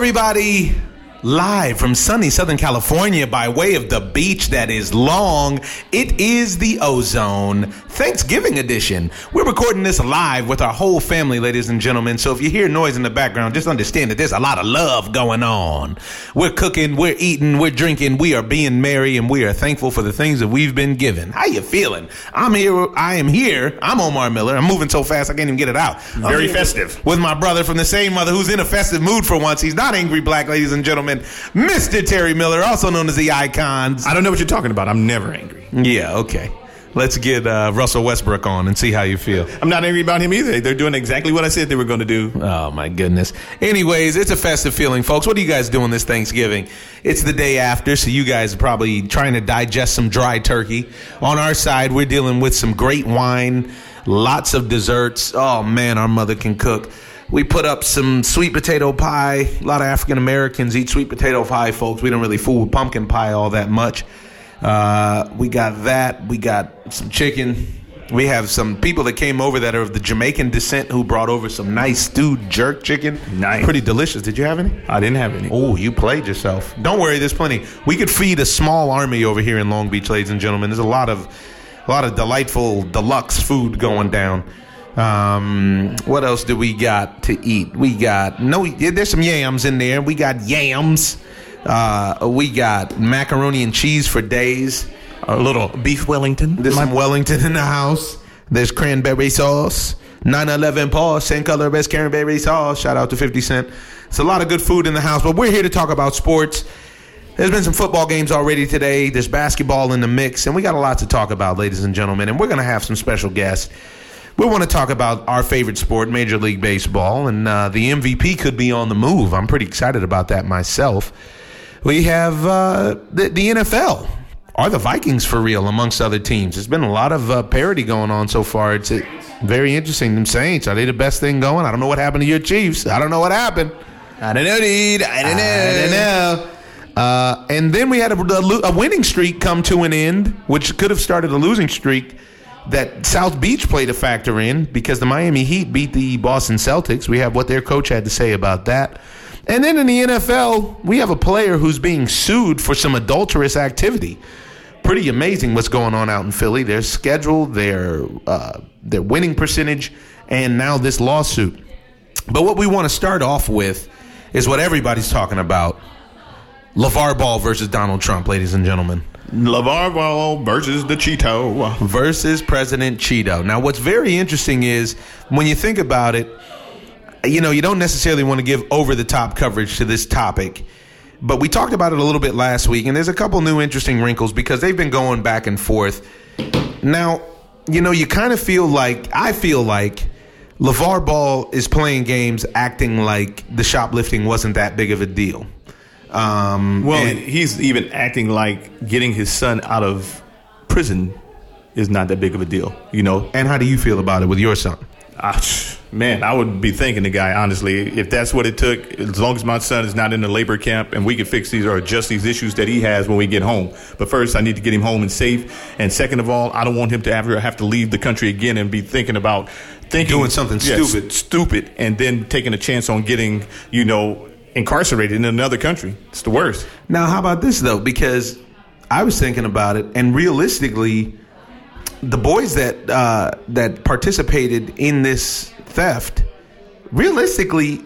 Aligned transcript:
Everybody. 0.00 0.74
Live 1.22 1.78
from 1.78 1.94
sunny 1.94 2.30
Southern 2.30 2.56
California 2.56 3.26
by 3.26 3.50
way 3.50 3.74
of 3.74 3.90
the 3.90 4.00
beach 4.00 4.48
that 4.48 4.70
is 4.70 4.94
long, 4.94 5.60
it 5.92 6.18
is 6.18 6.56
the 6.56 6.78
Ozone 6.80 7.70
Thanksgiving 8.00 8.58
edition. 8.58 9.10
We're 9.34 9.44
recording 9.44 9.82
this 9.82 10.02
live 10.02 10.48
with 10.48 10.62
our 10.62 10.72
whole 10.72 11.00
family, 11.00 11.38
ladies 11.38 11.68
and 11.68 11.78
gentlemen. 11.78 12.16
So 12.16 12.32
if 12.32 12.40
you 12.40 12.48
hear 12.48 12.66
noise 12.66 12.96
in 12.96 13.02
the 13.02 13.10
background, 13.10 13.52
just 13.52 13.66
understand 13.66 14.10
that 14.10 14.16
there's 14.16 14.32
a 14.32 14.40
lot 14.40 14.56
of 14.56 14.64
love 14.64 15.12
going 15.12 15.42
on. 15.42 15.98
We're 16.34 16.52
cooking, 16.52 16.96
we're 16.96 17.14
eating, 17.18 17.58
we're 17.58 17.70
drinking, 17.70 18.16
we 18.16 18.34
are 18.34 18.42
being 18.42 18.80
merry, 18.80 19.18
and 19.18 19.28
we 19.28 19.44
are 19.44 19.52
thankful 19.52 19.90
for 19.90 20.00
the 20.00 20.14
things 20.14 20.40
that 20.40 20.48
we've 20.48 20.74
been 20.74 20.96
given. 20.96 21.30
How 21.30 21.44
you 21.44 21.60
feeling? 21.60 22.08
I'm 22.32 22.54
here. 22.54 22.88
I 22.96 23.16
am 23.16 23.28
here. 23.28 23.78
I'm 23.82 24.00
Omar 24.00 24.30
Miller. 24.30 24.56
I'm 24.56 24.64
moving 24.64 24.88
so 24.88 25.02
fast 25.04 25.28
I 25.28 25.34
can't 25.34 25.48
even 25.48 25.56
get 25.56 25.68
it 25.68 25.76
out. 25.76 26.02
Very 26.14 26.48
festive. 26.48 27.04
with 27.04 27.18
my 27.18 27.34
brother 27.34 27.64
from 27.64 27.76
the 27.76 27.84
same 27.84 28.14
mother 28.14 28.32
who's 28.32 28.48
in 28.48 28.60
a 28.60 28.64
festive 28.64 29.02
mood 29.02 29.26
for 29.26 29.38
once. 29.38 29.60
He's 29.60 29.74
not 29.74 29.94
angry 29.94 30.22
black, 30.22 30.48
ladies 30.48 30.72
and 30.72 30.86
gentlemen. 30.86 31.18
Mr. 31.52 32.02
Terry 32.02 32.32
Miller, 32.32 32.62
also 32.62 32.88
known 32.88 33.10
as 33.10 33.16
the 33.16 33.30
Icons. 33.30 34.06
I 34.06 34.14
don't 34.14 34.24
know 34.24 34.30
what 34.30 34.38
you're 34.38 34.48
talking 34.48 34.70
about. 34.70 34.88
I'm 34.88 35.06
never 35.06 35.34
angry. 35.34 35.66
Yeah, 35.70 36.16
okay. 36.16 36.50
Let's 36.92 37.18
get 37.18 37.46
uh, 37.46 37.70
Russell 37.72 38.02
Westbrook 38.02 38.46
on 38.46 38.66
and 38.66 38.76
see 38.76 38.90
how 38.90 39.02
you 39.02 39.16
feel. 39.16 39.46
I'm 39.62 39.68
not 39.68 39.84
angry 39.84 40.00
about 40.00 40.20
him 40.20 40.32
either. 40.32 40.60
They're 40.60 40.74
doing 40.74 40.94
exactly 40.94 41.30
what 41.30 41.44
I 41.44 41.48
said 41.48 41.68
they 41.68 41.76
were 41.76 41.84
going 41.84 42.00
to 42.00 42.04
do. 42.04 42.32
Oh 42.34 42.72
my 42.72 42.88
goodness. 42.88 43.32
Anyways, 43.60 44.16
it's 44.16 44.32
a 44.32 44.36
festive 44.36 44.74
feeling, 44.74 45.04
folks. 45.04 45.24
What 45.26 45.36
are 45.36 45.40
you 45.40 45.46
guys 45.46 45.68
doing 45.68 45.92
this 45.92 46.02
Thanksgiving? 46.02 46.68
It's 47.04 47.22
the 47.22 47.32
day 47.32 47.58
after, 47.58 47.94
so 47.94 48.10
you 48.10 48.24
guys 48.24 48.54
are 48.54 48.58
probably 48.58 49.02
trying 49.02 49.34
to 49.34 49.40
digest 49.40 49.94
some 49.94 50.08
dry 50.08 50.40
turkey. 50.40 50.88
On 51.22 51.38
our 51.38 51.54
side, 51.54 51.92
we're 51.92 52.06
dealing 52.06 52.40
with 52.40 52.56
some 52.56 52.72
great 52.72 53.06
wine, 53.06 53.72
lots 54.06 54.52
of 54.54 54.68
desserts. 54.68 55.32
Oh 55.34 55.62
man, 55.62 55.96
our 55.96 56.08
mother 56.08 56.34
can 56.34 56.56
cook. 56.56 56.90
We 57.30 57.44
put 57.44 57.64
up 57.64 57.84
some 57.84 58.24
sweet 58.24 58.52
potato 58.52 58.92
pie. 58.92 59.48
A 59.60 59.62
lot 59.62 59.80
of 59.80 59.86
African 59.86 60.18
Americans 60.18 60.76
eat 60.76 60.88
sweet 60.88 61.08
potato 61.08 61.44
pie, 61.44 61.70
folks. 61.70 62.02
We 62.02 62.10
don't 62.10 62.20
really 62.20 62.36
fool 62.36 62.62
with 62.62 62.72
pumpkin 62.72 63.06
pie 63.06 63.32
all 63.32 63.50
that 63.50 63.70
much. 63.70 64.04
Uh, 64.62 65.28
we 65.36 65.48
got 65.48 65.84
that. 65.84 66.26
We 66.26 66.38
got 66.38 66.92
some 66.92 67.10
chicken. 67.10 67.66
We 68.12 68.26
have 68.26 68.50
some 68.50 68.80
people 68.80 69.04
that 69.04 69.12
came 69.12 69.40
over 69.40 69.60
that 69.60 69.76
are 69.76 69.82
of 69.82 69.94
the 69.94 70.00
Jamaican 70.00 70.50
descent 70.50 70.90
who 70.90 71.04
brought 71.04 71.28
over 71.28 71.48
some 71.48 71.74
nice 71.74 72.00
stewed 72.00 72.50
jerk 72.50 72.82
chicken. 72.82 73.20
Nice. 73.38 73.64
Pretty 73.64 73.80
delicious. 73.80 74.22
Did 74.22 74.36
you 74.36 74.44
have 74.44 74.58
any? 74.58 74.72
I 74.88 74.98
didn't 74.98 75.16
have 75.16 75.34
any. 75.34 75.48
Oh, 75.50 75.76
you 75.76 75.92
played 75.92 76.26
yourself. 76.26 76.74
Don't 76.82 76.98
worry, 76.98 77.18
there's 77.18 77.32
plenty. 77.32 77.64
We 77.86 77.96
could 77.96 78.10
feed 78.10 78.40
a 78.40 78.46
small 78.46 78.90
army 78.90 79.22
over 79.22 79.40
here 79.40 79.58
in 79.58 79.70
Long 79.70 79.88
Beach, 79.90 80.10
ladies 80.10 80.30
and 80.30 80.40
gentlemen. 80.40 80.70
There's 80.70 80.80
a 80.80 80.84
lot 80.84 81.08
of 81.08 81.28
a 81.86 81.90
lot 81.90 82.04
of 82.04 82.16
delightful 82.16 82.82
deluxe 82.82 83.40
food 83.40 83.78
going 83.78 84.10
down. 84.10 84.44
Um, 84.96 85.94
what 86.04 86.24
else 86.24 86.42
do 86.42 86.56
we 86.56 86.72
got 86.72 87.22
to 87.24 87.44
eat? 87.46 87.76
We 87.76 87.94
got 87.94 88.42
no. 88.42 88.66
There's 88.66 89.08
some 89.08 89.22
yams 89.22 89.64
in 89.64 89.78
there. 89.78 90.02
We 90.02 90.16
got 90.16 90.40
yams. 90.42 91.16
Uh, 91.64 92.28
we 92.28 92.50
got 92.50 92.98
macaroni 92.98 93.62
and 93.62 93.74
cheese 93.74 94.06
for 94.08 94.22
days. 94.22 94.88
A 95.24 95.36
little 95.36 95.68
beef 95.68 96.08
Wellington. 96.08 96.56
There's 96.56 96.74
some 96.74 96.92
Wellington 96.92 97.44
in 97.44 97.52
the 97.52 97.60
house. 97.60 98.18
There's 98.50 98.72
cranberry 98.72 99.30
sauce. 99.30 99.94
911 100.24 100.90
Paul, 100.90 101.20
same 101.20 101.44
color 101.44 101.74
as 101.74 101.88
cranberry 101.88 102.38
sauce. 102.38 102.80
Shout 102.80 102.96
out 102.96 103.10
to 103.10 103.16
50 103.16 103.40
Cent. 103.40 103.70
It's 104.06 104.18
a 104.18 104.24
lot 104.24 104.42
of 104.42 104.48
good 104.48 104.60
food 104.60 104.86
in 104.86 104.92
the 104.92 105.00
house, 105.00 105.22
but 105.22 105.36
we're 105.36 105.50
here 105.50 105.62
to 105.62 105.70
talk 105.70 105.88
about 105.88 106.14
sports. 106.14 106.64
There's 107.36 107.50
been 107.50 107.62
some 107.62 107.72
football 107.72 108.06
games 108.06 108.30
already 108.30 108.66
today. 108.66 109.08
There's 109.08 109.28
basketball 109.28 109.92
in 109.94 110.00
the 110.00 110.08
mix, 110.08 110.46
and 110.46 110.54
we 110.54 110.60
got 110.60 110.74
a 110.74 110.78
lot 110.78 110.98
to 110.98 111.06
talk 111.06 111.30
about, 111.30 111.56
ladies 111.56 111.84
and 111.84 111.94
gentlemen. 111.94 112.28
And 112.28 112.38
we're 112.38 112.48
going 112.48 112.58
to 112.58 112.64
have 112.64 112.84
some 112.84 112.96
special 112.96 113.30
guests. 113.30 113.72
We 114.36 114.46
want 114.46 114.62
to 114.62 114.68
talk 114.68 114.90
about 114.90 115.26
our 115.28 115.42
favorite 115.42 115.78
sport, 115.78 116.10
Major 116.10 116.36
League 116.36 116.60
Baseball, 116.60 117.28
and 117.28 117.46
uh, 117.48 117.68
the 117.70 117.90
MVP 117.92 118.38
could 118.38 118.56
be 118.56 118.72
on 118.72 118.88
the 118.88 118.94
move. 118.94 119.32
I'm 119.32 119.46
pretty 119.46 119.66
excited 119.66 120.02
about 120.02 120.28
that 120.28 120.44
myself. 120.44 121.12
We 121.82 122.02
have 122.04 122.44
uh, 122.44 122.96
the, 123.10 123.28
the 123.28 123.50
NFL. 123.50 124.08
Are 124.56 124.68
the 124.68 124.78
Vikings 124.78 125.24
for 125.24 125.40
real 125.40 125.68
amongst 125.68 126.00
other 126.00 126.18
teams? 126.18 126.56
There's 126.56 126.66
been 126.66 126.82
a 126.82 126.92
lot 126.92 127.12
of 127.12 127.30
uh, 127.30 127.42
parity 127.44 127.82
going 127.82 128.10
on 128.10 128.28
so 128.28 128.42
far. 128.42 128.74
It's 128.74 128.90
uh, 128.90 129.00
very 129.42 129.74
interesting. 129.74 130.14
Them 130.14 130.26
Saints, 130.26 130.66
are 130.68 130.74
they 130.74 130.84
the 130.84 130.92
best 130.92 131.20
thing 131.20 131.40
going? 131.40 131.64
I 131.64 131.70
don't 131.70 131.80
know 131.80 131.86
what 131.86 131.98
happened 131.98 132.22
to 132.22 132.28
your 132.28 132.38
Chiefs. 132.38 132.86
I 132.86 132.98
don't 132.98 133.10
know 133.10 133.20
what 133.20 133.32
happened. 133.32 133.72
I 134.20 134.34
don't 134.34 134.44
know, 134.44 134.58
dude. 134.58 135.02
I 135.02 135.22
don't 135.22 135.36
know. 135.36 135.42
I 135.42 135.74
don't 135.74 135.90
know. 135.90 136.50
Uh, 137.00 137.46
and 137.48 137.72
then 137.72 137.88
we 137.88 137.98
had 137.98 138.12
a, 138.12 138.20
a, 138.20 138.60
a 138.64 138.76
winning 138.76 139.02
streak 139.02 139.40
come 139.40 139.62
to 139.62 139.84
an 139.84 139.94
end, 139.94 140.28
which 140.46 140.76
could 140.76 140.90
have 140.90 141.00
started 141.00 141.30
a 141.30 141.36
losing 141.36 141.68
streak 141.68 142.16
that 142.68 143.06
South 143.06 143.40
Beach 143.40 143.68
played 143.68 143.88
a 143.88 143.94
factor 143.94 144.40
in 144.40 144.64
because 144.64 145.00
the 145.00 145.06
Miami 145.06 145.44
Heat 145.44 145.72
beat 145.72 145.94
the 145.94 146.18
Boston 146.18 146.56
Celtics. 146.56 147.08
We 147.08 147.18
have 147.20 147.34
what 147.34 147.48
their 147.48 147.62
coach 147.62 147.88
had 147.88 148.04
to 148.04 148.10
say 148.10 148.32
about 148.32 148.66
that. 148.66 149.00
And 149.50 149.64
then 149.64 149.78
in 149.78 149.88
the 149.88 150.02
NFL, 150.02 150.84
we 150.84 150.98
have 150.98 151.10
a 151.10 151.16
player 151.16 151.58
who's 151.58 151.80
being 151.80 152.06
sued 152.06 152.60
for 152.60 152.72
some 152.72 152.94
adulterous 152.94 153.56
activity. 153.56 154.16
Pretty 154.84 155.08
amazing 155.08 155.54
what's 155.54 155.66
going 155.66 155.92
on 155.92 156.08
out 156.08 156.24
in 156.24 156.30
Philly. 156.30 156.62
Their 156.62 156.82
schedule, 156.82 157.46
their 157.46 158.06
uh, 158.28 158.60
their 158.84 159.02
winning 159.02 159.34
percentage, 159.34 159.92
and 160.28 160.56
now 160.56 160.78
this 160.78 161.00
lawsuit. 161.00 161.58
But 162.28 162.44
what 162.44 162.58
we 162.58 162.68
want 162.68 162.84
to 162.84 162.94
start 162.94 163.22
off 163.22 163.48
with 163.48 163.88
is 164.32 164.46
what 164.46 164.60
everybody's 164.60 165.10
talking 165.10 165.40
about: 165.40 165.80
LeVar 166.76 167.18
Ball 167.18 167.40
versus 167.40 167.66
Donald 167.66 168.00
Trump, 168.00 168.28
ladies 168.28 168.54
and 168.54 168.64
gentlemen 168.64 169.02
LeVar 169.32 169.94
Ball 169.94 170.42
versus 170.44 170.84
the 170.86 170.96
Cheeto. 170.96 171.76
versus 171.78 172.42
President 172.42 172.98
Cheeto. 172.98 173.44
Now, 173.44 173.60
what's 173.60 173.78
very 173.78 174.16
interesting 174.16 174.62
is 174.64 174.94
when 175.28 175.46
you 175.46 175.54
think 175.54 175.78
about 175.78 176.14
it, 176.14 176.28
you 177.24 177.40
know, 177.40 177.50
you 177.50 177.62
don't 177.62 177.78
necessarily 177.78 178.22
want 178.22 178.38
to 178.38 178.44
give 178.44 178.64
over 178.70 178.94
the 178.94 179.04
top 179.04 179.36
coverage 179.36 179.78
to 179.78 179.84
this 179.84 180.06
topic, 180.06 180.64
but 181.22 181.40
we 181.40 181.48
talked 181.48 181.72
about 181.72 181.92
it 181.92 181.98
a 181.98 182.02
little 182.02 182.20
bit 182.20 182.34
last 182.34 182.68
week, 182.68 182.86
and 182.86 182.96
there's 182.96 183.08
a 183.08 183.14
couple 183.14 183.40
new 183.40 183.60
interesting 183.60 184.00
wrinkles 184.00 184.32
because 184.32 184.60
they've 184.60 184.76
been 184.76 184.90
going 184.90 185.22
back 185.22 185.46
and 185.46 185.58
forth. 185.60 186.06
Now, 186.82 187.20
you 187.68 187.80
know, 187.82 187.90
you 187.90 188.06
kind 188.06 188.32
of 188.32 188.40
feel 188.40 188.66
like, 188.66 189.08
I 189.14 189.32
feel 189.32 189.62
like, 189.62 190.04
LeVar 190.58 191.04
Ball 191.06 191.48
is 191.52 191.68
playing 191.68 192.04
games 192.04 192.44
acting 192.54 192.98
like 193.04 193.44
the 193.54 193.64
shoplifting 193.64 194.24
wasn't 194.26 194.54
that 194.56 194.76
big 194.76 194.90
of 194.92 195.00
a 195.00 195.06
deal. 195.06 195.46
Um, 196.10 196.84
Well, 196.84 196.98
and- 197.06 197.18
he's 197.18 197.60
even 197.60 197.88
acting 197.92 198.28
like 198.28 198.86
getting 198.86 199.12
his 199.14 199.30
son 199.30 199.60
out 199.64 199.82
of 199.82 200.22
prison 200.68 201.14
is 201.76 201.88
not 201.88 202.08
that 202.08 202.18
big 202.20 202.34
of 202.34 202.40
a 202.40 202.44
deal, 202.44 202.74
you 202.92 203.02
know? 203.02 203.30
and 203.32 203.46
how 203.46 203.56
do 203.58 203.64
you 203.64 203.78
feel 203.78 203.98
about 204.00 204.22
it 204.22 204.26
with 204.26 204.38
your 204.38 204.56
son? 204.56 204.76
Ah, 205.22 205.38
man, 205.92 206.22
I 206.22 206.32
would 206.32 206.62
be 206.62 206.72
thanking 206.72 207.02
the 207.02 207.10
guy, 207.10 207.34
honestly. 207.34 207.80
If 207.98 208.08
that's 208.08 208.32
what 208.32 208.46
it 208.46 208.56
took, 208.56 208.98
as 208.98 209.20
long 209.20 209.36
as 209.36 209.44
my 209.44 209.58
son 209.58 209.84
is 209.84 209.94
not 209.94 210.14
in 210.14 210.22
the 210.22 210.28
labor 210.28 210.56
camp 210.56 210.92
and 210.94 211.04
we 211.04 211.14
can 211.14 211.26
fix 211.26 211.50
these 211.50 211.66
or 211.66 211.76
adjust 211.76 212.08
these 212.08 212.24
issues 212.24 212.54
that 212.54 212.68
he 212.68 212.80
has 212.80 213.06
when 213.06 213.18
we 213.18 213.26
get 213.26 213.42
home. 213.42 213.68
But 213.98 214.08
first, 214.08 214.34
I 214.34 214.40
need 214.40 214.56
to 214.56 214.62
get 214.62 214.72
him 214.72 214.80
home 214.80 215.02
and 215.02 215.12
safe. 215.12 215.78
And 215.78 215.92
second 215.92 216.20
of 216.20 216.30
all, 216.30 216.50
I 216.54 216.64
don't 216.64 216.74
want 216.76 216.90
him 216.90 217.02
to 217.02 217.12
ever 217.14 217.38
have 217.38 217.56
to 217.58 217.66
leave 217.66 217.90
the 217.90 217.98
country 217.98 218.30
again 218.30 218.56
and 218.56 218.70
be 218.70 218.80
thinking 218.80 219.16
about 219.16 219.50
thinking 219.90 220.16
Doing 220.16 220.30
something 220.30 220.58
Yeah, 220.62 220.82
stupid. 220.84 221.12
stupid, 221.12 221.70
and 221.76 221.98
then 221.98 222.24
taking 222.26 222.54
a 222.54 222.58
chance 222.58 222.88
on 222.88 223.02
getting, 223.02 223.44
you 223.70 223.84
know, 223.84 224.26
incarcerated 224.54 225.16
in 225.16 225.24
another 225.26 225.58
country. 225.58 225.96
It's 226.08 226.22
the 226.22 226.30
worst. 226.30 226.66
Now, 226.88 227.06
how 227.06 227.18
about 227.18 227.42
this 227.42 227.60
though? 227.60 227.78
Because 227.80 228.38
I 228.90 229.02
was 229.02 229.18
thinking 229.18 229.44
about 229.44 229.76
it, 229.76 229.84
and 229.94 230.14
realistically, 230.14 231.18
the 232.02 232.18
boys 232.18 232.54
that 232.54 232.88
uh, 232.88 233.32
that 233.48 233.84
participated 233.84 234.78
in 234.78 235.02
this 235.02 235.50
theft, 235.66 236.24
realistically, 236.92 237.82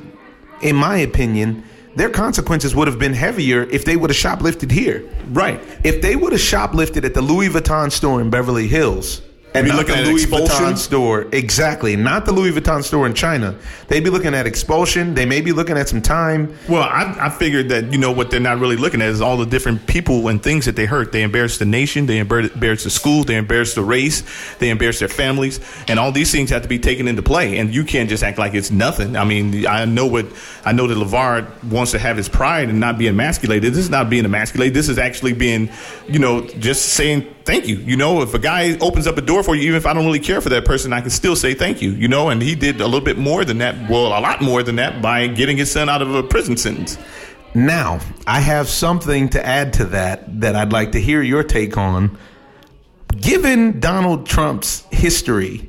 in 0.62 0.76
my 0.76 0.98
opinion, 0.98 1.64
their 1.96 2.10
consequences 2.10 2.74
would 2.74 2.88
have 2.88 2.98
been 2.98 3.12
heavier 3.12 3.62
if 3.64 3.84
they 3.84 3.96
would 3.96 4.10
have 4.10 4.16
shoplifted 4.16 4.70
here. 4.70 5.08
Right. 5.28 5.60
If 5.84 6.02
they 6.02 6.16
would 6.16 6.32
have 6.32 6.40
shoplifted 6.40 7.04
at 7.04 7.14
the 7.14 7.22
Louis 7.22 7.48
Vuitton 7.48 7.90
store 7.92 8.20
in 8.20 8.30
Beverly 8.30 8.66
Hills. 8.66 9.22
And 9.54 9.66
Be 9.68 9.72
looking 9.72 9.94
at 9.94 10.04
Louis 10.06 10.22
expulsion? 10.22 10.66
Vuitton 10.66 10.76
store, 10.76 11.28
exactly. 11.30 11.94
Not 11.94 12.26
the 12.26 12.32
Louis 12.32 12.50
Vuitton 12.50 12.82
store 12.82 13.06
in 13.06 13.14
China. 13.14 13.56
They'd 13.86 14.02
be 14.02 14.10
looking 14.10 14.34
at 14.34 14.48
expulsion. 14.48 15.14
They 15.14 15.26
may 15.26 15.40
be 15.40 15.52
looking 15.52 15.76
at 15.78 15.88
some 15.88 16.02
time. 16.02 16.58
Well, 16.68 16.82
I, 16.82 17.16
I 17.20 17.30
figured 17.30 17.68
that 17.68 17.92
you 17.92 17.98
know 17.98 18.10
what 18.10 18.32
they're 18.32 18.40
not 18.40 18.58
really 18.58 18.74
looking 18.74 19.00
at 19.00 19.10
is 19.10 19.20
all 19.20 19.36
the 19.36 19.46
different 19.46 19.86
people 19.86 20.26
and 20.26 20.42
things 20.42 20.64
that 20.64 20.74
they 20.74 20.86
hurt. 20.86 21.12
They 21.12 21.22
embarrass 21.22 21.58
the 21.58 21.66
nation, 21.66 22.06
they 22.06 22.18
embarrass 22.18 22.82
the 22.82 22.90
school, 22.90 23.22
they 23.22 23.36
embarrass 23.36 23.74
the 23.74 23.84
race, 23.84 24.24
they 24.58 24.70
embarrass 24.70 24.98
their 24.98 25.06
families, 25.06 25.60
and 25.86 26.00
all 26.00 26.10
these 26.10 26.32
things 26.32 26.50
have 26.50 26.62
to 26.62 26.68
be 26.68 26.80
taken 26.80 27.06
into 27.06 27.22
play. 27.22 27.58
And 27.58 27.72
you 27.72 27.84
can't 27.84 28.08
just 28.08 28.24
act 28.24 28.38
like 28.38 28.54
it's 28.54 28.72
nothing. 28.72 29.14
I 29.14 29.22
mean, 29.22 29.68
I 29.68 29.84
know 29.84 30.06
what 30.06 30.26
I 30.64 30.72
know 30.72 30.88
that 30.88 30.98
Levar 30.98 31.62
wants 31.70 31.92
to 31.92 32.00
have 32.00 32.16
his 32.16 32.28
pride 32.28 32.70
and 32.70 32.80
not 32.80 32.98
be 32.98 33.06
emasculated. 33.06 33.72
This 33.72 33.84
is 33.84 33.90
not 33.90 34.10
being 34.10 34.24
emasculated. 34.24 34.74
This 34.74 34.88
is 34.88 34.98
actually 34.98 35.34
being, 35.34 35.70
you 36.08 36.18
know, 36.18 36.44
just 36.44 36.94
saying 36.94 37.32
thank 37.44 37.68
you. 37.68 37.76
You 37.76 37.96
know, 37.96 38.22
if 38.22 38.34
a 38.34 38.38
guy 38.38 38.76
opens 38.78 39.06
up 39.06 39.16
a 39.16 39.20
door 39.20 39.43
for 39.44 39.54
you, 39.54 39.62
even 39.62 39.76
if 39.76 39.86
I 39.86 39.92
don't 39.92 40.04
really 40.04 40.18
care 40.18 40.40
for 40.40 40.48
that 40.48 40.64
person, 40.64 40.92
I 40.92 41.00
can 41.00 41.10
still 41.10 41.36
say 41.36 41.54
thank 41.54 41.82
you. 41.82 41.90
You 41.90 42.08
know, 42.08 42.30
and 42.30 42.42
he 42.42 42.54
did 42.54 42.80
a 42.80 42.86
little 42.86 43.00
bit 43.00 43.18
more 43.18 43.44
than 43.44 43.58
that. 43.58 43.88
Well, 43.88 44.06
a 44.06 44.20
lot 44.20 44.42
more 44.42 44.62
than 44.62 44.76
that 44.76 45.00
by 45.00 45.26
getting 45.28 45.56
his 45.56 45.70
son 45.70 45.88
out 45.88 46.02
of 46.02 46.14
a 46.14 46.22
prison 46.22 46.56
sentence. 46.56 46.98
Now, 47.54 48.00
I 48.26 48.40
have 48.40 48.68
something 48.68 49.28
to 49.30 49.46
add 49.46 49.74
to 49.74 49.84
that 49.86 50.40
that 50.40 50.56
I'd 50.56 50.72
like 50.72 50.92
to 50.92 51.00
hear 51.00 51.22
your 51.22 51.44
take 51.44 51.76
on. 51.76 52.18
Given 53.16 53.78
Donald 53.78 54.26
Trump's 54.26 54.84
history, 54.90 55.68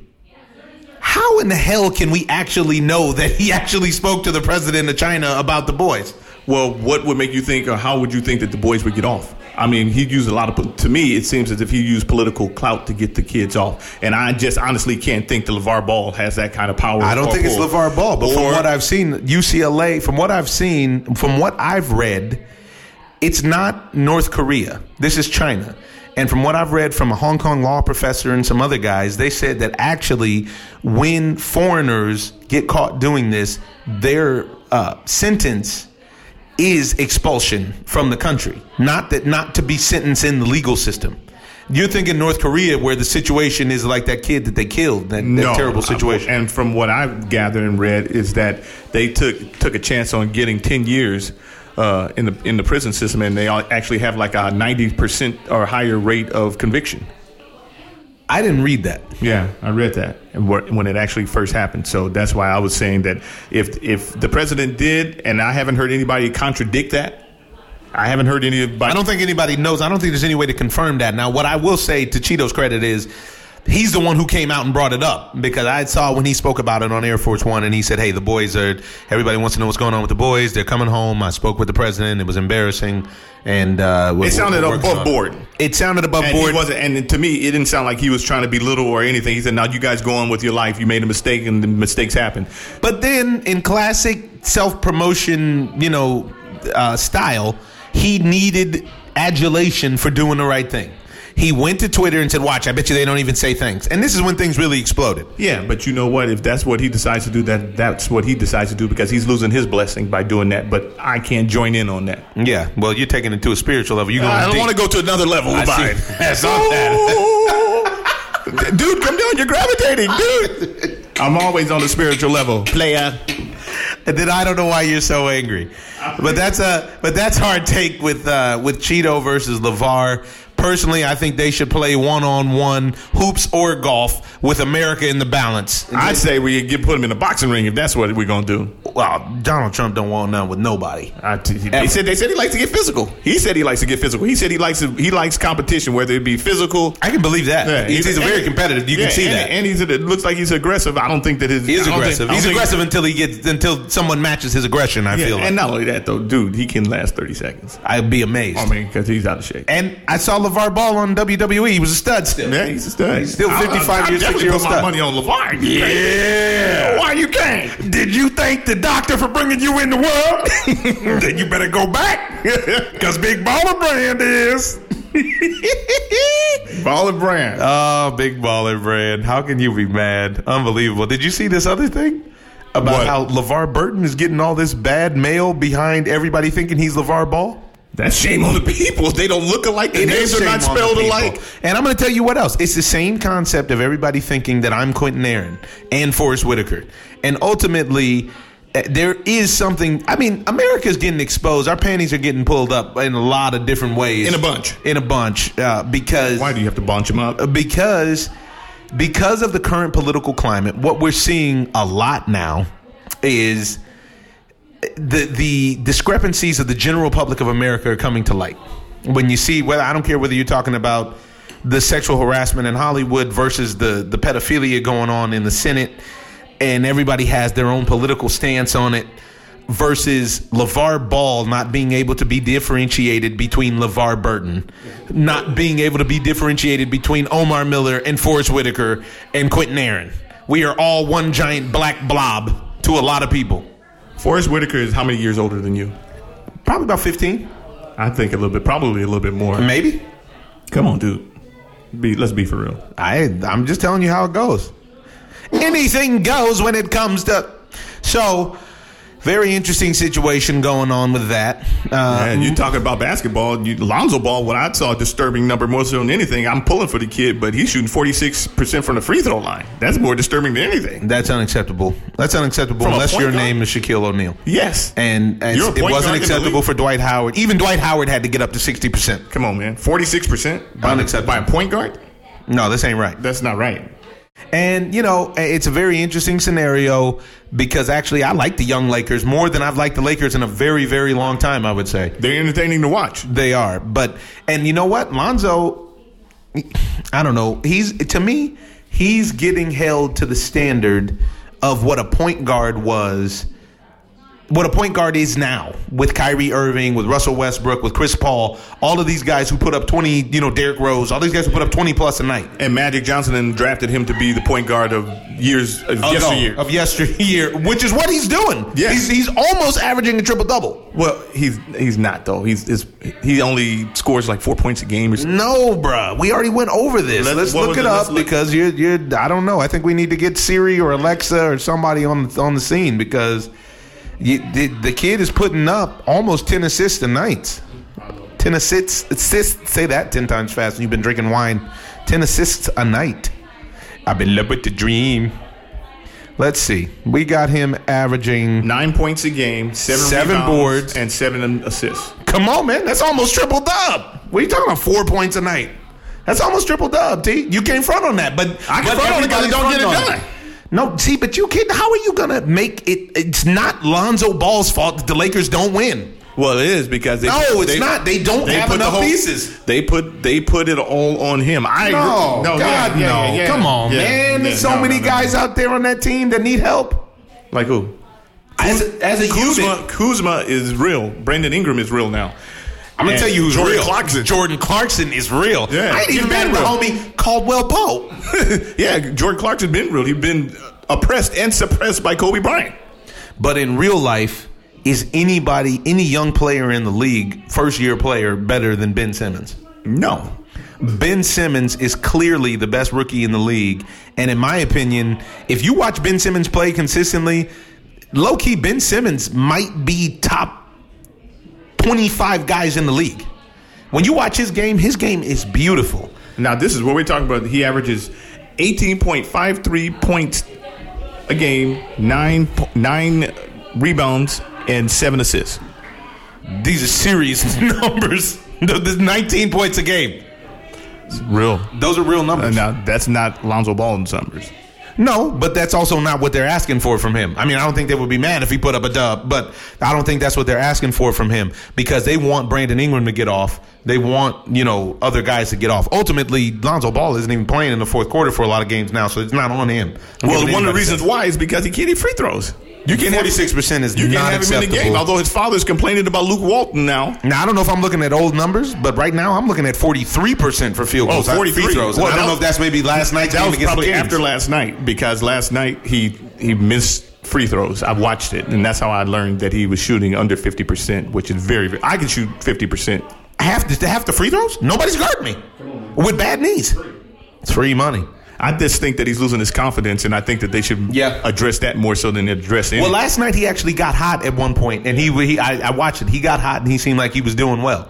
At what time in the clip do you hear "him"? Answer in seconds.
136.97-137.03, 313.89-314.05, 347.49-347.75, 371.39-371.65, 437.15-437.35, 441.29-441.51, 449.69-449.95, 454.33-454.33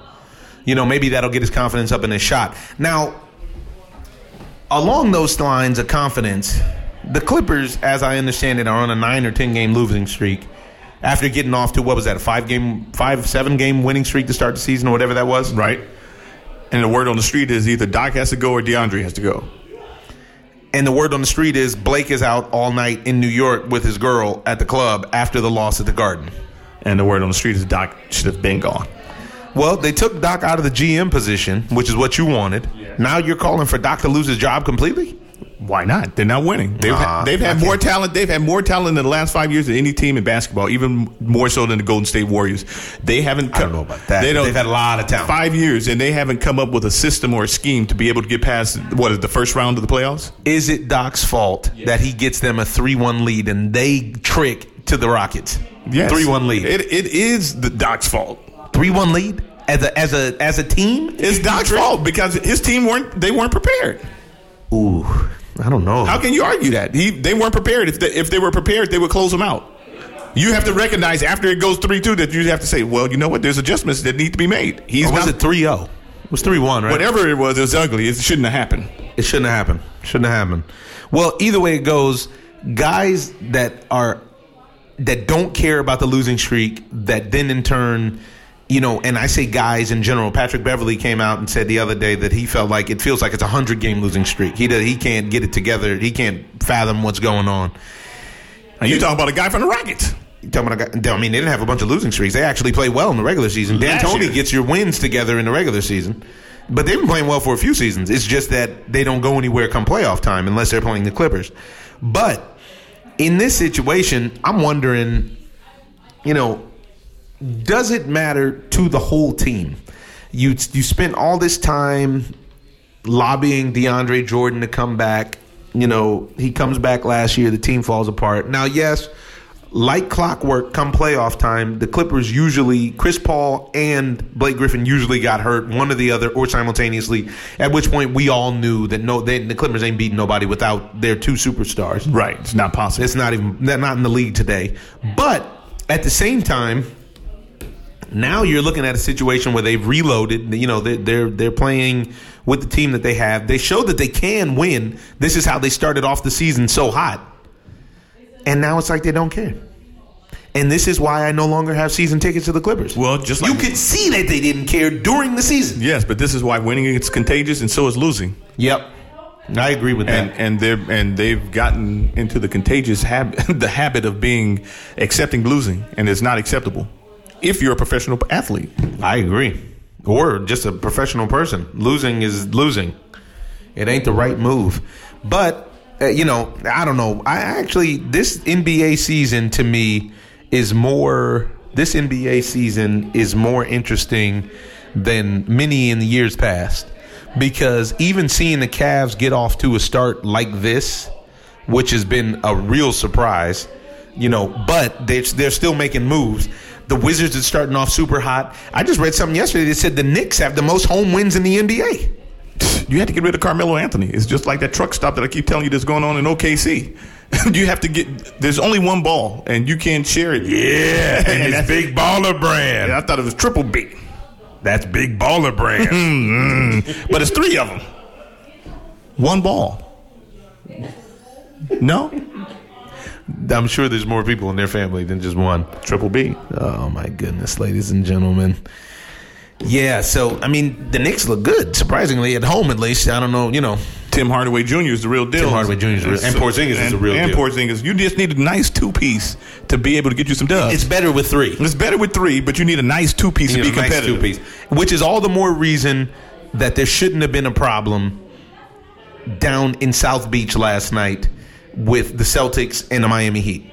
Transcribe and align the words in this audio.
You 0.63 0.75
know, 0.75 0.85
maybe 0.85 1.09
that'll 1.09 1.29
get 1.29 1.41
his 1.41 1.49
confidence 1.49 1.91
up 1.91 2.03
in 2.03 2.11
his 2.11 2.21
shot. 2.21 2.55
Now, 2.77 3.15
along 4.71 5.11
those 5.11 5.39
lines 5.39 5.79
of 5.79 5.87
confidence, 5.87 6.59
the 7.11 7.21
Clippers, 7.21 7.77
as 7.81 8.03
I 8.03 8.17
understand 8.17 8.59
it, 8.59 8.67
are 8.67 8.77
on 8.81 8.89
a 8.89 8.95
nine 8.95 9.25
or 9.25 9.31
ten 9.31 9.53
game 9.53 9.73
losing 9.73 10.07
streak. 10.07 10.47
After 11.03 11.29
getting 11.29 11.53
off 11.53 11.73
to 11.73 11.83
what 11.83 11.95
was 11.95 12.05
that 12.05 12.15
a 12.15 12.19
five 12.19 12.47
game, 12.47 12.85
five 12.93 13.27
seven 13.27 13.57
game 13.57 13.83
winning 13.83 14.05
streak 14.05 14.25
to 14.27 14.33
start 14.33 14.55
the 14.55 14.61
season 14.61 14.87
or 14.87 14.91
whatever 14.91 15.13
that 15.15 15.27
was, 15.27 15.53
right? 15.53 15.79
And 16.71 16.83
the 16.83 16.87
word 16.87 17.07
on 17.07 17.15
the 17.15 17.21
street 17.21 17.51
is 17.51 17.69
either 17.69 17.85
Doc 17.85 18.13
has 18.13 18.31
to 18.31 18.35
go 18.35 18.53
or 18.53 18.61
DeAndre 18.61 19.03
has 19.03 19.13
to 19.13 19.21
go. 19.21 19.43
And 20.75 20.85
the 20.85 20.91
word 20.91 21.13
on 21.13 21.21
the 21.21 21.25
street 21.25 21.55
is 21.55 21.73
Blake 21.73 22.11
is 22.11 22.21
out 22.21 22.51
all 22.51 22.73
night 22.73 23.07
in 23.07 23.21
New 23.21 23.29
York 23.29 23.69
with 23.69 23.85
his 23.85 23.97
girl 23.97 24.43
at 24.45 24.59
the 24.59 24.65
club 24.65 25.09
after 25.13 25.39
the 25.39 25.49
loss 25.49 25.79
at 25.79 25.85
the 25.85 25.93
Garden. 25.93 26.29
And 26.81 26.99
the 26.99 27.05
word 27.05 27.21
on 27.21 27.29
the 27.29 27.33
street 27.33 27.55
is 27.55 27.63
Doc 27.63 27.95
should 28.09 28.25
have 28.25 28.41
been 28.41 28.59
gone. 28.59 28.85
Well, 29.55 29.77
they 29.77 29.93
took 29.93 30.19
Doc 30.19 30.43
out 30.43 30.57
of 30.57 30.65
the 30.65 30.69
GM 30.69 31.09
position, 31.09 31.61
which 31.71 31.87
is 31.87 31.95
what 31.95 32.17
you 32.17 32.25
wanted. 32.25 32.67
Now 32.99 33.19
you're 33.19 33.37
calling 33.37 33.65
for 33.67 33.77
Doc 33.77 34.01
to 34.01 34.09
lose 34.09 34.27
his 34.27 34.37
job 34.37 34.65
completely? 34.65 35.17
Why 35.59 35.85
not? 35.85 36.15
They're 36.15 36.25
not 36.25 36.43
winning. 36.43 36.77
They've, 36.77 36.91
Nah, 36.91 37.23
they've 37.23 37.39
had 37.39 37.59
more 37.59 37.77
talent. 37.77 38.13
They've 38.13 38.27
had 38.27 38.41
more 38.41 38.61
talent 38.61 38.97
in 38.97 39.03
the 39.03 39.09
last 39.09 39.31
five 39.31 39.51
years 39.51 39.67
than 39.67 39.75
any 39.75 39.93
team 39.93 40.17
in 40.17 40.23
basketball, 40.23 40.69
even 40.69 41.09
more 41.19 41.47
so 41.49 41.65
than 41.65 41.77
the 41.77 41.83
Golden 41.83 42.05
State 42.05 42.25
Warriors. 42.25 42.65
They 43.03 43.21
haven't. 43.21 43.55
I 43.55 43.59
don't 43.59 43.71
know 43.71 43.81
about 43.81 44.05
that. 44.07 44.21
They 44.21 44.33
don't, 44.33 44.45
They've 44.45 44.55
had 44.55 44.65
a 44.65 44.69
lot 44.69 44.99
of 44.99 45.07
talent. 45.07 45.27
Five 45.27 45.55
years, 45.55 45.87
and 45.87 45.99
they 45.99 46.11
haven't 46.11 46.39
come 46.41 46.59
up 46.59 46.71
with 46.71 46.83
a 46.85 46.91
system 46.91 47.33
or 47.33 47.45
a 47.45 47.47
scheme 47.47 47.85
to 47.87 47.95
be 47.95 48.09
able 48.09 48.21
to 48.21 48.27
get 48.27 48.41
past 48.41 48.77
what 48.93 49.11
is 49.11 49.19
the 49.19 49.27
first 49.27 49.55
round 49.55 49.77
of 49.77 49.87
the 49.87 49.93
playoffs. 49.93 50.31
Is 50.43 50.67
it 50.69 50.87
Doc's 50.87 51.23
fault 51.23 51.71
that 51.85 51.99
he 52.01 52.11
gets 52.11 52.39
them 52.39 52.59
a 52.59 52.65
3 52.65 52.95
1 52.95 53.23
lead 53.25 53.47
and 53.47 53.73
they 53.73 54.11
trick 54.23 54.85
to 54.87 54.97
the 54.97 55.09
Rockets? 55.09 55.57
Yes, 55.89 56.11
3 56.11 56.25
1 56.25 56.47
lead. 56.47 56.65
It, 56.65 56.81
it 56.91 57.05
is 57.07 57.59
the 57.61 57.69
Doc's 57.69 58.07
fault. 58.07 58.39
3 58.73 58.89
1 58.89 59.13
lead? 59.13 59.43
As 59.67 59.81
a, 59.83 59.97
as, 59.97 60.13
a, 60.13 60.35
as 60.39 60.59
a 60.59 60.63
team? 60.63 61.15
It's 61.17 61.39
Doc's 61.39 61.71
fault 61.71 62.03
because 62.03 62.35
his 62.35 62.61
team 62.61 62.85
weren't. 62.85 63.19
They 63.19 63.31
weren't 63.31 63.51
prepared. 63.51 64.05
Ooh, 64.73 65.05
I 65.63 65.69
don't 65.69 65.85
know. 65.85 66.05
How 66.05 66.19
can 66.19 66.33
you 66.33 66.43
argue 66.43 66.71
that? 66.71 66.93
He, 66.93 67.11
they 67.11 67.33
weren't 67.33 67.53
prepared. 67.53 67.87
If 67.87 67.99
they, 67.99 68.11
if 68.11 68.29
they 68.29 68.39
were 68.39 68.51
prepared, 68.51 68.91
they 68.91 68.97
would 68.97 69.11
close 69.11 69.31
them 69.31 69.41
out. 69.41 69.71
You 70.35 70.51
have 70.51 70.65
to 70.65 70.73
recognize 70.73 71.23
after 71.23 71.47
it 71.47 71.61
goes 71.61 71.77
three 71.77 72.01
two 72.01 72.15
that 72.17 72.33
you 72.33 72.49
have 72.49 72.59
to 72.59 72.67
say, 72.67 72.83
well, 72.83 73.09
you 73.09 73.15
know 73.15 73.29
what? 73.29 73.41
There's 73.41 73.57
adjustments 73.57 74.01
that 74.01 74.17
need 74.17 74.33
to 74.33 74.37
be 74.37 74.47
made. 74.47 74.83
He's 74.87 75.07
or 75.07 75.13
was 75.13 75.25
not, 75.27 75.35
it 75.35 75.39
3 75.39 75.59
0? 75.59 75.89
It 76.25 76.31
was 76.31 76.41
3 76.41 76.59
1, 76.59 76.83
right? 76.83 76.91
whatever 76.91 77.27
it 77.29 77.37
was. 77.37 77.57
It 77.57 77.61
was 77.61 77.73
ugly. 77.73 78.09
It 78.09 78.17
shouldn't 78.17 78.45
have 78.45 78.53
happened. 78.53 78.89
It 79.15 79.21
shouldn't 79.21 79.45
have 79.45 79.55
happened. 79.55 79.79
Shouldn't 80.03 80.25
have 80.25 80.47
happened. 80.47 80.63
Well, 81.09 81.37
either 81.39 81.59
way 81.61 81.75
it 81.75 81.83
goes, 81.83 82.27
guys 82.73 83.31
that 83.51 83.85
are 83.89 84.21
that 84.99 85.27
don't 85.27 85.53
care 85.53 85.79
about 85.79 85.99
the 85.99 86.05
losing 86.05 86.37
streak, 86.37 86.83
that 86.91 87.31
then 87.31 87.49
in 87.49 87.63
turn, 87.63 88.19
you 88.67 88.81
know, 88.81 88.99
and 89.01 89.17
I 89.17 89.27
say 89.27 89.45
guys 89.45 89.91
in 89.91 90.03
general. 90.03 90.31
Patrick 90.31 90.63
Beverley 90.63 90.97
came 90.97 91.21
out 91.21 91.39
and 91.39 91.49
said 91.49 91.67
the 91.67 91.79
other 91.79 91.95
day 91.95 92.15
that 92.15 92.31
he 92.31 92.45
felt 92.45 92.69
like 92.69 92.89
it 92.89 93.01
feels 93.01 93.21
like 93.21 93.33
it's 93.33 93.43
a 93.43 93.47
hundred 93.47 93.79
game 93.79 94.01
losing 94.01 94.25
streak. 94.25 94.55
He 94.57 94.67
does, 94.67 94.81
he 94.81 94.95
can't 94.95 95.29
get 95.29 95.43
it 95.43 95.53
together. 95.53 95.97
He 95.97 96.11
can't 96.11 96.45
fathom 96.63 97.03
what's 97.03 97.19
going 97.19 97.47
on. 97.47 97.71
And 98.81 98.89
you 98.89 98.99
talking 98.99 99.15
about 99.15 99.29
a 99.29 99.33
guy 99.33 99.49
from 99.49 99.61
the 99.61 99.67
Rockets? 99.67 100.13
You 100.41 100.49
talking 100.49 100.71
about 100.71 100.95
a 100.95 100.99
guy, 100.99 101.13
I 101.13 101.19
mean, 101.19 101.31
they 101.31 101.37
didn't 101.37 101.51
have 101.51 101.61
a 101.61 101.65
bunch 101.65 101.81
of 101.81 101.89
losing 101.89 102.11
streaks. 102.11 102.33
They 102.33 102.43
actually 102.43 102.71
play 102.71 102.89
well 102.89 103.11
in 103.11 103.17
the 103.17 103.23
regular 103.23 103.49
season. 103.49 103.79
D'Antoni 103.79 104.33
gets 104.33 104.51
your 104.51 104.63
wins 104.63 104.99
together 104.99 105.39
in 105.39 105.45
the 105.45 105.51
regular 105.51 105.81
season. 105.81 106.23
But 106.67 106.87
they've 106.87 106.97
been 106.97 107.07
playing 107.07 107.27
well 107.27 107.39
for 107.39 107.53
a 107.53 107.57
few 107.57 107.75
seasons. 107.75 108.09
It's 108.09 108.25
just 108.25 108.49
that 108.49 108.91
they 108.91 109.03
don't 109.03 109.21
go 109.21 109.37
anywhere 109.37 109.67
come 109.67 109.85
playoff 109.85 110.21
time 110.21 110.47
unless 110.47 110.71
they're 110.71 110.81
playing 110.81 111.03
the 111.03 111.11
Clippers. 111.11 111.51
But 112.01 112.57
in 113.19 113.37
this 113.37 113.55
situation, 113.55 114.31
I'm 114.43 114.61
wondering 114.61 115.37
you 116.25 116.33
know, 116.33 116.67
does 117.63 117.91
it 117.91 118.07
matter 118.07 118.59
to 118.59 118.89
the 118.89 118.99
whole 118.99 119.33
team? 119.33 119.75
You 120.31 120.49
you 120.49 120.83
spent 120.83 121.15
all 121.15 121.37
this 121.37 121.57
time 121.57 122.25
lobbying 123.05 123.73
DeAndre 123.73 124.25
Jordan 124.25 124.61
to 124.61 124.67
come 124.67 124.97
back. 124.97 125.37
You 125.73 125.87
know, 125.87 126.29
he 126.37 126.51
comes 126.51 126.79
back 126.79 127.03
last 127.03 127.37
year, 127.37 127.51
the 127.51 127.57
team 127.57 127.83
falls 127.83 128.07
apart. 128.07 128.49
Now, 128.49 128.65
yes, 128.65 129.09
like 129.75 130.09
clockwork, 130.09 130.73
come 130.73 130.93
playoff 130.93 131.37
time, 131.37 131.79
the 131.79 131.87
Clippers 131.87 132.33
usually, 132.33 132.91
Chris 132.91 133.19
Paul 133.19 133.71
and 133.73 134.33
Blake 134.33 134.55
Griffin 134.55 134.85
usually 134.85 135.19
got 135.19 135.41
hurt, 135.41 135.67
one 135.67 135.91
or 135.91 135.95
the 135.95 136.11
other, 136.11 136.29
or 136.29 136.47
simultaneously. 136.47 137.27
At 137.59 137.73
which 137.73 137.91
point, 137.91 138.13
we 138.13 138.29
all 138.29 138.53
knew 138.53 138.87
that 138.87 139.01
no, 139.01 139.19
they, 139.19 139.39
the 139.39 139.53
Clippers 139.53 139.83
ain't 139.83 139.97
beating 139.97 140.15
nobody 140.15 140.45
without 140.45 141.01
their 141.01 141.17
two 141.17 141.33
superstars. 141.33 142.07
Right. 142.11 142.39
It's 142.39 142.53
not 142.53 142.71
possible. 142.71 143.03
It's 143.03 143.15
not 143.15 143.33
even 143.33 143.57
they're 143.65 143.77
not 143.77 143.97
in 143.97 144.03
the 144.03 144.09
league 144.09 144.35
today. 144.35 144.77
But 145.17 145.45
at 145.89 146.03
the 146.03 146.09
same 146.09 146.41
time, 146.41 146.85
now 148.15 148.43
you're 148.43 148.61
looking 148.61 148.85
at 148.85 148.95
a 148.95 148.97
situation 148.97 149.53
where 149.53 149.61
they've 149.61 149.85
reloaded. 149.85 150.53
You 150.53 150.65
know, 150.67 150.79
they're 150.79 150.97
they're, 150.97 151.29
they're 151.29 151.51
playing 151.51 152.13
with 152.45 152.61
the 152.61 152.67
team 152.67 152.93
that 152.93 153.03
they 153.03 153.13
have. 153.15 153.47
They 153.47 153.57
showed 153.57 153.87
that 153.87 153.97
they 153.97 154.07
can 154.07 154.55
win. 154.55 154.97
This 155.19 155.35
is 155.35 155.45
how 155.45 155.59
they 155.59 155.69
started 155.69 156.03
off 156.05 156.23
the 156.23 156.31
season 156.31 156.67
so 156.67 156.91
hot, 156.91 157.19
and 158.45 158.61
now 158.61 158.77
it's 158.77 158.89
like 158.89 159.03
they 159.03 159.11
don't 159.11 159.29
care. 159.29 159.53
And 160.53 160.71
this 160.71 160.87
is 160.87 161.01
why 161.01 161.27
I 161.27 161.33
no 161.33 161.47
longer 161.47 161.73
have 161.73 161.91
season 161.91 162.21
tickets 162.21 162.45
to 162.45 162.53
the 162.53 162.61
Clippers. 162.61 162.95
Well, 162.95 163.17
just 163.17 163.41
you 163.41 163.51
like- 163.51 163.59
could 163.59 163.75
see 163.75 164.09
that 164.11 164.27
they 164.29 164.39
didn't 164.39 164.67
care 164.67 164.89
during 164.89 165.35
the 165.35 165.41
season. 165.41 165.81
yes, 165.81 166.05
but 166.05 166.17
this 166.17 166.33
is 166.33 166.41
why 166.43 166.59
winning 166.59 166.85
is 166.85 167.09
contagious 167.09 167.59
and 167.59 167.69
so 167.69 167.87
is 167.87 167.97
losing. 167.97 168.37
Yep, 168.55 168.81
I 169.57 169.71
agree 169.71 169.91
with 169.93 170.07
and 170.07 170.29
that. 170.29 170.39
and 170.39 170.59
they're 170.61 170.79
and 170.89 171.17
they've 171.17 171.51
gotten 171.51 172.09
into 172.15 172.39
the 172.39 172.47
contagious 172.47 173.03
habit 173.03 173.43
the 173.59 173.67
habit 173.67 174.05
of 174.05 174.21
being 174.21 174.65
accepting 174.97 175.43
losing 175.43 175.83
and 175.97 176.07
it's 176.07 176.21
not 176.21 176.37
acceptable 176.37 176.87
if 177.41 177.61
you're 177.61 177.73
a 177.73 177.75
professional 177.75 178.19
athlete 178.29 178.69
I 179.01 179.17
agree. 179.17 179.61
Or 180.05 180.39
just 180.39 180.65
a 180.65 180.71
professional 180.71 181.27
person. 181.27 181.67
Losing 181.73 182.21
is 182.21 182.53
losing. 182.53 182.95
It 183.75 183.87
ain't 183.87 184.05
the 184.05 184.13
right 184.13 184.37
move. 184.37 184.81
But, 185.23 185.71
uh, 186.01 186.07
you 186.07 186.25
know, 186.25 186.53
I 186.63 186.85
don't 186.85 186.97
know. 186.97 187.21
I 187.25 187.37
actually, 187.37 187.97
this 187.97 188.37
NBA 188.39 188.97
season 188.97 189.49
to 189.51 189.63
me 189.63 190.11
is 190.51 190.73
more, 190.73 191.51
this 191.73 191.93
NBA 191.93 192.43
season 192.43 193.11
is 193.13 193.35
more 193.35 193.65
interesting 193.65 194.49
than 194.95 195.45
many 195.47 195.89
in 195.89 195.99
the 195.99 196.05
years 196.05 196.35
past. 196.35 196.87
Because 197.37 197.93
even 197.99 198.29
seeing 198.29 198.61
the 198.61 198.67
Cavs 198.67 199.17
get 199.17 199.33
off 199.33 199.57
to 199.57 199.75
a 199.75 199.79
start 199.79 200.23
like 200.23 200.51
this, 200.61 201.09
which 201.65 201.91
has 201.91 202.05
been 202.05 202.39
a 202.43 202.55
real 202.55 202.93
surprise, 202.93 203.67
you 204.15 204.29
know, 204.29 204.47
but 204.67 205.05
they're, 205.05 205.23
they're 205.23 205.51
still 205.51 205.75
making 205.75 206.05
moves. 206.05 206.47
The 206.87 206.95
Wizards 206.95 207.35
are 207.35 207.41
starting 207.41 207.75
off 207.75 207.89
super 207.89 208.19
hot. 208.19 208.55
I 208.73 208.83
just 208.83 208.99
read 208.99 209.15
something 209.15 209.35
yesterday 209.35 209.65
that 209.65 209.75
said 209.75 209.95
the 209.95 210.03
Knicks 210.03 210.37
have 210.37 210.55
the 210.55 210.61
most 210.61 210.85
home 210.85 211.13
wins 211.13 211.35
in 211.35 211.43
the 211.43 211.57
NBA. 211.57 212.11
you 212.87 212.99
had 212.99 213.07
to 213.07 213.13
get 213.13 213.23
rid 213.23 213.35
of 213.35 213.41
Carmelo 213.41 213.75
Anthony 213.77 214.07
it's 214.07 214.25
just 214.25 214.45
like 214.45 214.59
that 214.59 214.73
truck 214.73 214.93
stop 214.93 215.15
that 215.15 215.23
I 215.23 215.27
keep 215.27 215.45
telling 215.47 215.63
you 215.65 215.69
that's 215.69 215.83
going 215.83 216.03
on 216.03 216.17
in 216.17 216.25
OKC 216.25 216.95
you 217.53 217.65
have 217.65 217.79
to 217.81 217.87
get 217.87 218.39
there's 218.39 218.59
only 218.59 218.79
one 218.79 219.03
ball 219.03 219.43
and 219.47 219.67
you 219.67 219.75
can't 219.77 220.05
share 220.05 220.33
it 220.33 220.43
Yeah, 220.43 221.23
and 221.27 221.53
it's 221.53 221.67
Big 221.67 221.95
Baller 221.95 222.39
Brand. 222.39 222.91
I 222.91 223.01
thought 223.01 223.19
it 223.19 223.25
was 223.25 223.33
triple 223.33 223.63
B 223.63 223.93
That's 224.63 224.85
Big 224.85 225.19
Baller 225.19 225.55
Brand. 225.55 225.89
Mm, 225.95 226.81
mm. 226.81 227.11
but 227.11 227.21
it's 227.21 227.31
three 227.31 227.57
of 227.57 227.67
them 227.67 227.81
one 229.17 229.41
ball 229.41 229.81
no 231.81 232.09
I'm 233.49 233.67
sure 233.67 233.89
there's 233.89 234.05
more 234.05 234.23
people 234.23 234.49
in 234.49 234.55
their 234.55 234.67
family 234.67 235.03
than 235.03 235.19
just 235.19 235.35
one. 235.35 235.65
triple 235.81 236.09
B 236.09 236.35
Oh 236.51 236.89
my 236.89 237.07
goodness, 237.07 237.59
ladies 237.59 237.91
and 237.91 238.05
gentlemen. 238.05 238.55
Yeah, 239.59 240.01
so 240.01 240.39
I 240.41 240.47
mean, 240.47 240.91
the 240.91 240.99
Knicks 240.99 241.27
look 241.27 241.43
good, 241.43 241.75
surprisingly 241.75 242.35
at 242.35 242.43
home 242.43 242.69
at 242.71 242.79
least. 242.79 243.07
I 243.07 243.19
don't 243.19 243.31
know, 243.31 243.51
you 243.51 243.61
know. 243.61 243.77
Tim 244.11 244.29
Hardaway 244.29 244.63
Jr. 244.63 244.79
is 244.79 245.01
the 245.01 245.09
real 245.09 245.25
deal. 245.25 245.41
Tim 245.41 245.49
Hardaway 245.49 245.75
Jr. 245.75 245.87
is 245.87 246.03
the 246.03 246.09
real- 246.11 246.23
and 246.23 246.35
Porzingis 246.35 246.69
is 246.69 246.79
and, 246.79 246.93
the 246.93 246.97
real 246.97 247.15
and 247.15 247.31
deal. 247.31 247.37
Porzingis, 247.37 247.83
you 247.83 247.93
just 247.93 248.17
need 248.17 248.37
a 248.37 248.41
nice 248.41 248.69
two 248.69 248.91
piece 248.91 249.35
to 249.67 249.77
be 249.77 249.97
able 249.97 250.09
to 250.09 250.15
get 250.15 250.29
you 250.29 250.35
some 250.35 250.47
dubs. 250.47 250.73
It's 250.73 250.83
better 250.85 251.11
with 251.11 251.27
three. 251.29 251.49
It's 251.59 251.75
better 251.75 251.97
with 251.97 252.13
three, 252.13 252.39
but 252.39 252.57
you 252.57 252.63
need 252.63 252.79
a 252.79 252.83
nice 252.83 253.11
two 253.11 253.31
piece 253.31 253.53
to 253.55 253.61
be 253.61 253.71
know, 253.71 253.81
nice 253.81 254.37
which 254.69 254.93
is 254.93 255.01
all 255.01 255.19
the 255.19 255.29
more 255.29 255.51
reason 255.51 256.09
that 256.53 256.75
there 256.75 256.85
shouldn't 256.85 257.21
have 257.23 257.31
been 257.33 257.45
a 257.45 257.51
problem 257.51 258.21
down 259.39 259.75
in 259.75 259.91
South 259.91 260.31
Beach 260.31 260.55
last 260.55 260.93
night 260.93 261.27
with 261.77 262.17
the 262.17 262.23
Celtics 262.23 262.87
and 262.91 263.03
the 263.03 263.07
Miami 263.07 263.41
Heat. 263.41 263.69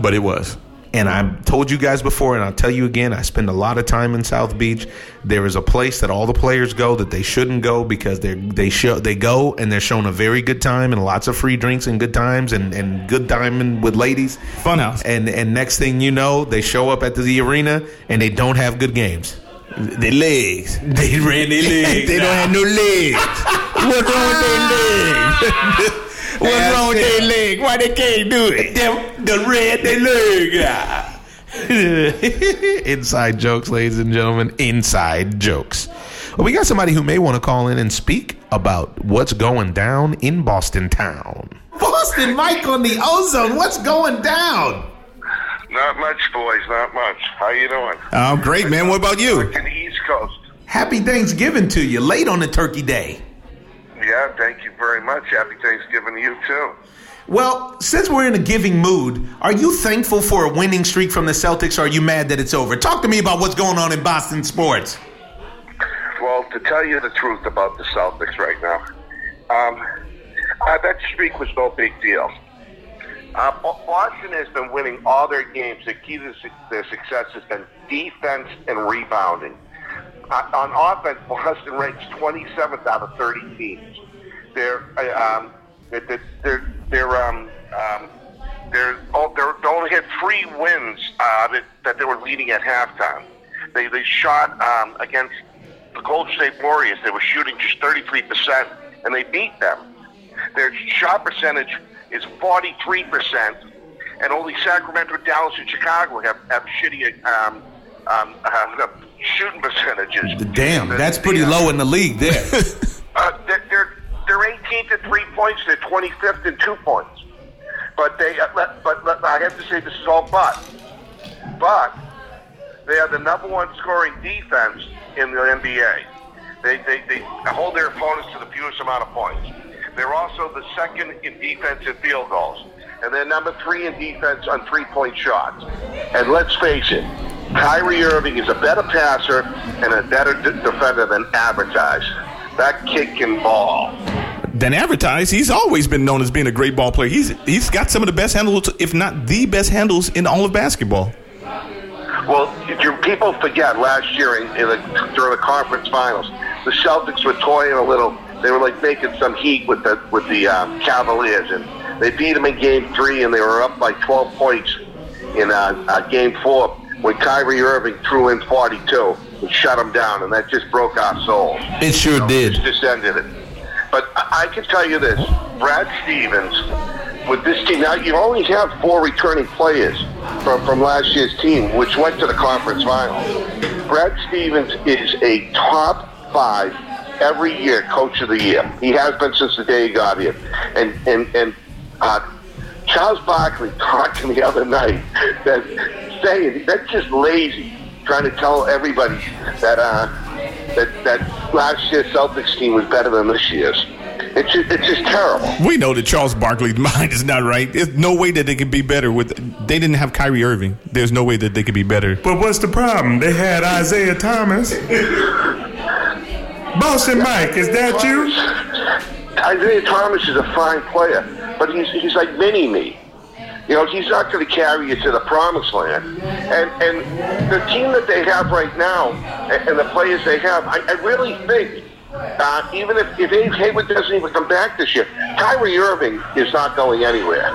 But 0.00 0.14
it 0.14 0.20
was. 0.20 0.56
And 0.94 1.08
I 1.08 1.34
told 1.42 1.70
you 1.70 1.76
guys 1.76 2.02
before, 2.02 2.34
and 2.34 2.42
I'll 2.42 2.52
tell 2.52 2.70
you 2.70 2.86
again. 2.86 3.12
I 3.12 3.20
spend 3.20 3.50
a 3.50 3.52
lot 3.52 3.76
of 3.76 3.84
time 3.84 4.14
in 4.14 4.24
South 4.24 4.56
Beach. 4.56 4.88
There 5.22 5.44
is 5.44 5.54
a 5.54 5.60
place 5.60 6.00
that 6.00 6.10
all 6.10 6.24
the 6.24 6.32
players 6.32 6.72
go 6.72 6.96
that 6.96 7.10
they 7.10 7.22
shouldn't 7.22 7.62
go 7.62 7.84
because 7.84 8.20
they 8.20 8.34
they 8.34 8.70
show 8.70 8.98
they 8.98 9.14
go 9.14 9.54
and 9.54 9.70
they're 9.70 9.80
shown 9.80 10.06
a 10.06 10.12
very 10.12 10.40
good 10.40 10.62
time 10.62 10.92
and 10.92 11.04
lots 11.04 11.28
of 11.28 11.36
free 11.36 11.58
drinks 11.58 11.86
and 11.86 12.00
good 12.00 12.14
times 12.14 12.54
and, 12.54 12.72
and 12.72 13.06
good 13.06 13.28
timing 13.28 13.82
with 13.82 13.96
ladies. 13.96 14.38
Funhouse. 14.62 15.02
And 15.04 15.28
and 15.28 15.52
next 15.52 15.78
thing 15.78 16.00
you 16.00 16.10
know, 16.10 16.46
they 16.46 16.62
show 16.62 16.88
up 16.88 17.02
at 17.02 17.14
the 17.14 17.40
arena 17.40 17.86
and 18.08 18.22
they 18.22 18.30
don't 18.30 18.56
have 18.56 18.78
good 18.78 18.94
games. 18.94 19.38
Their 19.76 20.12
legs. 20.12 20.78
They 20.80 21.20
ran 21.20 21.50
their 21.50 21.62
legs. 21.84 22.08
they 22.08 22.16
don't 22.16 22.34
have 22.34 22.50
no 22.50 22.62
legs. 22.62 23.18
What's 23.74 24.10
wrong 24.10 24.28
with 24.28 24.40
their 24.40 25.90
legs? 25.90 26.04
What's 26.38 26.74
wrong 26.74 26.88
with 26.88 26.98
their 26.98 27.26
leg? 27.26 27.60
Why 27.60 27.76
they 27.76 27.88
can't 27.88 28.30
do 28.30 28.46
it? 28.52 28.74
Them, 28.74 29.24
the 29.24 29.44
red 29.48 29.82
they 29.82 29.98
leg. 29.98 30.64
Ah. 30.66 31.14
Inside 32.86 33.38
jokes, 33.38 33.68
ladies 33.68 33.98
and 33.98 34.12
gentlemen. 34.12 34.54
Inside 34.58 35.40
jokes. 35.40 35.88
Well, 36.36 36.44
we 36.44 36.52
got 36.52 36.66
somebody 36.66 36.92
who 36.92 37.02
may 37.02 37.18
want 37.18 37.34
to 37.34 37.40
call 37.40 37.68
in 37.68 37.78
and 37.78 37.92
speak 37.92 38.38
about 38.52 39.04
what's 39.04 39.32
going 39.32 39.72
down 39.72 40.14
in 40.20 40.42
Boston 40.42 40.88
town. 40.88 41.50
Boston 41.80 42.36
Mike 42.36 42.66
on 42.66 42.82
the 42.82 42.98
ozone. 43.02 43.56
What's 43.56 43.78
going 43.78 44.22
down? 44.22 44.90
Not 45.70 45.98
much, 45.98 46.20
boys. 46.32 46.62
Not 46.68 46.94
much. 46.94 47.18
How 47.38 47.50
you 47.50 47.68
doing? 47.68 47.94
Oh, 48.12 48.36
great, 48.36 48.68
man. 48.68 48.88
What 48.88 48.98
about 48.98 49.18
you? 49.20 49.50
To 49.50 49.58
the 49.58 49.68
East 49.68 49.98
Coast. 50.06 50.34
Happy 50.66 51.00
Thanksgiving 51.00 51.68
to 51.68 51.84
you. 51.84 52.00
Late 52.00 52.28
on 52.28 52.40
the 52.40 52.46
turkey 52.46 52.82
day. 52.82 53.22
Yeah, 54.08 54.34
thank 54.38 54.64
you 54.64 54.72
very 54.78 55.02
much. 55.02 55.24
Happy 55.28 55.54
Thanksgiving 55.62 56.14
to 56.14 56.20
you 56.20 56.34
too. 56.46 56.72
Well, 57.26 57.78
since 57.78 58.08
we're 58.08 58.26
in 58.26 58.34
a 58.34 58.38
giving 58.38 58.78
mood, 58.78 59.28
are 59.42 59.52
you 59.52 59.76
thankful 59.76 60.22
for 60.22 60.46
a 60.46 60.52
winning 60.52 60.82
streak 60.82 61.12
from 61.12 61.26
the 61.26 61.32
Celtics 61.32 61.78
or 61.78 61.82
are 61.82 61.88
you 61.88 62.00
mad 62.00 62.30
that 62.30 62.40
it's 62.40 62.54
over? 62.54 62.74
Talk 62.74 63.02
to 63.02 63.08
me 63.08 63.18
about 63.18 63.38
what's 63.38 63.54
going 63.54 63.76
on 63.76 63.92
in 63.92 64.02
Boston 64.02 64.42
sports. 64.42 64.96
Well, 66.22 66.46
to 66.54 66.60
tell 66.60 66.86
you 66.86 67.00
the 67.00 67.10
truth 67.10 67.44
about 67.44 67.76
the 67.76 67.84
Celtics 67.84 68.38
right 68.38 68.56
now, 68.62 68.78
um, 69.50 69.78
uh, 70.62 70.78
that 70.82 70.96
streak 71.12 71.38
was 71.38 71.50
no 71.54 71.68
big 71.76 71.92
deal. 72.00 72.30
Uh, 73.34 73.52
Boston 73.62 74.32
has 74.32 74.48
been 74.54 74.72
winning 74.72 74.98
all 75.04 75.28
their 75.28 75.44
games. 75.52 75.80
The 75.84 75.92
key 75.92 76.16
to 76.16 76.32
their 76.70 76.84
success 76.84 77.26
has 77.34 77.42
been 77.50 77.66
defense 77.90 78.48
and 78.68 78.88
rebounding. 78.88 79.58
Uh, 80.30 80.42
on 80.52 80.70
offense, 80.74 81.18
Boston 81.28 81.74
ranks 81.74 82.04
27th 82.12 82.86
out 82.86 83.02
of 83.02 83.16
30 83.16 83.56
teams. 83.56 83.96
They're 84.54 84.82
uh, 84.98 85.38
um, 85.38 85.52
they're 85.90 86.74
they're 86.90 87.16
um, 87.24 87.50
um, 87.72 88.08
they're, 88.72 88.98
oh, 89.14 89.32
they're 89.36 89.54
they 89.62 89.68
only 89.68 89.90
had 89.90 90.04
three 90.20 90.44
wins 90.58 91.00
uh, 91.20 91.48
that, 91.48 91.64
that 91.84 91.98
they 91.98 92.04
were 92.04 92.20
leading 92.20 92.50
at 92.50 92.60
halftime. 92.60 93.22
They 93.74 93.88
they 93.88 94.04
shot 94.04 94.60
um, 94.60 94.96
against 95.00 95.34
the 95.94 96.02
Golden 96.02 96.34
State 96.34 96.54
Warriors. 96.62 96.98
They 97.04 97.10
were 97.10 97.20
shooting 97.20 97.56
just 97.58 97.78
33 97.80 98.22
percent, 98.22 98.68
and 99.04 99.14
they 99.14 99.24
beat 99.24 99.58
them. 99.60 99.78
Their 100.54 100.74
shot 100.74 101.24
percentage 101.24 101.74
is 102.10 102.24
43 102.40 103.04
percent, 103.04 103.56
and 104.20 104.32
only 104.32 104.54
Sacramento, 104.64 105.16
Dallas, 105.18 105.54
and 105.58 105.68
Chicago 105.68 106.20
have 106.20 106.36
have 106.50 106.64
shitty 106.82 107.24
um, 107.24 107.62
um, 108.06 108.34
uh, 108.44 108.88
shooting 109.36 109.60
percentages. 109.60 110.34
Damn, 110.52 110.88
The- 110.88 110.96
that's 110.96 111.18
pretty 111.18 111.42
uh, 111.42 111.50
low 111.50 111.68
in 111.70 111.76
the 111.76 111.84
league 111.84 112.18
there. 112.18 112.32
uh, 113.16 113.38
they're, 113.46 113.64
they're 113.70 113.94
they're 114.26 114.38
18th 114.38 114.92
at 114.92 115.00
three 115.04 115.24
points. 115.34 115.62
They're 115.66 115.76
25th 115.76 116.44
in 116.44 116.58
two 116.58 116.76
points. 116.84 117.10
But 117.96 118.18
they, 118.18 118.38
uh, 118.38 118.48
let- 118.54 118.82
but, 118.84 119.04
but 119.04 119.24
I 119.24 119.38
have 119.38 119.56
to 119.56 119.62
say 119.68 119.80
this 119.80 119.94
is 119.94 120.06
all 120.06 120.28
but. 120.30 120.58
But 121.58 121.96
they 122.86 122.98
are 122.98 123.08
the 123.08 123.18
number 123.18 123.48
one 123.48 123.68
scoring 123.78 124.12
defense 124.22 124.82
in 125.16 125.30
the 125.32 125.38
NBA. 125.38 126.02
They, 126.62 126.76
they, 126.78 127.02
they 127.08 127.18
hold 127.46 127.74
their 127.76 127.86
opponents 127.86 128.28
to 128.32 128.38
the 128.38 128.46
fewest 128.46 128.80
amount 128.80 129.02
of 129.02 129.08
points. 129.08 129.48
They're 129.96 130.12
also 130.14 130.52
the 130.54 130.64
second 130.76 131.12
in 131.22 131.38
defense 131.40 131.86
in 131.86 131.94
field 131.96 132.30
goals. 132.30 132.66
And 133.02 133.12
they're 133.14 133.24
number 133.24 133.56
three 133.62 133.86
in 133.86 133.98
defense 133.98 134.46
on 134.48 134.66
three-point 134.66 135.16
shots. 135.16 135.64
And 136.14 136.30
let's 136.30 136.54
face 136.56 136.90
it, 136.90 137.04
Kyrie 137.54 138.02
Irving 138.02 138.38
is 138.38 138.48
a 138.48 138.54
better 138.54 138.82
passer 138.82 139.42
and 139.82 139.92
a 139.92 140.02
better 140.02 140.34
d- 140.34 140.50
defender 140.62 141.06
than 141.06 141.26
advertised. 141.32 142.06
That 142.56 142.84
kid 142.86 143.16
can 143.16 143.36
ball. 143.42 143.96
Than 144.52 144.74
advertised, 144.74 145.30
he's 145.30 145.50
always 145.50 145.86
been 145.86 146.04
known 146.04 146.20
as 146.20 146.30
being 146.30 146.46
a 146.46 146.52
great 146.52 146.74
ball 146.74 146.92
player. 146.92 147.08
He's 147.08 147.30
he's 147.46 147.70
got 147.70 147.90
some 147.90 148.02
of 148.02 148.06
the 148.06 148.12
best 148.12 148.34
handles, 148.34 148.68
if 148.78 148.92
not 148.92 149.26
the 149.26 149.46
best 149.46 149.70
handles 149.70 150.08
in 150.10 150.26
all 150.26 150.44
of 150.44 150.52
basketball. 150.52 151.12
Well, 152.26 152.52
you, 152.82 152.92
people 152.98 153.32
forget 153.34 153.78
last 153.78 154.18
year 154.18 154.42
in, 154.42 154.48
in 154.56 154.68
the, 154.68 155.12
during 155.14 155.30
the 155.30 155.38
conference 155.38 155.88
finals, 155.88 156.28
the 156.66 156.72
Celtics 156.72 157.24
were 157.24 157.34
toying 157.34 157.72
a 157.72 157.82
little. 157.82 158.16
They 158.42 158.50
were 158.50 158.58
like 158.58 158.82
making 158.82 159.14
some 159.18 159.34
heat 159.36 159.66
with 159.66 159.82
the 159.84 160.00
with 160.10 160.28
the 160.28 160.48
uh, 160.48 160.78
Cavaliers, 160.80 161.50
and 161.50 162.02
they 162.02 162.10
beat 162.10 162.34
them 162.34 162.44
in 162.44 162.58
Game 162.58 162.92
Three, 162.94 163.22
and 163.22 163.32
they 163.32 163.40
were 163.40 163.62
up 163.62 163.78
by 163.78 163.92
12 163.92 164.34
points 164.34 164.76
in 165.36 165.50
uh, 165.50 165.84
uh, 165.88 166.08
Game 166.08 166.36
Four 166.42 166.76
when 167.02 167.16
Kyrie 167.16 167.60
Irving 167.60 167.94
threw 168.08 168.28
in 168.28 168.40
42 168.42 169.16
and 169.40 169.50
shut 169.50 169.78
him 169.78 169.92
down, 169.92 170.22
and 170.22 170.32
that 170.32 170.48
just 170.48 170.70
broke 170.70 170.96
our 170.96 171.20
soul. 171.24 171.56
It 171.80 171.94
sure 171.94 172.14
You 172.14 172.18
know, 172.20 172.28
did. 172.28 172.54
It 172.56 172.62
just 172.62 172.82
ended 172.82 173.16
it. 173.16 173.24
But 173.90 174.10
I 174.16 174.48
can 174.52 174.64
tell 174.64 174.88
you 174.88 174.98
this: 174.98 175.18
Brad 175.58 175.88
Stevens 176.02 176.54
with 177.28 177.44
this 177.44 177.66
team. 177.66 177.80
Now 177.80 177.94
you 177.94 178.16
only 178.16 178.42
have 178.44 178.72
four 178.80 179.02
returning 179.02 179.46
players 179.46 179.98
from 180.42 180.64
from 180.66 180.80
last 180.80 181.14
year's 181.14 181.38
team, 181.40 181.74
which 181.76 181.96
went 181.96 182.18
to 182.20 182.26
the 182.26 182.34
conference 182.34 182.84
finals. 182.84 183.26
Brad 183.86 184.18
Stevens 184.28 184.72
is 184.86 185.14
a 185.22 185.50
top 185.52 186.32
five 186.32 186.74
every 187.20 187.58
year 187.62 187.82
coach 187.90 188.20
of 188.20 188.28
the 188.28 188.42
year. 188.42 188.70
He 188.80 188.90
has 188.90 189.18
been 189.18 189.32
since 189.34 189.56
the 189.56 189.64
day 189.64 189.88
he 189.88 189.94
got 189.94 190.20
here, 190.20 190.36
and 190.74 190.94
and 191.06 191.34
and. 191.34 191.54
Uh, 192.00 192.20
Charles 192.86 193.20
Barkley 193.26 193.70
talked 193.78 194.18
to 194.20 194.28
me 194.28 194.34
the 194.34 194.42
other 194.42 194.64
night 194.64 195.02
that 195.44 195.62
saying 196.22 196.66
that's 196.66 196.90
just 196.90 197.10
lazy, 197.10 197.72
trying 198.04 198.24
to 198.24 198.30
tell 198.32 198.66
everybody 198.66 199.18
that 199.60 199.78
uh, 199.78 200.06
that 200.74 201.04
that 201.04 201.54
last 201.54 201.90
year's 201.92 202.06
Celtics 202.06 202.56
team 202.58 202.74
was 202.74 202.86
better 202.86 203.10
than 203.10 203.28
this 203.28 203.50
year's. 203.50 203.86
It's 204.20 204.52
just, 204.52 204.70
it's 204.70 204.86
just 204.86 205.02
terrible. 205.02 205.66
We 205.66 205.76
know 205.76 205.94
that 205.94 206.04
Charles 206.04 206.34
Barkley's 206.34 206.76
mind 206.78 207.12
is 207.12 207.24
not 207.24 207.42
right. 207.42 207.72
There's 207.72 207.96
no 207.96 208.14
way 208.14 208.30
that 208.32 208.46
they 208.46 208.56
could 208.56 208.70
be 208.70 208.82
better 208.82 209.10
with. 209.10 209.36
They 209.66 209.78
didn't 209.78 209.96
have 209.96 210.12
Kyrie 210.12 210.44
Irving. 210.44 210.78
There's 210.92 211.12
no 211.12 211.24
way 211.24 211.36
that 211.38 211.54
they 211.54 211.62
could 211.62 211.74
be 211.74 211.82
better. 211.82 212.16
But 212.16 212.38
what's 212.38 212.58
the 212.58 212.68
problem? 212.68 213.20
They 213.20 213.32
had 213.32 213.64
Isaiah 213.64 214.14
Thomas. 214.14 214.74
Boston 216.80 217.18
Mike, 217.18 217.56
is 217.56 217.68
that 217.70 218.02
you? 218.04 218.32
Isaiah 219.38 219.82
Thomas 219.82 220.22
is 220.28 220.36
a 220.36 220.44
fine 220.54 220.82
player, 220.92 221.56
but 221.58 221.74
he's 221.74 221.88
he's 221.90 222.14
like 222.14 222.36
mini 222.38 222.68
me. 222.68 222.96
You 223.68 223.74
know, 223.74 223.86
he's 223.86 224.08
not 224.08 224.32
going 224.32 224.46
to 224.46 224.50
carry 224.50 224.88
you 224.88 224.96
to 224.96 225.10
the 225.10 225.20
promised 225.20 225.74
land. 225.74 226.22
And 226.22 226.82
and 226.82 227.52
the 227.52 227.64
team 227.66 227.92
that 227.92 228.06
they 228.06 228.24
have 228.24 228.50
right 228.50 228.74
now, 228.78 229.12
and, 229.12 229.68
and 229.68 229.78
the 229.78 229.84
players 229.90 230.24
they 230.24 230.38
have, 230.38 230.64
I, 230.66 230.78
I 230.88 230.92
really 231.02 231.34
think. 231.46 231.84
Uh, 232.10 232.70
even 232.72 232.96
if, 232.96 233.06
if 233.18 233.30
Abe 233.30 233.52
Hayward 233.52 233.86
doesn't 233.86 234.14
even 234.16 234.32
come 234.32 234.48
back 234.48 234.78
this 234.78 234.94
year, 234.94 235.06
Kyrie 235.38 235.76
Irving 235.76 236.22
is 236.36 236.50
not 236.54 236.74
going 236.74 237.04
anywhere. 237.04 237.50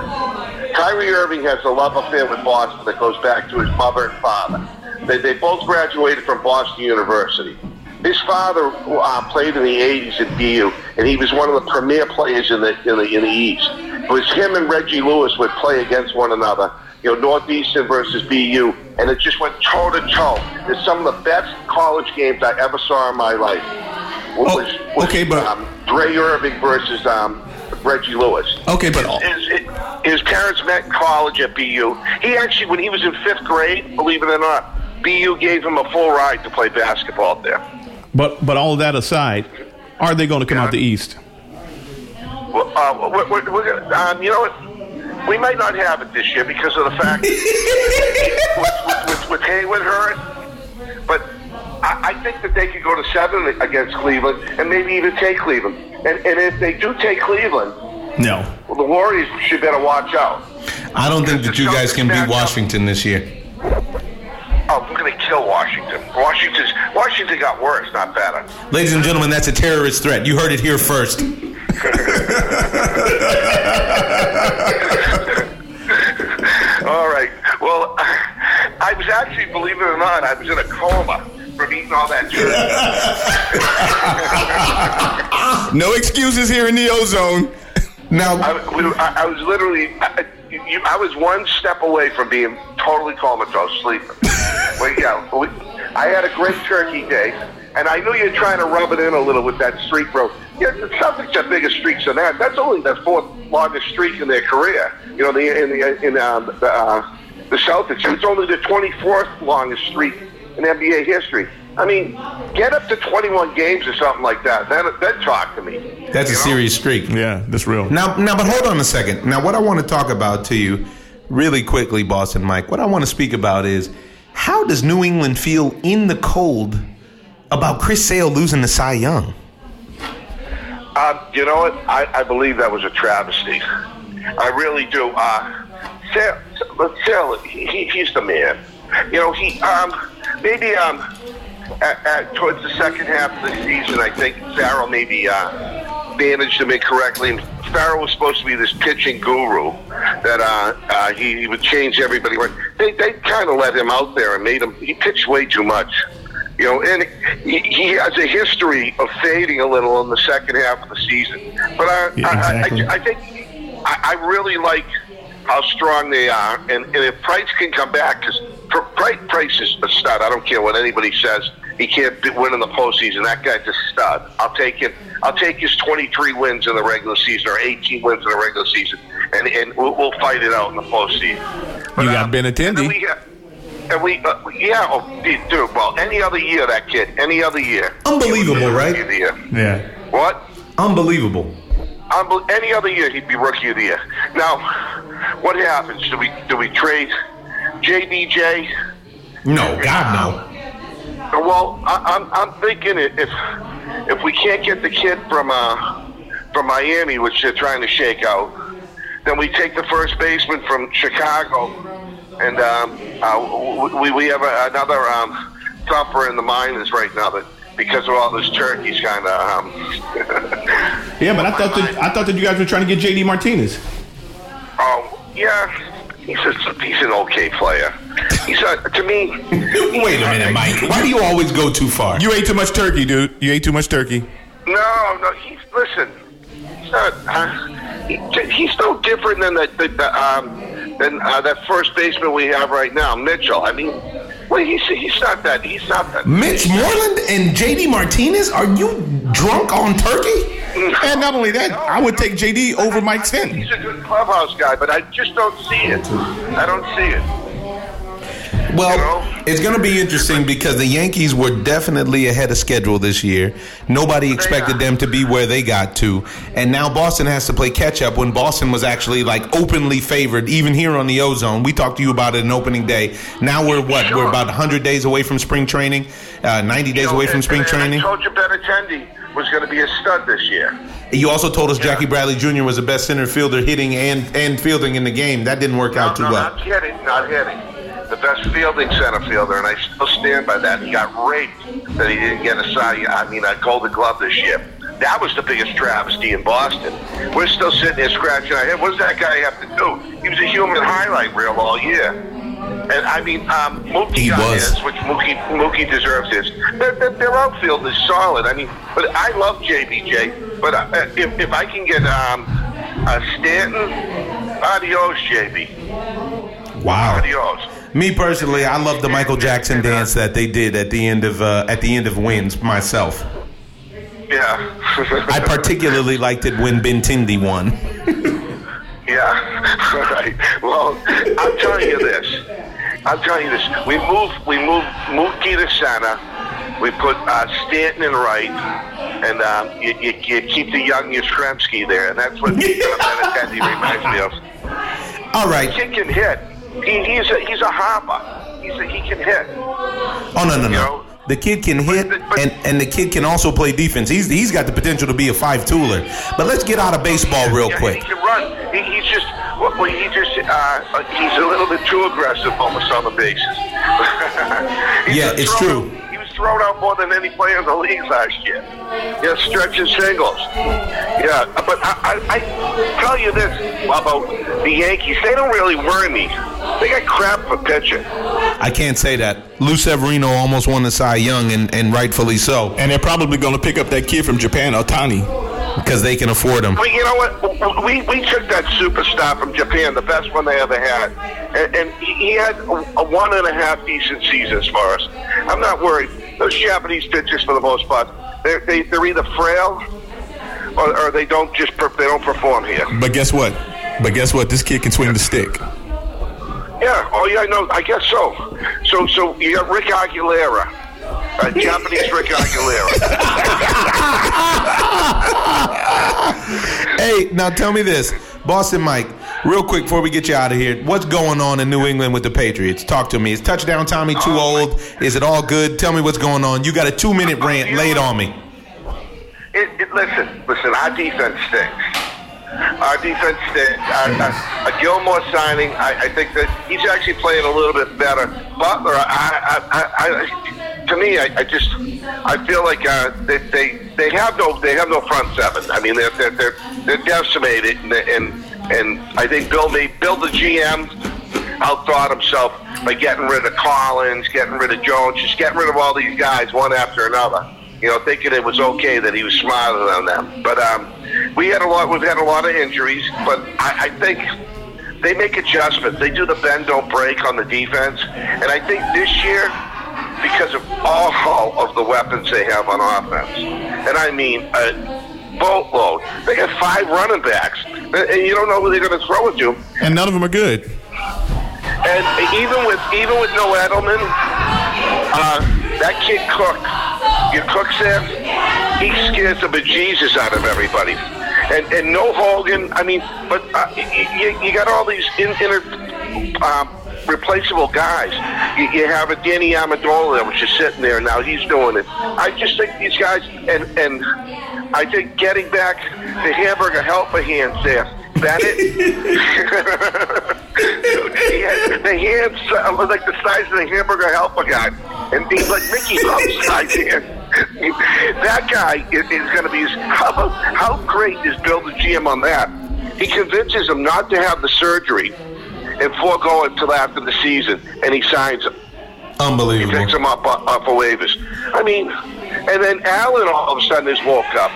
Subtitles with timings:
[0.74, 4.18] Kyrie Irving has a love affair with Boston that goes back to his mother and
[4.20, 4.68] father.
[5.06, 7.58] They, they both graduated from Boston University.
[8.04, 11.70] His father uh, played in the '80s at BU, and he was one of the
[11.70, 13.68] premier players in the in the in the East.
[13.74, 16.70] It was him and Reggie Lewis would play against one another.
[17.02, 20.36] You know, Northeastern versus BU, and it just went toe to toe.
[20.70, 23.62] It's some of the best college games I ever saw in my life.
[24.38, 24.56] Was, Oh,
[24.96, 27.42] was, okay, but- um, Dre Irving versus um,
[27.82, 28.46] Reggie Lewis.
[28.68, 29.60] Okay, but His,
[30.04, 31.94] his parents met in college at BU.
[32.22, 35.76] He actually, when he was in fifth grade, believe it or not, BU gave him
[35.76, 37.60] a full ride to play basketball there.
[38.14, 39.46] But but all of that aside,
[40.00, 41.16] are they going to come out the East?
[42.52, 45.28] Well, uh, we're, we're, we're um, you know what?
[45.28, 47.30] We might not have it this year because of the fact with,
[48.56, 50.16] with, with, with Hayward hurt.
[51.06, 51.22] But
[51.82, 55.38] I, I think that they could go to seven against Cleveland and maybe even take
[55.38, 55.76] Cleveland.
[56.06, 57.72] And, and if they do take Cleveland,
[58.18, 58.44] No.
[58.68, 60.42] well, the Warriors should better watch out.
[60.94, 63.26] I don't think that you guys can beat Celtics Washington this year.
[64.76, 66.02] Oh, we're going to kill Washington.
[66.16, 68.44] Washington's Washington got worse, not better.
[68.72, 70.26] Ladies and gentlemen, that's a terrorist threat.
[70.26, 71.20] You heard it here first.
[76.90, 77.30] All right.
[77.60, 77.94] Well,
[78.80, 81.24] I was actually, believe it or not, I was in a coma
[81.56, 82.50] from eating all that jerky.
[85.78, 87.52] No excuses here in the ozone.
[88.10, 92.28] Now, I, we, I, I was literally, I, you, I was one step away from
[92.28, 94.08] being totally comatose, sleeping.
[94.80, 95.48] Wait, yeah, we,
[95.94, 97.32] I had a great turkey day,
[97.76, 100.30] and I knew you're trying to rub it in a little with that streak, bro.
[100.58, 102.38] Yeah, the Celtics have bigger streaks than that.
[102.38, 104.92] That's only the fourth longest streak in their career.
[105.10, 107.16] You know, the, in the in um, the, uh,
[107.50, 110.14] the Celtics, it's only the 24th longest streak
[110.56, 111.48] in NBA history.
[111.76, 112.12] I mean,
[112.54, 114.68] get up to 21 games or something like that.
[114.68, 116.08] Then, then talk to me.
[116.12, 116.38] that's a know?
[116.38, 117.08] serious streak.
[117.08, 117.90] Yeah, that's real.
[117.90, 119.24] Now, now, but hold on a second.
[119.28, 120.86] Now, what I want to talk about to you,
[121.28, 122.70] really quickly, Boston Mike.
[122.70, 123.90] What I want to speak about is
[124.34, 126.78] how does New England feel in the cold
[127.50, 129.32] about Chris Sale losing to Cy Young?
[130.96, 131.72] Um, you know what?
[131.88, 133.62] I, I believe that was a travesty.
[133.62, 135.10] I really do.
[135.16, 135.64] Uh,
[136.12, 136.40] Sale,
[137.06, 138.58] Sale he, he's the man.
[139.06, 139.94] You know, he um,
[140.42, 140.98] maybe um,
[141.80, 146.60] at, at, towards the second half of the season, I think Farrell maybe uh, managed
[146.60, 147.30] him incorrectly.
[147.30, 147.40] And
[147.72, 152.00] Farrell was supposed to be this pitching guru that uh, uh, he, he would change
[152.00, 152.36] everybody.
[152.78, 154.74] They, they kind of let him out there and made him.
[154.74, 155.92] He pitched way too much.
[156.58, 157.02] You know, and
[157.42, 160.96] he, he has a history of fading a little in the second half of the
[160.96, 161.40] season.
[161.76, 162.68] But I, Yeah, I.
[162.68, 163.18] I, I think
[163.84, 164.86] I, I really like
[165.44, 168.40] how strong they are, and, and if Price can come back, because
[168.96, 170.22] Price, Price is a stud.
[170.22, 171.50] I don't care what anybody says.
[171.78, 173.24] He can't be- win in the postseason.
[173.24, 174.30] That guy's a stud.
[174.38, 174.94] I'll take it.
[175.22, 178.66] I'll take his 23 wins in the regular season or 18 wins in the regular
[178.66, 178.98] season,
[179.32, 181.38] and and we'll, we'll fight it out in the postseason.
[181.98, 182.68] You got um, Benintendi.
[182.68, 183.22] and then we have-
[183.90, 187.60] And we, uh, yeah, oh, dude, dude, well, any other year, that kid, any other
[187.60, 187.92] year.
[188.06, 188.88] Unbelievable, he would be right?
[188.88, 189.38] Rookie of the year.
[189.52, 190.10] Yeah.
[190.10, 190.42] What?
[190.78, 191.54] Unbelievable.
[192.10, 194.00] Unbel- any other year, he'd be rookie of the year.
[194.34, 194.58] Now,
[195.42, 196.08] what happens?
[196.10, 197.08] Do we do we trade
[197.82, 198.68] JBJ?
[199.44, 200.53] No, God, no.
[201.40, 203.28] Well, I, I'm I'm thinking if
[204.08, 206.02] if we can't get the kid from uh
[206.52, 208.52] from Miami, which they're trying to shake out,
[209.24, 211.68] then we take the first baseman from Chicago,
[212.40, 215.52] and um, uh, we we have a, another um,
[215.88, 217.44] thumper in the minors right now that
[217.76, 219.40] because of all this turkeys, kind of.
[219.50, 222.98] Um, Yeah, but I thought that I thought that you guys were trying to get
[223.02, 223.78] JD Martinez.
[224.78, 225.70] oh yeah,
[226.24, 227.92] he's a, he's an okay player.
[228.46, 229.30] He's a, to me.
[229.50, 230.82] Wait a minute, Mike.
[230.88, 232.20] Why do you always go too far?
[232.20, 233.34] You ate too much turkey, dude.
[233.40, 234.20] You ate too much turkey.
[234.66, 235.32] No, no.
[235.44, 236.08] He's listen.
[236.80, 237.12] He's not.
[237.26, 238.16] Uh, he,
[238.50, 240.60] he's no different than the, the, the um,
[240.98, 243.62] than uh, that first baseman we have right now, Mitchell.
[243.64, 243.90] I mean,
[244.54, 245.64] well, he's he's not that.
[245.64, 246.26] He's not that.
[246.26, 248.50] Mitch Moreland and JD Martinez?
[248.50, 250.60] Are you drunk on turkey?
[251.04, 253.56] And not only that, I would take JD over Mike I Stanton.
[253.56, 256.06] He's a good clubhouse guy, but I just don't see it.
[256.56, 257.43] I don't see it.
[258.76, 259.42] Well, You know?
[259.46, 263.54] it's going to be interesting because the Yankees were definitely ahead of schedule this year.
[263.88, 266.24] Nobody expected them to be where they got to.
[266.54, 270.48] And now Boston has to play catch up when Boston was actually like openly favored,
[270.48, 271.62] even here on the ozone.
[271.62, 273.16] We talked to you about it in opening day.
[273.40, 274.12] Now we're what?
[274.14, 276.06] We're about 100 days away from spring training,
[276.42, 278.00] uh, 90 days You know, away from spring training.
[278.00, 280.78] I told you Benintendi was going to be a stud this year.
[281.12, 282.62] You also told us Jackie Bradley Jr.
[282.62, 285.44] was the best center fielder hitting and, and fielding in the game.
[285.44, 286.56] That didn't work out too no, well.
[286.56, 287.73] not hitting, not hitting.
[288.08, 290.82] The best fielding center fielder, and I still stand by that.
[290.82, 294.36] He got raped that he didn't get a Cy, I mean, a Golden Glove this
[294.36, 294.58] year.
[295.00, 296.92] That was the biggest travesty in Boston.
[297.34, 298.80] We're still sitting there scratching our head.
[298.80, 300.18] What does that guy have to do?
[300.20, 302.10] He was a human highlight reel all year.
[302.12, 304.68] And I mean, um, Mookie He got was.
[304.68, 306.50] his, which Mookie, Mookie deserves his.
[306.78, 308.46] Their, their, their outfield is solid.
[308.46, 310.60] I mean, but I love JBJ.
[310.60, 312.44] But uh, if, if I can get um,
[313.06, 313.90] uh, Stanton,
[314.62, 316.82] adios, JB.
[316.82, 317.16] Wow.
[317.18, 317.73] Adios.
[317.94, 321.40] Me personally, I love the Michael Jackson dance that they did at the end of
[321.40, 322.60] uh, at the end of wins.
[322.60, 323.24] Myself,
[324.28, 324.72] Yeah.
[325.30, 327.70] I particularly liked it when Bentindi won.
[329.06, 329.94] yeah.
[330.10, 330.34] right.
[330.60, 332.26] Well, I'm telling you this.
[333.06, 333.86] I'm telling you this.
[333.86, 334.32] We move.
[334.44, 334.82] We move
[335.14, 336.18] Mookie to center.
[336.80, 341.86] We put uh, Stanton in right, and um, you, you, you keep the young Yastrzemski
[341.86, 344.32] there, and that's what Benintendi reminds me of.
[345.34, 345.70] All right.
[345.70, 346.40] Kid can hit.
[346.82, 348.20] He, he's a he's a hopper.
[348.62, 349.46] He's a, he can hit.
[349.56, 350.68] Oh no no no.
[350.68, 351.04] know?
[351.26, 354.08] The kid can hit, but- but- and, and the kid can also play defense.
[354.10, 356.04] He's he's got the potential to be a five tooler.
[356.36, 357.96] But let's get out of baseball real Yeah, quick.
[357.96, 358.74] He can run.
[358.74, 359.26] He, he's just
[359.58, 363.56] well, he just uh, he's a little bit too aggressive almost on the bases.
[365.14, 366.00] Yeah, it's thrown- true.
[366.34, 368.62] He thrown out more than any player in the league last year.
[369.22, 370.36] Yeah, stretching singles.
[370.54, 374.26] Yeah, but I, I, I tell you this about
[374.62, 375.16] the Yankees.
[375.22, 376.26] They don't really worry me.
[376.80, 378.04] They got crap for pitching.
[378.04, 379.60] I can't say that.
[379.60, 383.54] Lou Severino almost won the Cy Young, and, and rightfully so, And they're probably going
[383.54, 385.20] to pick up that kid from Japan, Ohtani.
[385.76, 386.74] because they can afford him.
[386.74, 387.84] Well, you know what?
[387.84, 391.12] We we took that superstar from Japan, the best one they ever had,
[391.56, 395.08] and, and he he had a, a one and a half decent seasons for us.
[395.48, 396.10] I'm not worried.
[396.38, 398.08] Those Japanese pitchers, for the most part,
[398.42, 399.82] they're they, they're either frail
[400.76, 402.86] or, or they don't just per, they don't perform here.
[403.00, 403.52] But guess what?
[404.02, 404.50] But guess what?
[404.50, 405.58] This kid can swing the stick.
[405.60, 407.08] Yeah.
[407.12, 407.40] Oh yeah.
[407.40, 407.68] I know.
[407.70, 408.58] I guess so.
[408.84, 410.66] So so you got Rick Aguilera,
[411.38, 412.90] uh, Japanese Rick Aguilera.
[416.98, 418.12] Hey, now tell me this,
[418.46, 419.08] Boston Mike,
[419.44, 420.82] real quick before we get you out of here.
[420.84, 422.84] What's going on in New England with the Patriots?
[422.84, 423.32] Talk to me.
[423.32, 424.80] Is touchdown Tommy too Oh, old?
[425.00, 425.78] Is it all good?
[425.78, 426.64] Tell me what's going on.
[426.64, 427.72] You got a two minute rant.
[427.72, 428.34] Lay it on me.
[429.52, 430.74] It, it, listen, listen.
[430.74, 431.84] Our defense stinks.
[432.80, 433.80] Our defense stinks.
[433.80, 438.26] Uh, a Gilmore signing, I, I think that he's actually playing a little bit better.
[438.58, 441.70] Butler, I, I, to me, I, I just,
[442.04, 445.70] I feel like uh, they, they, they have no, they have no front seven.
[445.70, 450.16] I mean, they're, they're, they're, they're decimated, and, and, and I think Bill, may, Bill
[450.16, 450.88] the GM,
[451.58, 452.52] outthought himself
[452.84, 456.18] by getting rid of Collins, getting rid of Jones, just getting rid of all these
[456.18, 457.48] guys one after another.
[457.80, 460.42] You know, thinking it was okay that he was smarter than them.
[460.42, 460.90] But um,
[461.36, 461.90] we had a lot.
[461.90, 464.20] We've had a lot of injuries, but I, I think
[465.02, 466.00] they make adjustments.
[466.00, 469.48] They do the bend don't break on the defense, and I think this year,
[470.22, 476.02] because of all of the weapons they have on offense, and I mean a boatload,
[476.26, 479.28] they got five running backs, and and you don't know who they're going to throw
[479.28, 479.56] it you.
[479.80, 480.70] And none of them are good.
[481.86, 485.40] And even with even with no Edelman, uh,
[485.80, 486.56] that kid Cook,
[487.34, 488.00] your Cook's there,
[488.80, 490.92] he scares the bejesus out of everybody.
[491.52, 492.72] And and no Hogan.
[492.72, 495.60] I mean, but uh, you, you got all these in, inter,
[496.42, 496.68] um,
[497.06, 498.12] replaceable guys.
[498.58, 501.20] You, you have a Danny Amendola, which is sitting there now.
[501.20, 501.86] He's doing it.
[501.88, 504.02] I just think these guys and and
[504.74, 505.76] I think getting back
[506.24, 507.84] the hamburger helper hands there.
[508.20, 509.14] Bennett, he
[511.40, 514.68] had, the hands uh, like the size of the hamburger helper guy,
[515.12, 517.04] and he's like Mickey Mouse size hand.
[518.22, 519.62] that guy is, is going to be.
[519.80, 522.50] How, how great is Bill the GM on that?
[522.98, 527.94] He convinces him not to have the surgery and forego until after the season, and
[527.94, 528.54] he signs him.
[529.20, 529.78] Unbelievable.
[529.78, 531.16] He Picks him up uh, off of waivers.
[531.54, 531.86] I mean,
[532.48, 534.50] and then Allen all of a sudden is woke up.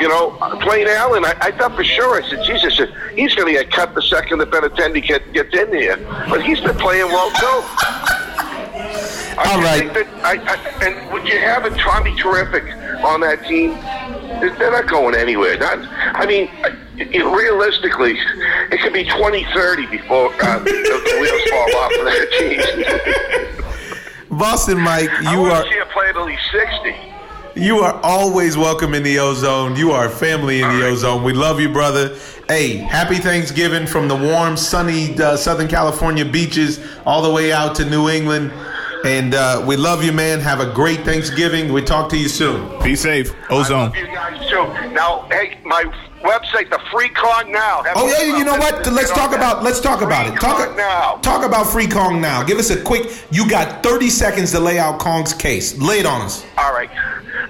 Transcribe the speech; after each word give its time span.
You 0.00 0.08
know, 0.08 0.32
Dwayne 0.60 0.86
Allen, 0.94 1.24
I, 1.24 1.34
I 1.40 1.50
thought 1.52 1.74
for 1.74 1.84
sure, 1.84 2.22
I 2.22 2.28
said, 2.28 2.44
Jesus, 2.44 2.78
he's 3.14 3.34
going 3.34 3.54
to 3.54 3.62
get 3.62 3.72
cut 3.72 3.94
the 3.94 4.02
second 4.02 4.38
the 4.38 4.46
Benintendi 4.46 5.06
get, 5.06 5.32
gets 5.32 5.54
in 5.56 5.72
here. 5.72 5.96
But 6.28 6.44
he's 6.44 6.60
been 6.60 6.76
playing 6.76 7.06
well, 7.06 7.30
too. 7.30 7.62
I 9.38 9.52
All 9.52 9.60
right. 9.60 9.80
think 9.80 9.94
that 9.94 10.24
I, 10.24 10.36
I, 10.36 10.86
and 10.86 11.12
would 11.12 11.26
you 11.26 11.38
have 11.38 11.64
a 11.64 11.70
Tommy 11.76 12.14
Terrific 12.16 12.64
on 13.04 13.20
that 13.20 13.44
team? 13.46 13.70
They're 14.58 14.70
not 14.70 14.86
going 14.86 15.14
anywhere. 15.14 15.58
Not, 15.58 15.78
I 15.80 16.26
mean, 16.26 16.50
it, 16.98 17.24
realistically, 17.24 18.18
it 18.70 18.80
could 18.80 18.92
be 18.92 19.04
2030 19.04 19.86
before 19.86 20.32
uh, 20.42 20.58
the, 20.58 20.64
the 20.64 21.18
wheels 21.20 21.42
fall 21.50 21.76
off 21.76 21.92
of 21.98 22.04
that 22.04 22.28
team. 22.38 23.62
Boston 24.38 24.78
Mike, 24.80 25.10
I 25.10 25.32
you 25.32 25.40
want 25.40 25.52
are 25.54 25.62
to 25.62 25.68
see 25.68 25.76
him 25.76 25.86
play 25.92 26.08
until 26.08 26.26
he's 26.26 26.38
60. 26.52 26.94
you 27.60 27.78
are 27.78 27.98
always 28.02 28.56
welcome 28.56 28.92
in 28.94 29.02
the 29.02 29.18
ozone. 29.18 29.76
You 29.76 29.92
are 29.92 30.08
family 30.08 30.60
in 30.60 30.68
the 30.68 30.86
ozone. 30.86 31.22
We 31.24 31.32
love 31.32 31.60
you, 31.60 31.70
brother. 31.72 32.16
Hey, 32.48 32.76
happy 32.76 33.16
Thanksgiving 33.16 33.86
from 33.86 34.08
the 34.08 34.16
warm, 34.16 34.56
sunny 34.56 35.18
uh, 35.18 35.36
Southern 35.36 35.68
California 35.68 36.24
beaches 36.24 36.80
all 37.06 37.22
the 37.22 37.32
way 37.32 37.52
out 37.52 37.74
to 37.76 37.84
New 37.88 38.08
England. 38.08 38.52
And 39.04 39.34
uh, 39.34 39.64
we 39.66 39.76
love 39.76 40.02
you, 40.04 40.12
man. 40.12 40.40
Have 40.40 40.60
a 40.60 40.72
great 40.72 41.00
Thanksgiving. 41.00 41.72
We 41.72 41.82
talk 41.82 42.10
to 42.10 42.16
you 42.18 42.28
soon. 42.28 42.82
Be 42.82 42.96
safe. 42.96 43.32
I 43.50 43.54
Ozone. 43.54 43.78
love 43.86 43.96
you 43.96 44.06
guys 44.06 44.48
too. 44.50 44.64
Now, 44.92 45.26
hey, 45.30 45.58
my 45.64 45.84
website, 46.22 46.70
the 46.70 46.80
Free 46.90 47.08
Kong 47.10 47.50
Now. 47.52 47.82
Have 47.82 47.96
Oh 47.96 48.06
yeah, 48.06 48.36
you 48.36 48.44
know 48.44 48.56
what? 48.56 48.86
Let's 48.86 49.10
talk 49.10 49.34
about 49.34 49.62
let's 49.62 49.80
talk 49.80 50.02
about 50.02 50.26
it. 50.32 50.38
Talk 50.40 50.58
Free 50.58 50.66
Kong 50.66 50.76
Now. 50.76 51.16
talk 51.22 51.44
about 51.44 51.64
Free 51.64 51.86
Kong 51.86 52.20
now. 52.20 52.42
Give 52.42 52.58
us 52.58 52.70
a 52.70 52.82
quick. 52.82 53.24
You 53.30 53.48
got 53.48 53.82
30 53.82 54.10
seconds 54.10 54.52
to 54.52 54.60
lay 54.60 54.78
out 54.78 54.98
Kong's 54.98 55.32
case. 55.32 55.76
Lay 55.78 56.00
it 56.00 56.06
on 56.06 56.22
us. 56.22 56.44
All 56.58 56.72
right. 56.72 56.90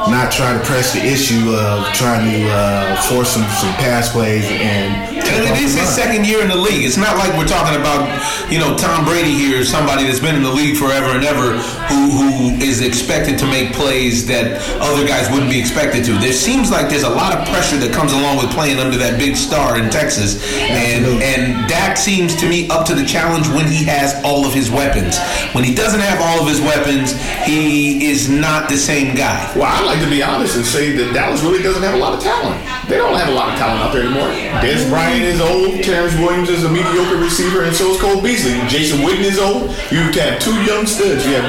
not 0.09 0.31
try 0.31 0.53
to 0.53 0.59
press 0.65 0.93
the 0.93 0.99
issue 0.99 1.55
of 1.55 1.85
trying 1.93 2.29
to 2.29 2.49
uh, 2.49 3.01
force 3.03 3.29
some 3.29 3.43
some 3.43 3.73
pass 3.75 4.11
plays 4.11 4.45
and 4.49 5.12
And 5.29 5.45
it 5.45 5.57
is 5.61 5.75
his 5.75 5.89
second 5.89 6.25
year 6.25 6.41
in 6.41 6.49
the 6.49 6.55
league. 6.55 6.83
It's 6.85 6.97
not 6.97 7.17
like 7.17 7.31
we're 7.37 7.47
talking 7.47 7.79
about, 7.79 8.07
you 8.51 8.59
know, 8.59 8.75
Tom 8.75 9.05
Brady 9.05 9.31
here, 9.31 9.63
somebody 9.63 10.03
that's 10.03 10.19
been 10.19 10.35
in 10.35 10.43
the 10.43 10.51
league 10.51 10.77
forever 10.77 11.15
and 11.15 11.23
ever, 11.23 11.57
who 11.89 12.03
who 12.13 12.49
is 12.61 12.81
expected 12.81 13.37
to 13.39 13.45
make 13.47 13.73
plays 13.73 14.25
that 14.27 14.59
other 14.81 15.07
guys 15.07 15.29
wouldn't 15.31 15.49
be 15.49 15.59
expected 15.59 16.03
to. 16.05 16.13
There 16.19 16.33
seems 16.33 16.71
like 16.71 16.89
there's 16.89 17.03
a 17.03 17.09
lot 17.09 17.35
of 17.35 17.47
pressure 17.47 17.77
that 17.77 17.93
comes 17.93 18.13
along 18.13 18.37
with 18.37 18.51
playing 18.51 18.79
under 18.79 18.97
that 18.97 19.19
big 19.19 19.35
star 19.35 19.77
in 19.77 19.89
Texas, 19.89 20.41
and 20.59 21.05
and 21.21 21.67
Dak 21.69 21.97
seems 21.97 22.35
to 22.37 22.49
me 22.49 22.67
up 22.69 22.85
to 22.87 22.95
the 22.95 23.05
challenge 23.05 23.47
when 23.49 23.67
he 23.67 23.83
has 23.85 24.19
all 24.23 24.45
of 24.45 24.53
his 24.53 24.69
weapons. 24.69 25.17
When 25.53 25.63
he 25.63 25.73
doesn't 25.73 26.01
have 26.01 26.19
all 26.21 26.41
of 26.41 26.47
his 26.47 26.61
weapons, 26.61 27.13
he 27.45 28.09
is 28.09 28.29
not 28.29 28.69
the 28.69 28.77
same 28.77 29.15
guy. 29.15 29.51
Well, 29.55 29.69
I'd 29.69 29.85
like 29.85 30.01
to 30.03 30.09
be 30.09 30.23
honest 30.23 30.55
and 30.55 30.65
say 30.65 30.91
that 30.93 31.13
Dallas 31.13 31.41
really 31.41 31.61
doesn't 31.61 31.83
have 31.83 31.93
a 31.93 32.01
lot 32.01 32.13
of 32.13 32.21
talent. 32.23 32.57
They 32.89 32.97
don't 32.97 33.15
have 33.15 33.29
a 33.29 33.35
lot 33.35 33.53
of 33.53 33.59
talent 33.59 33.81
out 33.81 33.93
there 33.93 34.03
anymore. 34.03 34.27
Dez 34.59 34.89
Bryant 34.89 35.12
is 35.21 35.39
old. 35.41 35.83
Terrance 35.83 36.17
Williams 36.17 36.49
is 36.49 36.63
a 36.63 36.71
mediocre 36.71 37.17
receiver, 37.21 37.63
and 37.63 37.75
so 37.75 37.93
is 37.93 38.01
Cole 38.01 38.21
Beasley. 38.21 38.57
Jason 38.65 39.05
Witten 39.05 39.21
is 39.21 39.37
old. 39.37 39.69
You 39.93 40.09
have 40.17 40.41
two 40.41 40.55
young 40.65 40.87
studs. 40.89 41.25
You 41.27 41.37
have 41.37 41.45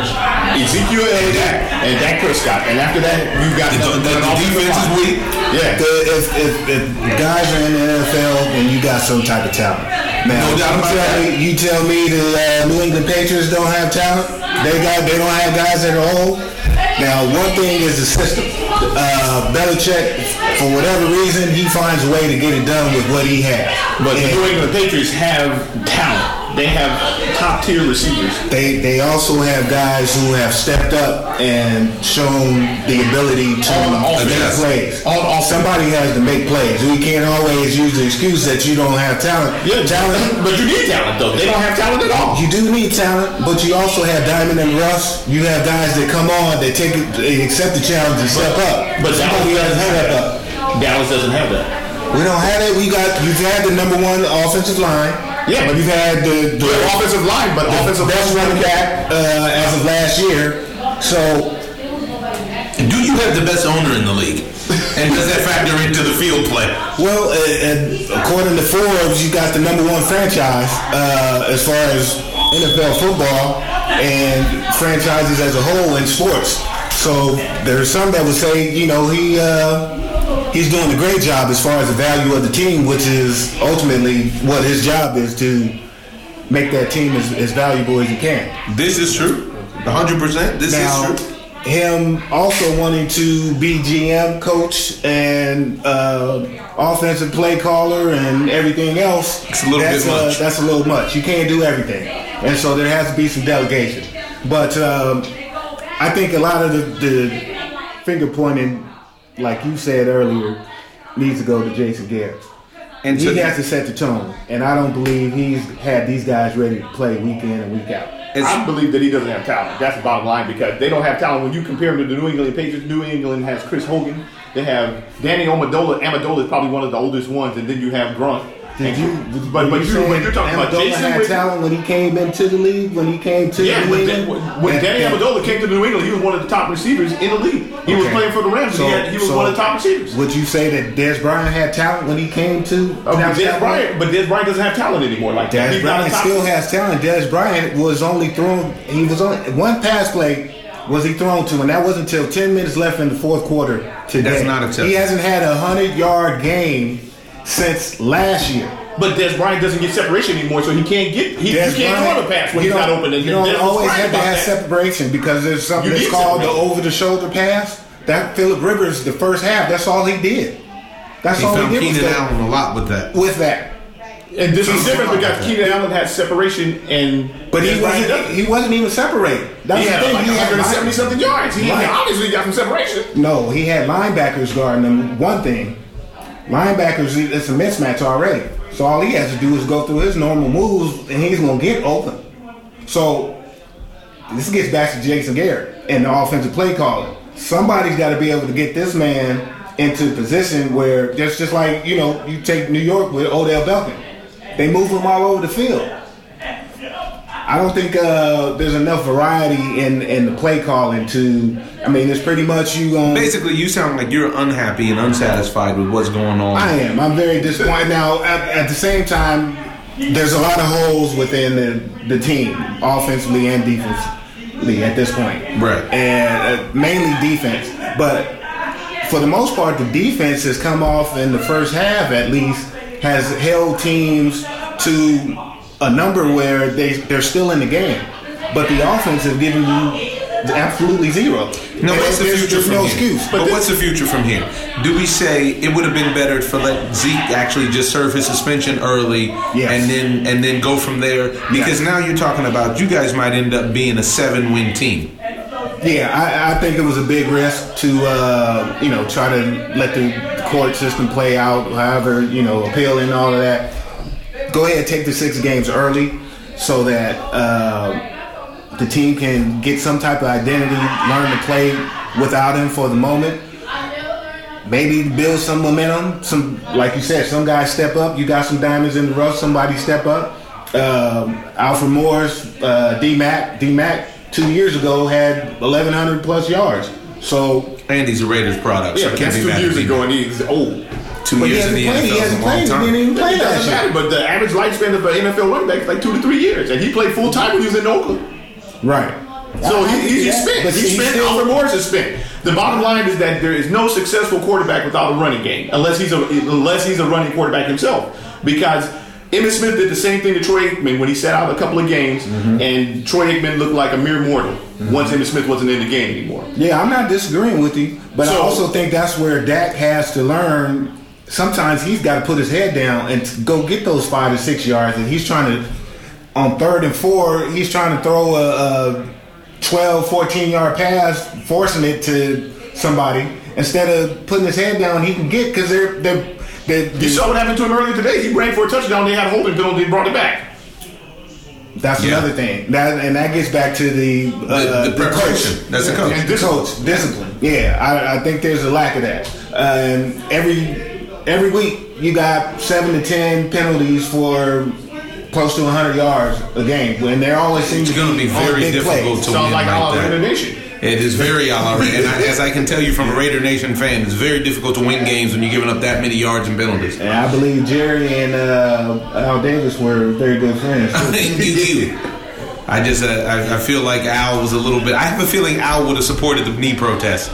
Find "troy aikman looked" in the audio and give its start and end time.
313.06-313.72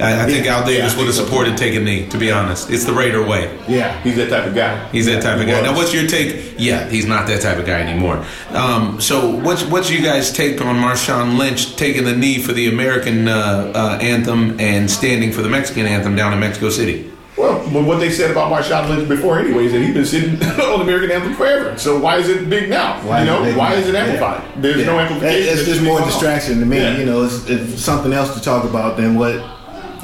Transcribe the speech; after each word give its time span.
I, 0.00 0.24
I 0.24 0.26
think 0.26 0.46
Al 0.46 0.66
Davis 0.66 0.94
I 0.94 0.98
would 0.98 1.06
have 1.06 1.14
think 1.14 1.14
so, 1.14 1.24
supported 1.24 1.56
taking 1.56 1.82
a 1.82 1.84
knee. 1.84 2.08
To 2.08 2.18
be 2.18 2.30
honest, 2.30 2.70
it's 2.70 2.84
the 2.84 2.92
Raider 2.92 3.24
way. 3.24 3.56
yeah. 3.68 4.00
He's 4.02 4.16
that 4.16 4.28
type 4.30 4.46
of 4.46 4.54
guy. 4.54 4.88
He's 4.90 5.06
that 5.06 5.22
type 5.22 5.40
of 5.40 5.46
guy. 5.46 5.60
was. 5.60 5.70
Now, 5.70 5.76
what's 5.76 5.94
your 5.94 6.06
take? 6.06 6.54
Yeah, 6.58 6.88
he's 6.88 7.06
not 7.06 7.26
that 7.28 7.40
type 7.42 7.58
of 7.58 7.66
guy 7.66 7.80
anymore. 7.80 8.24
Um, 8.50 9.00
so, 9.00 9.30
what's 9.36 9.64
what's 9.64 9.90
you 9.90 10.02
guys' 10.02 10.32
take 10.32 10.60
on 10.60 10.76
Marshawn 10.76 11.38
Lynch 11.38 11.76
taking 11.76 12.04
the 12.04 12.16
knee 12.16 12.38
for 12.38 12.52
the 12.52 12.68
American 12.68 13.28
uh, 13.28 13.72
uh, 13.74 13.98
anthem 14.00 14.58
and 14.60 14.90
standing 14.90 15.32
for 15.32 15.42
the 15.42 15.48
Mexican 15.48 15.86
anthem 15.86 16.16
down 16.16 16.32
in 16.32 16.40
Mexico 16.40 16.70
City? 16.70 17.10
Well, 17.36 17.58
well, 17.72 17.82
what 17.82 17.98
they 17.98 18.10
said 18.10 18.30
about 18.30 18.52
Marshawn 18.52 18.88
Lynch 18.88 19.08
before, 19.08 19.40
anyways, 19.40 19.72
that 19.72 19.80
he's 19.82 19.92
been 19.92 20.04
sitting 20.06 20.30
on 20.42 20.78
the 20.78 20.82
American 20.84 21.10
anthem 21.10 21.34
forever. 21.34 21.76
So 21.76 21.98
why 21.98 22.18
is 22.18 22.28
it 22.28 22.48
big 22.48 22.70
now? 22.70 23.04
Why 23.06 23.20
you 23.20 23.26
know, 23.26 23.42
big 23.42 23.56
why 23.56 23.70
now? 23.70 23.74
is 23.76 23.88
it 23.88 23.94
Yeah. 23.94 24.00
amplified? 24.04 24.62
There's 24.62 24.76
Yeah. 24.78 24.86
no 24.86 24.98
amplification. 25.00 25.42
It's 25.42 25.48
It's 25.52 25.60
just 25.62 25.70
just 25.72 25.82
more 25.82 25.98
going 25.98 26.04
on. 26.04 26.08
distraction 26.10 26.60
to 26.60 26.66
me. 26.66 26.78
Yeah. 26.78 26.96
You 26.96 27.06
know, 27.06 27.24
it's, 27.24 27.48
it's 27.50 27.82
something 27.82 28.12
else 28.12 28.34
to 28.34 28.40
talk 28.40 28.62
about 28.64 28.96
than 28.96 29.16
what 29.18 29.42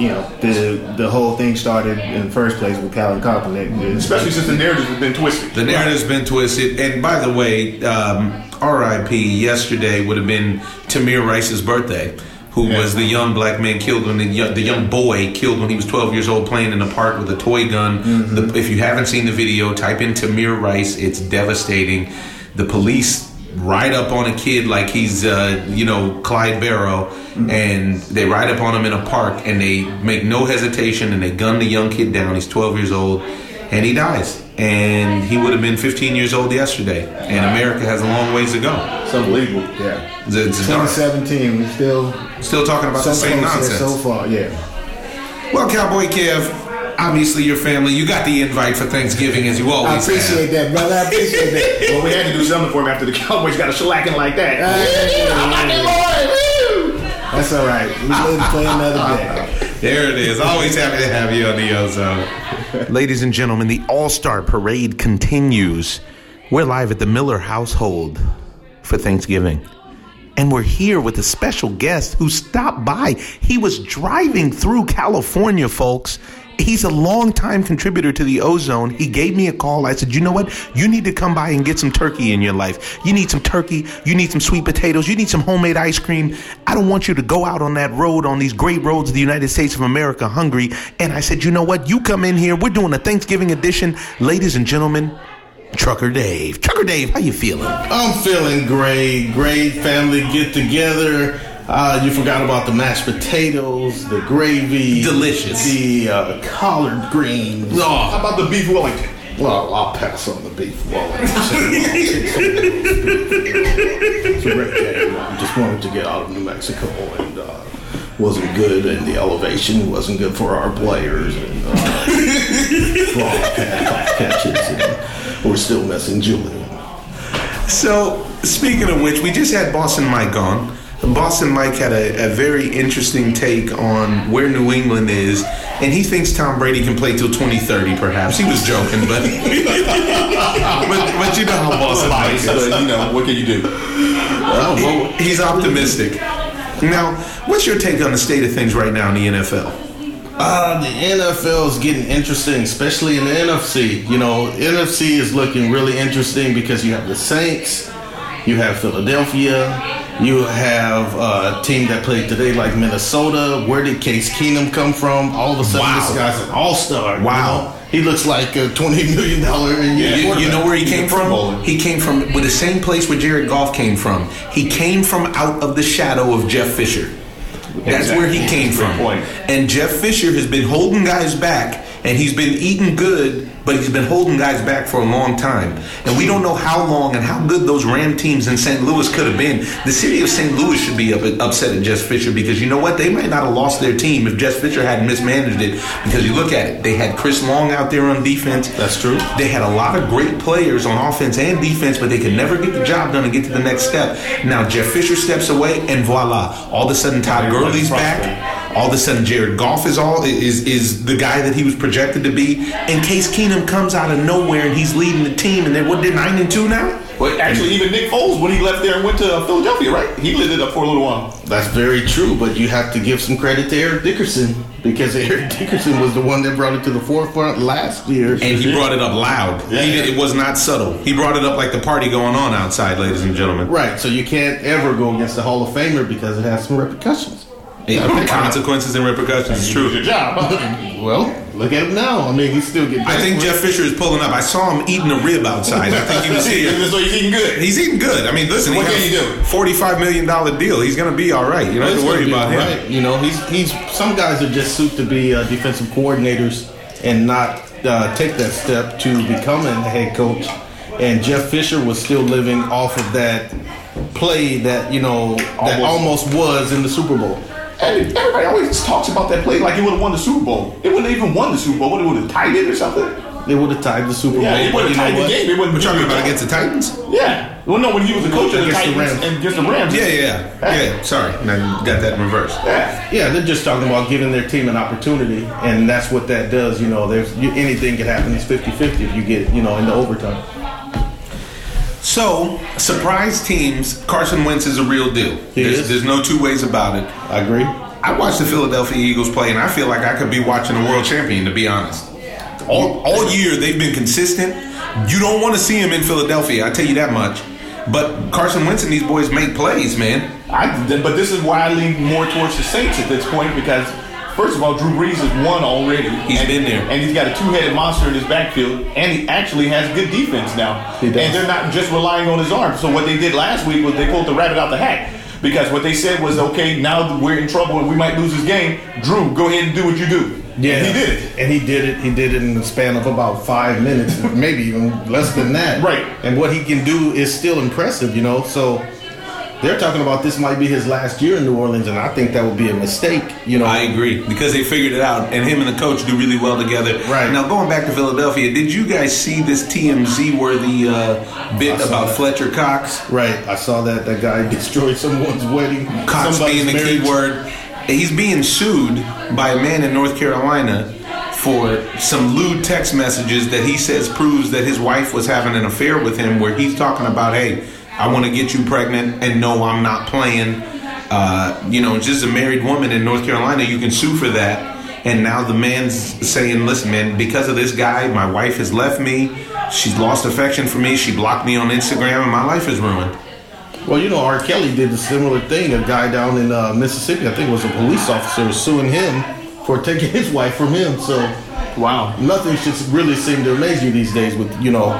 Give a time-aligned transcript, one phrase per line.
[0.00, 3.96] you know the the whole thing started in the first place with Colin Kaepernick.
[3.96, 5.52] Especially since the narrative has been twisted.
[5.52, 6.80] The narrative's been twisted.
[6.80, 12.16] And by the way, um, RIP yesterday would have been Tamir Rice's birthday,
[12.52, 12.78] who Yeah.
[12.78, 15.76] was the young black man killed when the young, the young boy killed when he
[15.76, 18.02] was 12 years old playing in a park with a toy gun.
[18.34, 20.96] The, if you haven't seen the video, type in Tamir Rice.
[20.96, 22.10] It's devastating.
[22.56, 27.96] The police ride up on a kid like he's, uh, you know, Clyde Barrow, and
[28.02, 31.30] they ride up on him in a park, and they make no hesitation, and they
[31.30, 32.34] gun the young kid down.
[32.34, 34.42] He's 12 years old, and he dies.
[34.58, 38.52] And he would have been 15 years old yesterday, and America has a long ways
[38.52, 38.74] to go.
[39.04, 39.62] It's unbelievable.
[39.82, 40.06] Yeah.
[40.26, 43.78] It's, it's 2017, we still Still talking about the same nonsense.
[43.78, 44.26] so far.
[44.26, 44.48] Yeah.
[45.54, 46.44] Well, Cowboy Kev,
[47.00, 49.88] obviously your family, you got the invite for Thanksgiving as you always.
[49.88, 50.72] I always appreciate have.
[50.72, 50.94] that, brother.
[50.94, 51.80] I appreciate that.
[51.90, 54.36] Well, we had to do something for him after the Cowboys got a shellacking like
[54.36, 54.60] that.
[57.32, 57.88] That's all right.
[58.02, 59.72] We live to play another day.
[59.80, 60.40] There it is.
[60.40, 62.26] Always happy to have you on the Ozone.
[62.92, 66.00] Ladies and gentlemen, the All Star Parade continues.
[66.50, 68.20] We're live at the Miller household
[68.82, 69.64] for Thanksgiving.
[70.36, 73.14] And we're here with a special guest who stopped by.
[73.40, 76.18] He was driving through California, folks.
[76.60, 78.90] He's a longtime contributor to the Ozone.
[78.90, 79.86] He gave me a call.
[79.86, 80.52] I said, You know what?
[80.74, 82.98] You need to come by and get some turkey in your life.
[83.04, 83.86] You need some turkey.
[84.04, 85.08] You need some sweet potatoes.
[85.08, 86.36] You need some homemade ice cream.
[86.66, 89.14] I don't want you to go out on that road, on these great roads of
[89.14, 90.70] the United States of America, hungry.
[90.98, 91.88] And I said, You know what?
[91.88, 92.56] You come in here.
[92.56, 93.96] We're doing a Thanksgiving edition.
[94.20, 95.18] Ladies and gentlemen,
[95.76, 96.60] Trucker Dave.
[96.60, 97.66] Trucker Dave, how you feeling?
[97.66, 99.32] I'm feeling great.
[99.32, 101.40] Great family get together.
[101.72, 105.64] Uh, you forgot about the mashed potatoes, the gravy, Delicious.
[105.72, 107.80] the uh, collard greens.
[107.80, 109.08] How about the beef Wellington?
[109.38, 111.28] Well, I'll pass on the beef Wellington.
[114.34, 115.16] it's a great day.
[115.16, 116.88] I just wanted to get out of New Mexico
[117.22, 117.64] and uh,
[118.18, 121.36] wasn't good, and the elevation wasn't good for our players.
[121.36, 121.76] And uh,
[123.12, 126.66] Frog had tough catches, and we're still missing Julian.
[127.68, 130.76] So, speaking of which, we just had Boston Mike on.
[131.02, 135.42] Boston Mike had a, a very interesting take on where New England is,
[135.80, 138.36] and he thinks Tom Brady can play till 2030, perhaps.
[138.36, 139.22] He was joking, but
[140.88, 142.46] but, but you know how Boston Mike is.
[142.46, 143.62] But, you know, what can you do?
[143.64, 146.20] Oh, well, he's optimistic.
[146.82, 147.14] Now,
[147.46, 149.88] what's your take on the state of things right now in the NFL?
[150.42, 154.08] Uh, the NFL is getting interesting, especially in the NFC.
[154.08, 157.90] You know, NFC is looking really interesting because you have the Saints,
[158.46, 159.66] you have Philadelphia,
[160.20, 163.64] you have uh, a team that played today like Minnesota.
[163.68, 165.30] Where did Case Keenum come from?
[165.34, 166.06] All of a sudden, Wow.
[166.08, 167.20] this guy's an all-star.
[167.22, 167.58] Wow.
[167.60, 167.76] You know?
[167.90, 170.16] He looks like a twenty million dollar a year.
[170.16, 171.62] You, you know where he came from?
[171.64, 174.28] He came from with the same place where Jared Goff came from.
[174.52, 177.10] He came from out of the shadow of Jeff Fisher.
[177.84, 178.96] That's where he came from.
[178.98, 179.24] point.
[179.48, 183.90] And Jeff Fisher has been holding guys back, and he's been eating good, but he's
[183.90, 185.76] been holding guys back for a long time.
[186.06, 188.82] And we don't know how long and how good those Ram teams in St.
[188.82, 189.58] Louis could have been.
[189.84, 190.56] The city of St.
[190.56, 192.96] Louis should be up, upset at Jeff Fisher because you know what?
[192.96, 195.72] They might not have lost their team if Jeff Fisher hadn't mismanaged it.
[196.04, 198.68] Because you look at it, they had Chris Long out there on defense.
[198.68, 199.18] That's true.
[199.36, 202.56] They had a lot of great players on offense and defense, but they could never
[202.56, 204.18] get the job done and get to the next step.
[204.44, 206.68] Now Jeff Fisher steps away, and voila!
[206.70, 208.76] All of a sudden, Todd Gurley's back.
[208.76, 211.74] All of a sudden, Jared Goff is all is is the guy that he was
[211.90, 212.72] projected to be.
[212.72, 215.64] And Case Keenum comes out of nowhere, and he's leading the team.
[215.66, 216.02] And they're what?
[216.02, 216.98] They're nine and two now.
[217.18, 220.18] Well, actually, even Nick Foles, when he left there and went to Philadelphia, right?
[220.18, 221.32] He lit it up for a little while.
[221.44, 225.50] That's very true, but you have to give some credit to Eric Dickerson because Eric
[225.50, 228.34] Dickerson was the one that brought it to the forefront last year.
[228.34, 229.60] And he brought it up loud.
[229.70, 229.82] Yeah.
[229.82, 230.94] He did, it was not subtle.
[231.02, 233.68] He brought it up like the party going on outside, ladies and gentlemen.
[233.68, 236.78] Right, so you can't ever go against the Hall of Famer because it has some
[236.78, 237.46] repercussions.
[237.86, 239.58] It- consequences and repercussions.
[239.58, 239.90] It's true.
[239.90, 240.38] Your job.
[241.00, 242.26] Well, look at him now.
[242.28, 243.06] I mean, he's still getting.
[243.06, 244.32] I think Jeff Fisher is pulling up.
[244.32, 245.92] I saw him eating a rib outside.
[245.92, 246.72] I think he was here.
[246.88, 247.60] so he's eating good.
[247.62, 248.26] He's eating good.
[248.26, 249.42] I mean, listen, What he can has you do?
[249.44, 250.80] Forty-five million dollar deal.
[250.80, 251.70] He's going to be all right.
[251.72, 252.58] You don't have to worry about him.
[252.58, 252.88] right.
[252.90, 253.70] You know, he's he's.
[253.92, 258.50] Some guys are just suited to be uh, defensive coordinators and not uh, take that
[258.52, 260.46] step to becoming a head coach.
[261.00, 263.54] And Jeff Fisher was still living off of that
[264.14, 266.26] play that you know that Almost.
[266.26, 267.38] almost was in the Super Bowl.
[267.82, 270.76] And everybody always talks about that play like it would have won the Super Bowl.
[270.82, 271.90] It wouldn't have even won the Super Bowl.
[271.92, 273.04] What, it would have tied it or something?
[273.46, 274.42] They would have tied the Super Bowl.
[274.44, 275.28] Yeah, it but would you have know tied the what?
[275.30, 275.50] game.
[275.50, 276.98] It wouldn't We're talking about against the Titans.
[277.08, 277.62] Yeah.
[277.66, 279.24] Well, no, when he was the coach of the Against the Titans Rams.
[279.24, 279.94] and against the Rams.
[279.94, 280.82] Yeah, yeah, yeah.
[280.96, 281.02] yeah.
[281.02, 281.44] Sorry, I
[281.84, 282.54] got that in reverse.
[282.64, 283.10] Yeah.
[283.10, 286.80] Yeah, they're just talking about giving their team an opportunity, and that's what that does.
[286.80, 288.34] You know, there's you, anything can happen.
[288.34, 290.42] It's 50-50 if you get you know in the overtime.
[292.02, 294.02] So, surprise teams.
[294.06, 295.36] Carson Wentz is a real deal.
[295.54, 297.04] He there's, there's no two ways about it.
[297.30, 297.64] I agree.
[297.64, 300.84] I watched the Philadelphia Eagles play, and I feel like I could be watching a
[300.84, 301.44] world champion.
[301.44, 302.10] To be honest,
[302.68, 304.54] all all year they've been consistent.
[305.10, 306.66] You don't want to see them in Philadelphia.
[306.66, 307.42] I tell you that much.
[307.92, 310.30] But Carson Wentz and these boys make plays, man.
[310.50, 313.88] I, but this is why I lean more towards the Saints at this point because,
[314.40, 316.08] first of all, Drew Brees has won already.
[316.24, 316.82] He's and, been there.
[316.90, 320.56] and he's got a two-headed monster in his backfield, and he actually has good defense
[320.56, 320.96] now.
[320.98, 321.16] He does.
[321.18, 322.76] And they're not just relying on his arm.
[322.78, 325.16] So what they did last week was they pulled the rabbit out the hat.
[325.42, 328.44] Because what they said was, okay, now we're in trouble and we might lose this
[328.44, 328.80] game.
[329.02, 330.42] Drew, go ahead and do what you do.
[330.56, 331.38] And he did it.
[331.38, 331.98] and he did it.
[331.98, 335.82] He did it in the span of about five minutes, maybe even less than that.
[335.82, 336.04] Right.
[336.22, 338.14] And what he can do is still impressive.
[338.14, 338.86] You know, so
[339.62, 342.32] they're talking about this might be his last year in New Orleans, and I think
[342.32, 343.22] that would be a mistake.
[343.46, 346.16] You know, I agree because they figured it out, and him and the coach do
[346.16, 346.98] really well together.
[347.10, 347.30] Right.
[347.30, 352.06] now, going back to Philadelphia, did you guys see this TMZ worthy uh, bit about
[352.06, 352.16] that.
[352.16, 353.08] Fletcher Cox?
[353.10, 353.36] right?
[353.48, 355.86] I saw that that guy destroyed someone's wedding.
[356.06, 357.52] Cox being the key word.
[357.86, 358.96] He's being sued
[359.34, 360.92] by a man in North Carolina
[361.34, 365.64] for some lewd text messages that he says proves that his wife was having an
[365.64, 367.66] affair with him, where he's talking about, hey,
[368.00, 370.62] I want to get you pregnant, and no, I'm not playing.
[371.10, 374.76] Uh, you know, just a married woman in North Carolina, you can sue for that.
[375.04, 379.00] And now the man's saying, listen, man, because of this guy, my wife has left
[379.00, 379.30] me.
[379.70, 380.96] She's lost affection for me.
[380.96, 383.16] She blocked me on Instagram, and my life is ruined.
[383.86, 384.40] Well, you know, R.
[384.42, 385.72] Kelly did a similar thing.
[385.72, 388.90] A guy down in uh, Mississippi, I think it was a police officer, was suing
[388.90, 389.22] him
[389.64, 390.98] for taking his wife from him.
[391.00, 391.16] So
[391.76, 392.16] Wow.
[392.18, 394.36] nothing should really seem to amaze you these days.
[394.36, 394.90] With you know,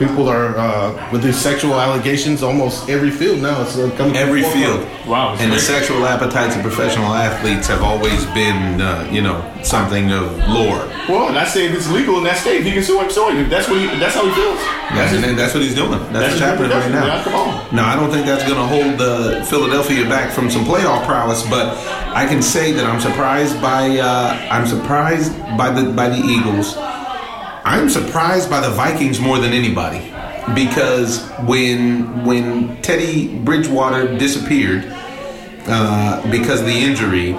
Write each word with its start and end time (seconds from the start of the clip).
people 0.00 0.28
are 0.28 0.56
uh, 0.56 1.12
with 1.12 1.22
these 1.22 1.36
sexual 1.36 1.74
allegations. 1.74 2.42
Almost 2.42 2.88
every 2.88 3.10
field 3.10 3.40
now 3.40 3.60
is 3.60 3.78
uh, 3.78 3.94
coming. 3.96 4.16
every 4.16 4.42
field. 4.42 4.80
Wow, 5.06 5.34
it's 5.34 5.42
And 5.42 5.52
the 5.52 5.60
sexual 5.60 6.06
appetites 6.06 6.56
of 6.56 6.62
professional 6.62 7.12
athletes 7.14 7.68
have 7.68 7.82
always 7.82 8.24
been, 8.32 8.80
uh, 8.80 9.06
you 9.12 9.20
know, 9.20 9.38
something 9.62 10.10
of 10.10 10.24
lore. 10.48 10.88
Well, 11.06 11.28
and 11.28 11.38
I 11.38 11.44
say 11.44 11.66
if 11.66 11.74
it's 11.76 11.90
legal 11.90 12.16
in 12.18 12.24
that 12.24 12.38
state, 12.38 12.64
he 12.64 12.72
can 12.72 12.82
sue 12.82 12.98
him. 12.98 13.10
Sue 13.10 13.28
him. 13.28 13.48
That's 13.50 13.68
what 13.68 13.78
he. 13.78 13.86
That's 14.00 14.14
how 14.14 14.24
he 14.26 14.32
feels. 14.32 14.58
That's, 14.96 15.12
and 15.12 15.38
that's 15.38 15.54
what 15.54 15.62
he's 15.62 15.74
doing. 15.74 15.90
That's, 15.90 16.12
That's 16.12 16.32
what's 16.32 16.40
happening 16.40 16.70
right 16.70 16.90
now. 16.90 17.06
man. 17.06 17.24
Come 17.24 17.34
on. 17.34 17.76
Now, 17.76 17.86
I 17.86 17.94
don't 17.94 18.10
think 18.10 18.26
that's 18.26 18.42
going 18.42 18.58
to 18.58 18.66
hold 18.66 19.00
uh, 19.00 19.44
Philadelphia 19.44 20.08
back 20.08 20.32
from 20.32 20.50
some 20.50 20.64
playoff 20.64 21.04
prowess, 21.04 21.48
but 21.48 21.76
I 22.16 22.26
can 22.26 22.42
say 22.42 22.72
that 22.72 22.86
I'm 22.86 23.00
surprised 23.00 23.60
by 23.60 23.98
uh, 23.98 24.48
I'm 24.50 24.66
surprised 24.66 25.36
by 25.56 25.70
the 25.70 25.92
by 25.92 26.08
the 26.08 26.22
Eagles. 26.24 26.74
I'm 27.70 27.88
surprised 27.88 28.50
by 28.50 28.58
the 28.60 28.70
Vikings 28.70 29.20
more 29.20 29.38
than 29.38 29.52
anybody 29.52 30.00
because 30.56 31.24
when 31.46 32.24
when 32.24 32.82
Teddy 32.82 33.38
Bridgewater 33.38 34.18
disappeared 34.18 34.92
uh, 35.68 36.20
because 36.32 36.62
of 36.62 36.66
the 36.66 36.72
injury, 36.76 37.36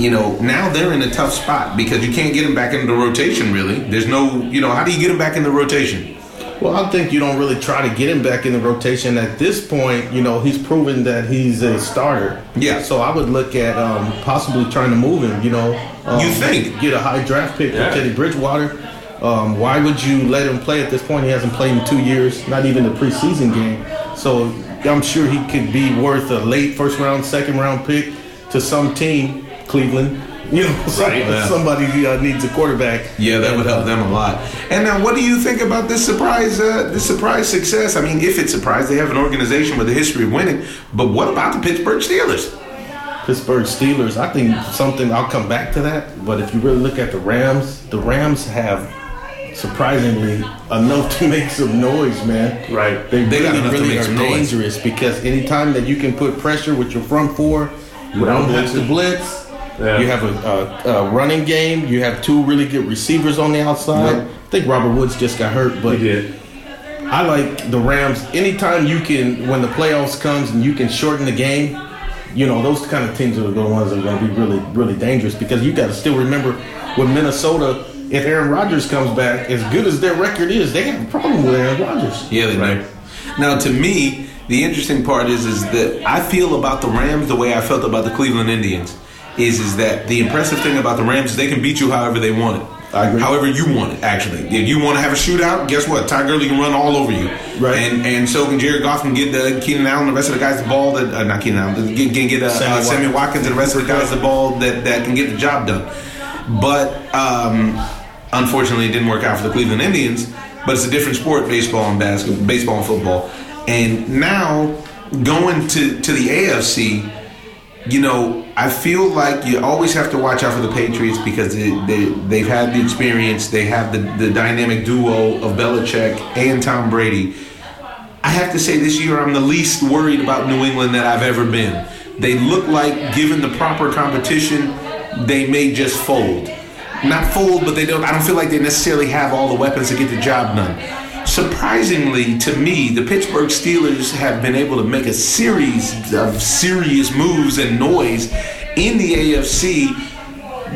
you 0.00 0.10
know 0.10 0.36
now 0.40 0.68
they're 0.72 0.92
in 0.92 1.02
a 1.02 1.10
tough 1.10 1.32
spot 1.32 1.76
because 1.76 2.04
you 2.04 2.12
can't 2.12 2.34
get 2.34 2.44
him 2.44 2.56
back 2.56 2.74
into 2.74 2.86
the 2.88 2.92
rotation. 2.98 3.52
Really, 3.52 3.78
there's 3.78 4.08
no 4.08 4.42
you 4.42 4.60
know 4.60 4.70
how 4.72 4.82
do 4.82 4.90
you 4.92 4.98
get 4.98 5.12
him 5.12 5.18
back 5.18 5.36
in 5.36 5.44
the 5.44 5.50
rotation? 5.52 6.16
Well, 6.60 6.74
I 6.76 6.88
think 6.90 7.12
you 7.12 7.20
don't 7.20 7.38
really 7.38 7.58
try 7.60 7.88
to 7.88 7.94
get 7.94 8.08
him 8.08 8.20
back 8.20 8.46
in 8.46 8.52
the 8.52 8.60
rotation 8.60 9.16
at 9.16 9.38
this 9.38 9.64
point. 9.64 10.12
You 10.12 10.22
know, 10.22 10.40
he's 10.40 10.58
proven 10.58 11.04
that 11.04 11.28
he's 11.28 11.62
a 11.62 11.78
starter. 11.80 12.42
Yeah. 12.56 12.82
So 12.82 13.00
I 13.00 13.14
would 13.14 13.28
look 13.28 13.54
at 13.54 13.76
um, 13.78 14.10
possibly 14.22 14.68
trying 14.72 14.90
to 14.90 14.96
move 14.96 15.22
him. 15.22 15.40
You 15.42 15.50
know, 15.50 15.76
um, 16.04 16.20
You 16.20 16.32
think? 16.32 16.80
get 16.80 16.94
a 16.94 17.00
high 17.00 17.24
draft 17.24 17.58
pick 17.58 17.72
Yeah. 17.74 17.88
for 17.90 17.96
Teddy 17.96 18.12
Bridgewater? 18.14 18.78
Um, 19.22 19.56
why 19.56 19.80
would 19.80 20.02
you 20.02 20.24
let 20.28 20.48
him 20.48 20.58
play 20.58 20.82
at 20.82 20.90
this 20.90 21.02
point? 21.02 21.24
He 21.24 21.30
hasn't 21.30 21.52
played 21.52 21.78
in 21.78 21.84
two 21.86 22.02
years, 22.02 22.46
not 22.48 22.66
even 22.66 22.82
the 22.82 22.90
preseason 22.90 23.54
game. 23.54 23.84
So 24.16 24.46
I'm 24.84 25.00
sure 25.00 25.26
he 25.26 25.38
could 25.48 25.72
be 25.72 25.94
worth 25.94 26.30
a 26.32 26.40
late 26.40 26.74
first 26.74 26.98
round, 26.98 27.24
second 27.24 27.58
round 27.58 27.86
pick 27.86 28.12
to 28.50 28.60
some 28.60 28.94
team, 28.94 29.46
Cleveland. 29.66 30.20
You 30.52 30.64
know, 30.64 30.84
yeah. 30.98 31.48
somebody 31.48 32.06
uh, 32.06 32.20
needs 32.20 32.44
a 32.44 32.48
quarterback. 32.48 33.08
Yeah, 33.18 33.38
that 33.38 33.56
would 33.56 33.64
help 33.64 33.84
uh, 33.84 33.84
them 33.84 34.00
a 34.00 34.10
lot. 34.10 34.36
And 34.68 34.84
now, 34.84 35.02
what 35.02 35.14
do 35.14 35.24
you 35.24 35.38
think 35.38 35.62
about 35.62 35.88
this 35.88 36.04
surprise? 36.04 36.60
Uh, 36.60 36.90
this 36.92 37.06
surprise 37.06 37.48
success? 37.48 37.96
I 37.96 38.02
mean, 38.02 38.20
if 38.20 38.38
it's 38.38 38.52
surprise, 38.52 38.86
they 38.86 38.96
have 38.96 39.10
an 39.10 39.16
organization 39.16 39.78
with 39.78 39.88
a 39.88 39.94
history 39.94 40.24
of 40.24 40.32
winning. 40.32 40.62
But 40.92 41.08
what 41.08 41.28
about 41.28 41.54
the 41.54 41.66
Pittsburgh 41.66 42.02
Steelers? 42.02 42.54
Pittsburgh 43.24 43.64
Steelers. 43.64 44.18
I 44.18 44.30
think 44.30 44.54
something. 44.74 45.10
I'll 45.10 45.30
come 45.30 45.48
back 45.48 45.72
to 45.72 45.80
that. 45.80 46.22
But 46.22 46.38
if 46.38 46.52
you 46.52 46.60
really 46.60 46.80
look 46.80 46.98
at 46.98 47.12
the 47.12 47.18
Rams, 47.18 47.80
the 47.86 47.98
Rams 47.98 48.46
have 48.46 48.92
surprisingly 49.54 50.36
enough 50.70 51.18
to 51.18 51.28
make 51.28 51.50
some 51.50 51.80
noise, 51.80 52.24
man. 52.26 52.72
Right. 52.72 53.10
They, 53.10 53.24
They 53.24 53.42
got 53.42 53.52
really, 53.54 53.62
to 53.62 53.70
really 53.70 53.88
make 53.88 53.98
are 54.00 54.04
some 54.04 54.14
noise. 54.16 54.30
dangerous 54.50 54.78
because 54.78 55.24
anytime 55.24 55.72
that 55.74 55.86
you 55.86 55.96
can 55.96 56.14
put 56.14 56.38
pressure 56.38 56.74
with 56.74 56.92
your 56.92 57.02
front 57.02 57.36
four, 57.36 57.70
you 58.14 58.20
Without 58.20 58.46
don't 58.46 58.50
have 58.50 58.72
to 58.72 58.86
blitz. 58.86 59.48
Yeah. 59.78 59.98
You 59.98 60.06
have 60.06 60.22
a, 60.22 60.88
a, 60.88 61.06
a 61.06 61.10
running 61.10 61.44
game. 61.44 61.86
You 61.86 62.02
have 62.02 62.22
two 62.22 62.42
really 62.44 62.68
good 62.68 62.86
receivers 62.86 63.38
on 63.38 63.52
the 63.52 63.60
outside. 63.62 64.16
Yep. 64.16 64.28
I 64.28 64.50
think 64.50 64.66
Robert 64.68 64.94
Woods 64.94 65.16
just 65.16 65.38
got 65.38 65.52
hurt, 65.52 65.82
but 65.82 65.96
He 65.98 66.04
did. 66.04 66.34
I 67.04 67.22
like 67.22 67.70
the 67.70 67.78
Rams. 67.78 68.22
Anytime 68.34 68.86
you 68.86 69.00
can, 69.00 69.48
when 69.48 69.60
the 69.60 69.68
playoffs 69.68 70.20
comes 70.20 70.50
and 70.50 70.62
you 70.64 70.74
can 70.74 70.88
shorten 70.88 71.24
the 71.26 71.32
game, 71.32 71.78
you 72.34 72.46
know 72.46 72.62
those 72.62 72.86
kind 72.86 73.08
of 73.08 73.16
teams 73.16 73.38
are 73.38 73.50
the 73.50 73.62
ones 73.62 73.90
that 73.90 73.98
are 73.98 74.02
going 74.02 74.18
to 74.20 74.26
be 74.26 74.40
really, 74.40 74.58
really 74.72 74.96
dangerous 74.96 75.34
because 75.34 75.62
you 75.62 75.72
got 75.72 75.88
to 75.88 75.94
still 75.94 76.16
remember 76.16 76.52
with 76.96 77.08
Minnesota. 77.10 77.84
If 78.12 78.26
Aaron 78.26 78.50
Rodgers 78.50 78.86
comes 78.88 79.16
back, 79.16 79.48
as 79.48 79.62
good 79.72 79.86
as 79.86 79.98
their 79.98 80.14
record 80.14 80.50
is, 80.50 80.74
they 80.74 80.82
have 80.90 81.08
a 81.08 81.10
problem 81.10 81.44
with 81.44 81.54
Aaron 81.54 81.80
Rodgers. 81.80 82.30
Yeah, 82.30 82.46
they 82.46 82.56
do. 82.56 82.86
Now, 83.38 83.58
to 83.58 83.70
me, 83.70 84.28
the 84.48 84.64
interesting 84.64 85.02
part 85.02 85.30
is 85.30 85.46
is 85.46 85.64
that 85.70 86.02
I 86.06 86.20
feel 86.20 86.58
about 86.58 86.82
the 86.82 86.88
Rams 86.88 87.28
the 87.28 87.36
way 87.36 87.54
I 87.54 87.62
felt 87.62 87.84
about 87.84 88.04
the 88.04 88.14
Cleveland 88.14 88.50
Indians. 88.50 88.98
Is 89.38 89.60
is 89.60 89.78
that 89.78 90.08
the 90.08 90.20
impressive 90.20 90.60
thing 90.60 90.76
about 90.76 90.98
the 90.98 91.04
Rams 91.04 91.30
is 91.30 91.36
they 91.38 91.48
can 91.48 91.62
beat 91.62 91.80
you 91.80 91.90
however 91.90 92.18
they 92.20 92.32
want 92.32 92.62
it. 92.62 92.68
I 92.94 93.08
agree. 93.08 93.22
However 93.22 93.48
you 93.48 93.74
want 93.74 93.94
it, 93.94 94.02
actually. 94.02 94.46
If 94.48 94.68
you 94.68 94.78
want 94.78 94.98
to 94.98 95.00
have 95.00 95.12
a 95.12 95.16
shootout, 95.16 95.66
guess 95.68 95.88
what? 95.88 96.06
Ty 96.06 96.26
Gurley 96.26 96.48
can 96.48 96.60
run 96.60 96.74
all 96.74 96.96
over 96.96 97.10
you. 97.10 97.28
Right. 97.58 97.78
And 97.78 98.04
and 98.04 98.28
so 98.28 98.44
can 98.44 98.58
Jared 98.58 98.82
Goff 98.82 99.00
can 99.00 99.14
get 99.14 99.34
uh, 99.34 99.58
Keenan 99.64 99.86
Allen, 99.86 100.08
the 100.08 100.12
rest 100.12 100.28
of 100.28 100.34
the 100.34 100.40
guys 100.40 100.62
the 100.62 100.68
ball 100.68 100.92
that 100.92 101.14
uh, 101.14 101.24
not 101.24 101.40
Keenan 101.40 101.60
Allen, 101.60 101.96
can, 101.96 102.12
can 102.12 102.28
get 102.28 102.42
uh, 102.42 102.50
Sammy 102.50 102.80
uh, 102.80 102.82
Sammy 102.82 103.10
Watkins 103.10 103.46
and 103.46 103.54
the 103.54 103.58
rest 103.58 103.74
of 103.74 103.80
the 103.80 103.88
guys 103.88 104.10
the 104.10 104.18
ball 104.18 104.56
that 104.56 104.84
that 104.84 105.06
can 105.06 105.14
get 105.14 105.30
the 105.30 105.38
job 105.38 105.66
done. 105.66 105.90
But 106.60 107.14
um, 107.14 107.78
unfortunately, 108.32 108.86
it 108.86 108.92
didn't 108.92 109.08
work 109.08 109.24
out 109.24 109.38
for 109.38 109.48
the 109.48 109.52
Cleveland 109.52 109.82
Indians. 109.82 110.32
But 110.64 110.76
it's 110.76 110.86
a 110.86 110.90
different 110.90 111.16
sport, 111.16 111.48
baseball 111.48 111.90
and 111.90 111.98
basketball, 111.98 112.46
baseball 112.46 112.76
and 112.76 112.86
football. 112.86 113.30
And 113.66 114.20
now 114.20 114.80
going 115.24 115.66
to 115.68 116.00
to 116.00 116.12
the 116.12 116.28
AFC, 116.28 117.10
you 117.86 118.00
know, 118.00 118.46
I 118.56 118.70
feel 118.70 119.08
like 119.08 119.44
you 119.44 119.60
always 119.60 119.92
have 119.94 120.10
to 120.12 120.18
watch 120.18 120.44
out 120.44 120.54
for 120.54 120.60
the 120.60 120.72
Patriots 120.72 121.18
because 121.18 121.54
they, 121.54 121.70
they, 121.86 122.04
they've 122.28 122.46
had 122.46 122.74
the 122.74 122.80
experience. 122.80 123.48
They 123.48 123.64
have 123.66 123.92
the, 123.92 123.98
the 124.24 124.32
dynamic 124.32 124.84
duo 124.84 125.36
of 125.42 125.56
Belichick 125.56 126.18
and 126.36 126.62
Tom 126.62 126.90
Brady. 126.90 127.34
I 128.22 128.28
have 128.28 128.52
to 128.52 128.58
say 128.60 128.78
this 128.78 129.00
year 129.00 129.18
I'm 129.18 129.32
the 129.32 129.40
least 129.40 129.82
worried 129.82 130.20
about 130.20 130.46
New 130.46 130.64
England 130.64 130.94
that 130.94 131.06
I've 131.06 131.22
ever 131.22 131.44
been. 131.44 131.88
They 132.20 132.38
look 132.38 132.68
like, 132.68 133.16
given 133.16 133.40
the 133.40 133.48
proper 133.56 133.92
competition, 133.92 134.76
they 135.26 135.48
may 135.48 135.74
just 135.74 135.96
fold. 135.98 136.48
Not 137.04 137.32
fold, 137.32 137.64
but 137.64 137.74
they 137.74 137.86
don't. 137.86 138.04
I 138.04 138.12
don't 138.12 138.22
feel 138.22 138.36
like 138.36 138.50
they 138.50 138.58
necessarily 138.58 139.08
have 139.08 139.32
all 139.32 139.48
the 139.48 139.54
weapons 139.54 139.88
to 139.88 139.96
get 139.96 140.10
the 140.10 140.20
job 140.20 140.56
done. 140.56 141.26
Surprisingly 141.26 142.38
to 142.38 142.56
me, 142.56 142.94
the 142.94 143.04
Pittsburgh 143.04 143.48
Steelers 143.48 144.12
have 144.12 144.42
been 144.42 144.54
able 144.54 144.76
to 144.76 144.84
make 144.84 145.06
a 145.06 145.12
series 145.12 146.12
of 146.12 146.40
serious 146.42 147.14
moves 147.14 147.58
and 147.58 147.78
noise 147.78 148.32
in 148.76 148.98
the 148.98 149.34
AFC 149.34 150.10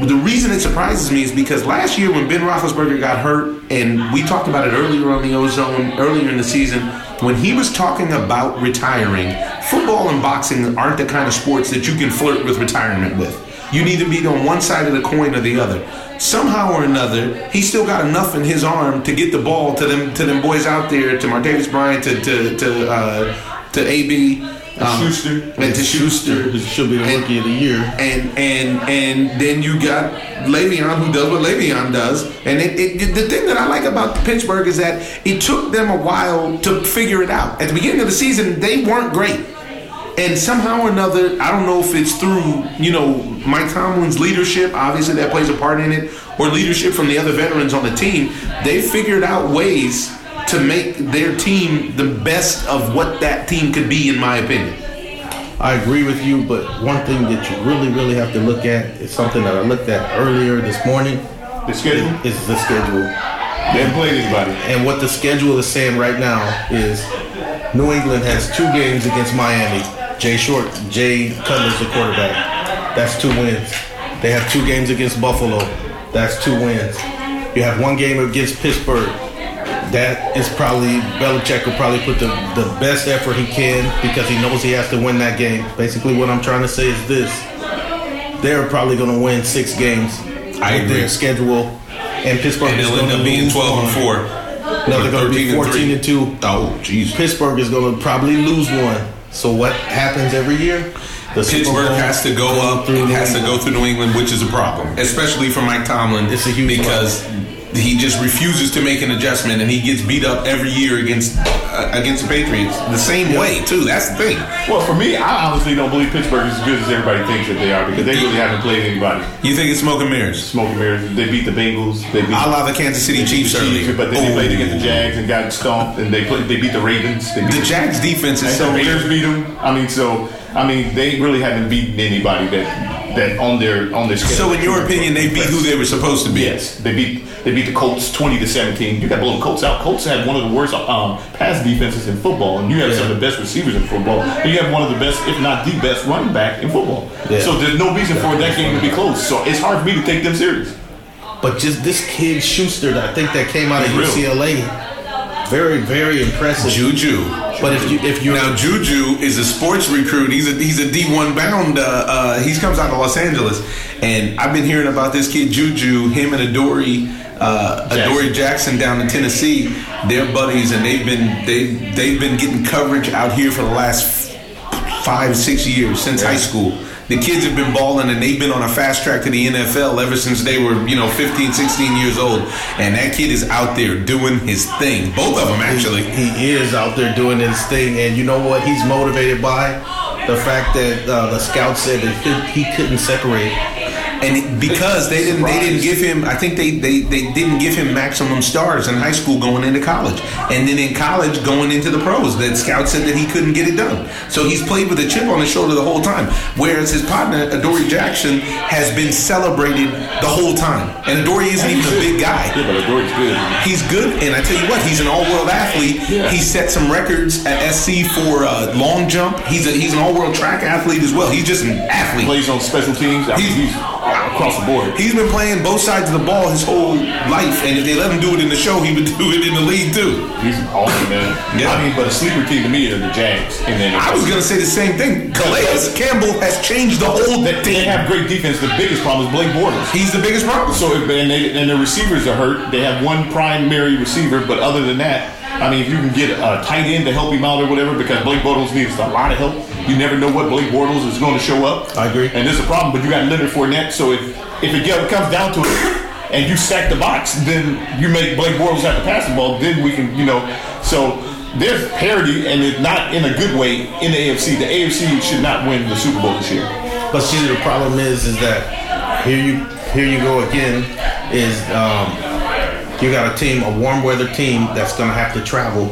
the 0.05 0.15
reason 0.17 0.51
it 0.51 0.61
surprises 0.61 1.11
me 1.11 1.23
is 1.23 1.33
because 1.33 1.65
last 1.65 1.97
year 1.99 2.13
when 2.13 2.29
Ben 2.29 2.43
Roethlisberger 2.43 3.01
got 3.01 3.19
hurt, 3.19 3.63
and 3.71 4.13
we 4.13 4.23
talked 4.23 4.47
about 4.47 4.69
it 4.69 4.73
earlier 4.73 5.11
on 5.11 5.23
the 5.23 5.35
Ozone, 5.35 5.99
earlier 5.99 6.29
in 6.29 6.37
the 6.37 6.45
season, 6.45 6.83
when 7.21 7.35
he 7.35 7.55
was 7.55 7.73
talking 7.73 8.13
about 8.13 8.61
retiring, 8.61 9.35
football 9.65 10.11
and 10.11 10.21
boxing 10.21 10.77
aren't 10.77 10.99
the 10.99 11.07
kind 11.07 11.27
of 11.27 11.33
sports 11.33 11.71
that 11.71 11.89
you 11.89 11.95
can 11.97 12.11
flirt 12.11 12.45
with 12.45 12.59
retirement 12.59 13.17
with. 13.17 13.43
You 13.73 13.85
need 13.85 13.99
to 14.01 14.09
be 14.09 14.25
on 14.27 14.45
one 14.45 14.61
side 14.61 14.87
of 14.87 14.93
the 14.93 15.01
coin 15.01 15.35
or 15.35 15.41
the 15.41 15.59
other. 15.59 15.81
Somehow 16.19 16.73
or 16.73 16.85
another, 16.85 17.49
he 17.49 17.61
still 17.63 17.85
got 17.87 18.05
enough 18.07 18.35
in 18.35 18.43
his 18.45 18.65
arm 18.65 19.03
to 19.05 19.15
get 19.15 19.33
the 19.33 19.39
ball 19.43 19.75
to 19.75 19.87
them 19.87 20.15
to 20.15 20.25
them 20.25 20.43
boys 20.43 20.67
out 20.67 20.91
there, 20.91 21.19
to 21.19 21.27
Martavis 21.27 21.71
Bryant, 21.71 22.05
to 22.05 22.21
to 22.21 22.57
to 22.57 22.91
uh, 22.91 23.71
to 23.73 23.87
AB, 23.87 24.43
um, 24.81 24.99
Schuster. 25.03 25.53
and 25.59 25.75
to 25.75 25.83
Schuster 25.83 26.51
He 26.51 26.59
should 26.61 26.89
be 26.91 26.97
the 26.99 27.05
And- 27.05 27.21
rookie 27.23 27.39
of 27.39 27.45
the 27.45 27.51
year. 27.51 27.77
and 27.99 28.31
and 28.39 28.81
and 28.89 29.41
then 29.41 29.63
you 29.63 29.79
got 29.81 30.13
Le'Veon 30.47 30.97
who 30.99 31.13
does 31.13 31.31
what 31.31 31.43
Le'Veon 31.43 31.93
does. 31.93 32.25
And 32.47 32.61
it, 32.61 32.79
it, 32.79 33.15
the 33.15 33.29
thing 33.29 33.47
that 33.47 33.57
I 33.59 33.67
like 33.67 33.85
about 33.85 34.17
Pittsburgh 34.25 34.67
is 34.69 34.77
that 34.79 35.03
it 35.25 35.41
took 35.43 35.73
them 35.73 35.91
a 35.91 35.97
while 36.03 36.57
to 36.59 36.83
figure 36.85 37.23
it 37.23 37.31
out. 37.31 37.61
At 37.61 37.69
the 37.69 37.75
beginning 37.75 38.01
of 38.01 38.07
the 38.07 38.13
season, 38.13 38.61
they 38.61 38.85
weren't 38.85 39.13
great. 39.13 39.41
And 40.19 40.39
somehow 40.39 40.83
or 40.83 40.91
another, 40.91 41.41
I 41.43 41.51
don't 41.53 41.67
know 41.67 41.81
if 41.81 41.95
it's 41.95 42.17
through, 42.19 42.65
you 42.83 42.91
know, 42.91 43.23
Mike 43.47 43.71
Tomlin's 43.73 44.19
leadership, 44.19 44.73
obviously 44.73 45.15
that 45.17 45.31
plays 45.31 45.51
a 45.51 45.57
part 45.57 45.79
in 45.79 45.93
it, 45.93 46.11
or 46.39 46.49
leadership 46.49 46.95
from 46.95 47.09
the 47.09 47.19
other 47.19 47.33
veterans 47.33 47.75
on 47.75 47.85
the 47.85 47.95
team, 47.95 48.33
they 48.65 48.81
figured 48.81 49.23
out 49.23 49.51
ways 49.51 50.11
to 50.49 50.59
make 50.61 50.97
their 50.97 51.37
team 51.37 51.95
the 51.97 52.19
best 52.25 52.67
of 52.67 52.95
what 52.95 53.21
that 53.21 53.47
team 53.47 53.73
could 53.75 53.91
be, 53.91 54.09
in 54.09 54.19
my 54.19 54.39
opinion. 54.39 54.75
I 55.61 55.75
agree 55.75 56.03
with 56.05 56.23
you, 56.25 56.45
but 56.45 56.65
one 56.83 57.05
thing 57.05 57.23
that 57.25 57.51
you 57.51 57.57
really, 57.65 57.89
really 57.93 58.15
have 58.15 58.33
to 58.33 58.41
look 58.41 58.65
at 58.65 58.87
is 59.01 59.11
something 59.11 59.43
that 59.43 59.55
I 59.55 59.61
looked 59.63 59.89
at 59.89 60.19
earlier 60.19 60.61
this 60.61 60.85
morning 60.87 61.17
The 61.67 61.73
schedule. 61.75 62.09
is 62.27 62.47
the 62.47 62.57
schedule. 62.57 63.01
They 63.01 63.83
haven't 63.83 63.95
played 63.95 64.15
anybody. 64.15 64.53
And 64.73 64.87
what 64.87 65.01
the 65.01 65.09
schedule 65.09 65.59
is 65.59 65.67
saying 65.67 65.99
right 65.99 66.19
now 66.19 66.41
is 66.71 67.05
New 67.75 67.93
England 67.93 68.23
has 68.25 68.55
two 68.57 68.71
games 68.73 69.05
against 69.05 69.35
Miami. 69.35 69.83
Jay 70.19 70.37
Short, 70.37 70.67
Jay 70.89 71.31
Cutler's 71.45 71.79
the 71.79 71.87
quarterback. 71.93 72.97
That's 72.97 73.21
two 73.21 73.29
wins. 73.29 73.71
They 74.23 74.31
have 74.31 74.51
two 74.51 74.65
games 74.67 74.89
against 74.89 75.21
Buffalo. 75.21 75.59
That's 76.13 76.43
two 76.43 76.55
wins. 76.55 76.97
You 77.55 77.63
have 77.63 77.81
one 77.81 77.97
game 77.97 78.19
against 78.27 78.59
Pittsburgh. 78.61 79.09
That 79.93 80.37
is 80.37 80.49
probably 80.55 80.99
Belichick 81.21 81.65
will 81.65 81.75
probably 81.77 82.01
put 82.01 82.19
the, 82.19 82.29
the 82.55 82.65
best 82.81 83.07
effort 83.09 83.35
he 83.35 83.47
can 83.47 83.85
because 84.03 84.29
he 84.29 84.35
knows 84.41 84.63
he 84.63 84.73
has 84.73 84.89
to 84.91 84.97
win 84.97 85.19
that 85.19 85.39
game. 85.39 85.65
Basically, 85.77 86.17
what 86.17 86.29
I'm 86.29 86.41
trying 86.43 86.63
to 86.63 86.69
say 86.69 86.89
is 86.89 87.09
this: 87.09 87.31
they're 88.43 88.69
probably 88.69 88.97
going 88.97 89.13
to 89.13 89.23
win 89.23 89.45
six 89.45 89.77
games. 89.79 90.19
I 90.61 90.77
with 90.77 90.85
agree. 90.85 91.01
Their 91.01 91.09
schedule, 91.09 91.67
and 91.89 92.41
Pittsburgh 92.41 92.71
And 92.71 92.81
is 92.81 92.89
going 92.89 93.09
to 93.09 93.17
lose 93.19 93.53
12 93.53 93.85
and 93.85 93.93
4. 93.93 94.15
No, 94.89 95.03
they're 95.03 95.13
going 95.13 95.31
to 95.31 95.35
be 95.35 95.53
14 95.53 95.91
and 95.91 96.03
2. 96.03 96.21
Oh, 96.43 96.79
jeez. 96.83 97.15
Pittsburgh 97.15 97.59
is 97.61 97.69
going 97.69 97.95
to 97.95 98.03
probably 98.03 98.37
lose 98.37 98.69
one. 98.71 99.16
So 99.37 99.53
what 99.53 99.75
happens 99.75 100.33
every 100.33 100.57
year? 100.57 100.81
The 101.35 101.43
Pittsburgh 101.43 101.91
has 101.91 102.23
to 102.23 102.35
go 102.35 102.49
up 102.63 102.89
New 102.89 103.05
has 103.05 103.35
to 103.35 103.41
go 103.41 103.59
through 103.59 103.73
New 103.73 103.85
England, 103.85 104.15
which 104.15 104.33
is 104.33 104.41
a 104.41 104.47
problem, 104.47 104.99
especially 104.99 105.51
for 105.51 105.61
Mike 105.61 105.85
Tomlin. 105.85 106.33
It's 106.33 106.47
a 106.47 106.51
huge 106.51 106.79
because 106.79 107.23
he 107.75 107.99
just 107.99 108.21
refuses 108.23 108.71
to 108.73 108.81
make 108.81 109.03
an 109.03 109.11
adjustment, 109.11 109.61
and 109.61 109.71
he 109.71 109.81
gets 109.81 110.03
beat 110.03 110.25
up 110.25 110.47
every 110.47 110.71
year 110.71 110.99
against 110.99 111.37
uh, 111.39 111.91
against 111.93 112.23
the 112.23 112.29
Patriots 112.29 112.79
the 112.79 112.97
same 112.97 113.37
way 113.39 113.65
too. 113.65 113.85
That's 113.85 114.11
the 114.11 114.17
thing. 114.17 114.37
Well, 114.69 114.81
for 114.81 114.95
me, 114.95 115.17
I 115.17 115.51
honestly 115.51 115.75
don't 115.75 115.91
believe 115.91 116.11
Pittsburgh 116.11 116.47
is 116.47 116.59
as 116.59 116.65
good 116.65 116.79
as 116.81 116.89
everybody 116.89 117.25
thinks 117.27 117.49
that 117.49 117.55
they 117.55 117.73
are 117.73 117.89
because 117.89 118.07
they 118.07 118.15
really 118.15 118.37
haven't 118.37 118.63
played 118.63 118.85
anybody. 118.85 119.25
You 119.47 119.55
think 119.55 119.71
it's 119.71 119.81
smoke 119.81 120.01
and 120.01 120.11
mirrors? 120.11 120.45
Smoke 120.45 120.69
and 120.69 120.79
mirrors. 120.79 121.15
They 121.15 121.31
beat 121.31 121.45
the 121.45 121.51
Bengals. 121.51 122.01
They 122.13 122.23
beat 122.23 122.33
I 122.33 122.51
love 122.51 122.67
the 122.69 122.75
Kansas 122.75 123.05
City 123.05 123.23
the 123.23 123.27
Chiefs 123.27 123.55
earlier, 123.55 123.97
but 123.97 124.11
then 124.11 124.25
they 124.25 124.33
played 124.33 124.53
against 124.53 124.75
the 124.75 124.81
Jags 124.81 125.17
and 125.17 125.27
got 125.27 125.53
stomped, 125.53 125.99
and 125.99 126.13
they 126.13 126.25
played. 126.25 126.49
They 126.49 126.61
beat 126.61 126.73
the 126.73 126.83
Ravens. 126.83 127.35
They 127.35 127.43
beat 127.43 127.55
The 127.55 127.63
Jags 127.63 128.01
defense 128.01 128.43
is 128.43 128.57
so 128.57 128.71
the 128.71 128.79
Raiders 128.79 129.09
beat 129.09 129.23
them. 129.23 129.57
I 129.59 129.75
mean, 129.75 129.89
so 129.89 130.29
I 130.55 130.67
mean, 130.67 130.95
they 130.95 131.21
really 131.21 131.41
haven't 131.41 131.69
beaten 131.69 132.01
anybody 132.01 132.47
that 132.49 132.97
that 133.17 133.39
on 133.39 133.59
their 133.59 133.95
on 133.95 134.09
their 134.09 134.17
schedule. 134.17 134.37
So, 134.37 134.53
in 134.53 134.63
your 134.63 134.85
opinion, 134.85 135.15
they 135.15 135.29
beat 135.29 135.47
who 135.47 135.61
they 135.61 135.77
were 135.77 135.85
supposed 135.85 136.27
to 136.27 136.33
be. 136.33 136.43
Yes, 136.43 136.79
they 136.79 136.95
beat 136.95 137.25
they 137.47 137.55
beat 137.55 137.67
the 137.67 137.73
Colts 137.73 138.11
twenty 138.11 138.41
to 138.41 138.47
seventeen. 138.47 139.01
You 139.01 139.09
got 139.09 139.17
to 139.17 139.23
blow 139.23 139.37
the 139.37 139.43
Colts 139.43 139.63
out. 139.63 139.81
Colts 139.81 140.05
had 140.05 140.27
one 140.27 140.35
of 140.35 140.51
the 140.51 140.57
worst 140.57 140.75
um, 140.75 141.17
pass 141.35 141.63
defenses 141.63 142.09
in 142.09 142.17
football, 142.17 142.59
and 142.59 142.69
you 142.69 142.79
have 142.79 142.93
some 142.93 143.09
of 143.09 143.15
the 143.15 143.21
best 143.21 143.39
receivers 143.39 143.77
in 143.77 143.85
football. 143.85 144.21
And 144.21 144.51
you 144.51 144.59
have 144.59 144.73
one 144.73 144.83
of 144.83 144.91
the 144.91 144.99
best, 144.99 145.23
if 145.29 145.41
not 145.41 145.65
the 145.65 145.71
best, 145.79 146.05
running 146.07 146.35
back 146.35 146.61
in 146.65 146.71
football. 146.71 147.09
Yeah. 147.31 147.39
So 147.41 147.57
there's 147.57 147.79
no 147.79 147.95
reason 147.95 148.17
for 148.17 148.37
that 148.37 148.57
game 148.57 148.75
to 148.75 148.83
be 148.83 148.93
close. 148.93 149.25
So 149.25 149.45
it's 149.45 149.61
hard 149.61 149.79
for 149.79 149.85
me 149.85 149.95
to 149.95 150.03
take 150.03 150.25
them 150.25 150.35
serious. 150.35 150.77
But 151.41 151.61
just 151.61 151.85
this 151.85 152.05
kid 152.11 152.43
Schuster, 152.43 152.93
that 152.93 153.11
I 153.11 153.15
think 153.15 153.33
that 153.33 153.49
came 153.51 153.71
out 153.71 153.85
of 153.85 153.93
He's 153.93 154.17
real. 154.17 154.35
UCLA. 154.35 155.49
Very, 155.49 155.79
very 155.79 156.23
impressive. 156.23 156.73
Juju. 156.73 157.25
But 157.61 157.75
if 157.75 157.89
you 157.89 158.01
if 158.01 158.25
you 158.25 158.33
Now 158.35 158.57
Juju 158.57 159.23
is 159.23 159.39
a 159.39 159.45
sports 159.45 159.89
recruit. 159.89 160.33
He's 160.33 160.49
a 160.49 160.55
he's 160.55 160.81
a 160.81 160.91
D 160.91 161.05
one 161.15 161.37
bound. 161.37 161.79
Uh, 161.79 161.83
uh, 162.09 162.41
he 162.41 162.53
comes 162.59 162.81
out 162.81 162.91
of 162.91 162.99
Los 162.99 163.17
Angeles, 163.17 163.63
and 164.03 164.39
I've 164.41 164.53
been 164.53 164.65
hearing 164.65 164.89
about 164.89 165.13
this 165.13 165.33
kid 165.33 165.53
Juju. 165.53 166.09
Him 166.09 166.35
and 166.35 166.43
Adoree, 166.43 167.07
uh, 167.41 167.89
Adoree 167.91 168.33
Jackson 168.33 168.79
down 168.79 169.01
in 169.01 169.09
Tennessee. 169.09 169.69
They're 170.09 170.31
buddies, 170.33 170.73
and 170.73 170.85
they've 170.85 171.05
been 171.05 171.45
they 171.47 171.67
they've 171.95 172.21
been 172.21 172.37
getting 172.37 172.65
coverage 172.65 173.11
out 173.11 173.33
here 173.33 173.51
for 173.51 173.63
the 173.63 173.71
last 173.71 174.37
five 175.05 175.37
six 175.37 175.67
years 175.67 176.01
since 176.01 176.23
high 176.23 176.37
school. 176.37 176.77
The 177.09 177.19
kids 177.19 177.45
have 177.45 177.55
been 177.55 177.73
balling 177.73 178.11
and 178.11 178.21
they've 178.21 178.39
been 178.39 178.51
on 178.51 178.63
a 178.63 178.69
fast 178.69 179.05
track 179.05 179.23
to 179.23 179.31
the 179.31 179.47
NFL 179.47 180.03
ever 180.05 180.17
since 180.17 180.43
they 180.43 180.61
were, 180.61 180.89
you 180.89 180.97
know, 180.97 181.09
15, 181.11 181.53
16 181.53 181.97
years 181.97 182.19
old. 182.19 182.41
And 182.79 182.97
that 182.97 183.15
kid 183.15 183.31
is 183.31 183.49
out 183.49 183.77
there 183.77 184.05
doing 184.05 184.41
his 184.41 184.67
thing. 184.79 185.15
Both 185.15 185.41
of 185.41 185.47
them, 185.47 185.61
actually. 185.61 186.03
He, 186.03 186.31
he 186.31 186.51
is 186.51 186.75
out 186.75 186.97
there 186.97 187.15
doing 187.15 187.39
his 187.39 187.65
thing, 187.67 187.97
and 188.01 188.17
you 188.17 188.25
know 188.25 188.45
what? 188.45 188.65
He's 188.65 188.85
motivated 188.87 189.41
by 189.41 189.75
the 190.27 190.37
fact 190.37 190.75
that 190.75 191.09
uh, 191.09 191.31
the 191.31 191.39
scout 191.39 191.79
said 191.79 192.03
that 192.03 192.51
he, 192.51 192.65
he 192.65 192.77
couldn't 192.77 192.99
separate. 192.99 193.53
And 194.23 194.61
because 194.61 195.09
they 195.11 195.25
didn't, 195.25 195.43
they 195.43 195.61
didn't 195.61 195.83
give 195.83 195.99
him. 195.99 196.25
I 196.25 196.35
think 196.35 196.57
they, 196.57 196.71
they 196.79 197.01
they 197.01 197.33
didn't 197.33 197.59
give 197.59 197.75
him 197.75 197.93
maximum 197.95 198.41
stars 198.43 198.89
in 198.89 198.95
high 198.95 199.13
school 199.13 199.39
going 199.39 199.63
into 199.65 199.81
college, 199.81 200.21
and 200.51 200.67
then 200.69 200.79
in 200.79 200.95
college 200.95 201.45
going 201.45 201.71
into 201.73 201.91
the 201.91 201.99
pros. 201.99 202.37
That 202.39 202.57
scout 202.57 202.89
said 202.89 203.07
that 203.07 203.15
he 203.17 203.27
couldn't 203.27 203.53
get 203.53 203.69
it 203.69 203.77
done. 203.77 204.09
So 204.31 204.45
he's 204.45 204.63
played 204.67 204.89
with 204.89 204.99
a 205.01 205.09
chip 205.09 205.25
on 205.29 205.41
his 205.41 205.51
shoulder 205.51 205.75
the 205.75 205.83
whole 205.83 206.01
time. 206.01 206.27
Whereas 206.57 206.91
his 206.91 207.03
partner 207.07 207.49
Adoree 207.51 207.89
Jackson 207.89 208.41
has 208.41 208.95
been 208.95 209.13
celebrated 209.13 209.93
the 209.93 210.29
whole 210.29 210.55
time, 210.55 210.89
and 211.07 211.21
Adoree 211.21 211.49
isn't 211.53 211.71
even 211.71 211.85
a 211.87 211.97
big 212.01 212.21
guy. 212.21 212.47
Yeah, 212.57 212.67
but 212.67 212.77
Adoree's 212.83 213.13
good. 213.13 213.37
He's 213.63 213.83
good, 213.91 214.23
and 214.23 214.35
I 214.35 214.41
tell 214.43 214.61
you 214.63 214.69
what, 214.69 214.81
he's 214.83 215.01
an 215.01 215.07
all-world 215.09 215.49
athlete. 215.49 215.97
yeah. 216.09 216.31
He 216.31 216.39
set 216.39 216.71
some 216.71 216.91
records 216.91 217.45
at 217.47 217.61
SC 217.73 218.07
for 218.15 218.45
uh, 218.45 218.73
long 218.77 219.09
jump. 219.09 219.39
He's 219.47 219.67
a, 219.67 219.71
he's 219.71 219.93
an 219.93 219.99
all-world 220.01 220.35
track 220.35 220.63
athlete 220.63 221.03
as 221.03 221.13
well. 221.13 221.31
He's 221.31 221.45
just 221.47 221.65
an 221.65 221.79
athlete. 221.91 222.27
Plays 222.27 222.49
on 222.49 222.61
special 222.61 222.95
teams. 222.95 223.29
I 223.29 223.37
mean, 223.37 223.47
He's- 223.47 223.75
he's 223.75 223.96
across 224.07 224.59
the 224.59 224.67
board. 224.67 224.95
He's 224.99 225.15
been 225.15 225.29
playing 225.29 225.63
both 225.63 225.81
sides 225.81 226.11
of 226.11 226.19
the 226.19 226.25
ball 226.25 226.49
his 226.49 226.63
whole 226.63 226.95
life, 227.33 227.65
and 227.65 227.79
if 227.79 227.85
they 227.85 227.95
let 227.95 228.11
him 228.11 228.21
do 228.21 228.35
it 228.35 228.41
in 228.41 228.49
the 228.49 228.57
show, 228.57 228.81
he 228.81 228.95
would 228.95 229.07
do 229.21 229.33
it 229.33 229.47
in 229.47 229.55
the 229.55 229.61
league 229.61 229.95
too. 229.95 230.29
He's 230.41 230.59
awesome, 230.71 231.09
man. 231.09 231.35
Yeah. 231.59 231.73
I 231.73 231.83
mean, 231.83 231.97
but 231.97 232.07
a 232.07 232.11
sleeper 232.11 232.45
team 232.47 232.63
to 232.63 232.69
me 232.69 232.93
are 232.93 232.99
the 232.99 233.11
Jags. 233.13 233.61
And 233.67 233.81
then 233.81 233.95
I 233.95 234.13
was 234.15 234.29
gonna 234.29 234.43
say 234.43 234.59
the 234.59 234.69
same 234.69 234.97
thing. 234.99 235.33
Calais 235.33 235.93
Campbell 235.95 236.39
has 236.41 236.61
changed 236.61 237.01
the 237.01 237.07
whole 237.07 237.43
they, 237.43 237.61
they 237.63 237.85
have 237.85 238.09
great 238.09 238.29
defense. 238.29 238.61
The 238.61 238.73
biggest 238.77 239.03
problem 239.03 239.27
is 239.27 239.33
Blake 239.33 239.53
Bortles. 239.53 239.91
He's 239.91 240.13
the 240.13 240.23
biggest 240.23 240.47
problem. 240.47 240.75
So 240.75 240.93
if, 240.95 241.09
and, 241.09 241.31
they, 241.31 241.53
and 241.59 241.69
their 241.69 241.79
receivers 241.79 242.27
are 242.27 242.37
hurt. 242.37 242.71
They 242.71 242.81
have 242.81 243.05
one 243.05 243.31
primary 243.31 243.97
receiver, 243.97 244.45
but 244.47 244.59
other 244.59 244.85
than 244.85 244.99
that, 244.99 245.33
I 245.61 245.71
mean, 245.71 245.81
if 245.81 245.89
you 245.89 245.97
can 245.97 246.13
get 246.13 246.31
a 246.31 246.63
tight 246.65 246.85
end 246.85 247.07
to 247.07 247.13
help 247.13 247.33
him 247.33 247.45
out 247.45 247.63
or 247.63 247.69
whatever, 247.71 247.97
because 247.97 248.23
Blake 248.25 248.43
Bortles 248.43 248.75
needs 248.75 248.95
a 248.99 249.09
lot 249.09 249.33
of 249.33 249.39
help. 249.39 249.55
You 249.89 249.97
never 249.97 250.19
know 250.19 250.31
what 250.31 250.49
Blake 250.49 250.71
Bortles 250.71 251.07
is 251.09 251.19
going 251.19 251.35
to 251.35 251.41
show 251.43 251.65
up. 251.65 251.97
I 251.97 252.09
agree. 252.09 252.29
And 252.29 252.47
there's 252.47 252.59
a 252.59 252.65
problem, 252.65 252.93
but 252.93 253.05
you 253.05 253.11
got 253.11 253.29
Leonard 253.31 253.51
Fournette. 253.51 253.93
So 253.93 254.13
if 254.13 254.21
if 254.63 254.75
it 254.75 254.85
get, 254.85 255.09
comes 255.11 255.31
down 255.31 255.53
to 255.55 255.61
it, 255.61 256.07
and 256.33 256.49
you 256.49 256.57
stack 256.57 256.91
the 256.91 256.99
box, 256.99 257.35
then 257.45 258.01
you 258.01 258.09
make 258.09 258.37
Blake 258.37 258.57
Bortles 258.57 258.81
have 258.81 258.97
to 258.97 259.05
pass 259.05 259.29
the 259.29 259.35
ball. 259.35 259.59
Then 259.59 259.83
we 259.83 259.93
can, 259.93 260.17
you 260.17 260.25
know, 260.25 260.41
so. 260.83 261.23
There's 261.57 261.89
parity, 261.93 262.47
and 262.47 262.61
it's 262.61 262.81
not 262.81 263.15
in 263.15 263.25
a 263.25 263.33
good 263.33 263.59
way 263.59 263.89
in 264.05 264.13
the 264.13 264.19
AFC. 264.29 264.59
The 264.59 264.67
AFC 264.67 265.23
should 265.23 265.43
not 265.43 265.67
win 265.67 265.89
the 265.89 265.97
Super 265.97 266.21
Bowl 266.21 266.35
this 266.35 266.53
year. 266.53 266.67
But 267.13 267.23
see, 267.23 267.49
the 267.49 267.55
problem 267.61 267.99
is, 267.99 268.27
is 268.27 268.39
that 268.41 269.25
here 269.25 269.43
you 269.43 269.65
here 269.95 270.07
you 270.07 270.19
go 270.19 270.47
again. 270.47 270.85
Is 271.33 271.59
um, 271.71 272.13
you 273.01 273.11
got 273.11 273.35
a 273.35 273.37
team, 273.39 273.63
a 273.63 273.79
warm 273.79 274.03
weather 274.03 274.33
team 274.35 274.67
that's 274.75 274.97
going 274.97 275.09
to 275.09 275.15
have 275.15 275.33
to 275.35 275.43
travel, 275.43 275.85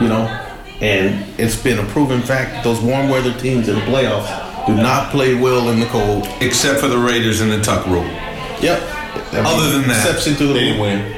you 0.00 0.08
know, 0.08 0.26
and 0.80 1.24
it's 1.38 1.60
been 1.62 1.78
a 1.78 1.84
proven 1.90 2.20
fact 2.22 2.52
that 2.52 2.64
those 2.64 2.80
warm 2.80 3.08
weather 3.08 3.32
teams 3.38 3.68
in 3.68 3.74
the 3.74 3.80
playoffs 3.82 4.66
do 4.66 4.74
not 4.74 5.10
play 5.10 5.34
well 5.34 5.68
in 5.70 5.80
the 5.80 5.86
cold. 5.86 6.26
Except 6.40 6.80
for 6.80 6.88
the 6.88 6.98
Raiders 6.98 7.40
in 7.40 7.48
the 7.48 7.60
tuck 7.60 7.86
rule. 7.86 8.04
Yep. 8.60 8.82
Other 9.32 9.70
than 9.72 9.88
that- 9.88 10.06
exception 10.06 10.36
to 10.36 10.46
the 10.48 10.52
They 10.54 10.60
didn't 10.60 10.80
win. 10.80 11.16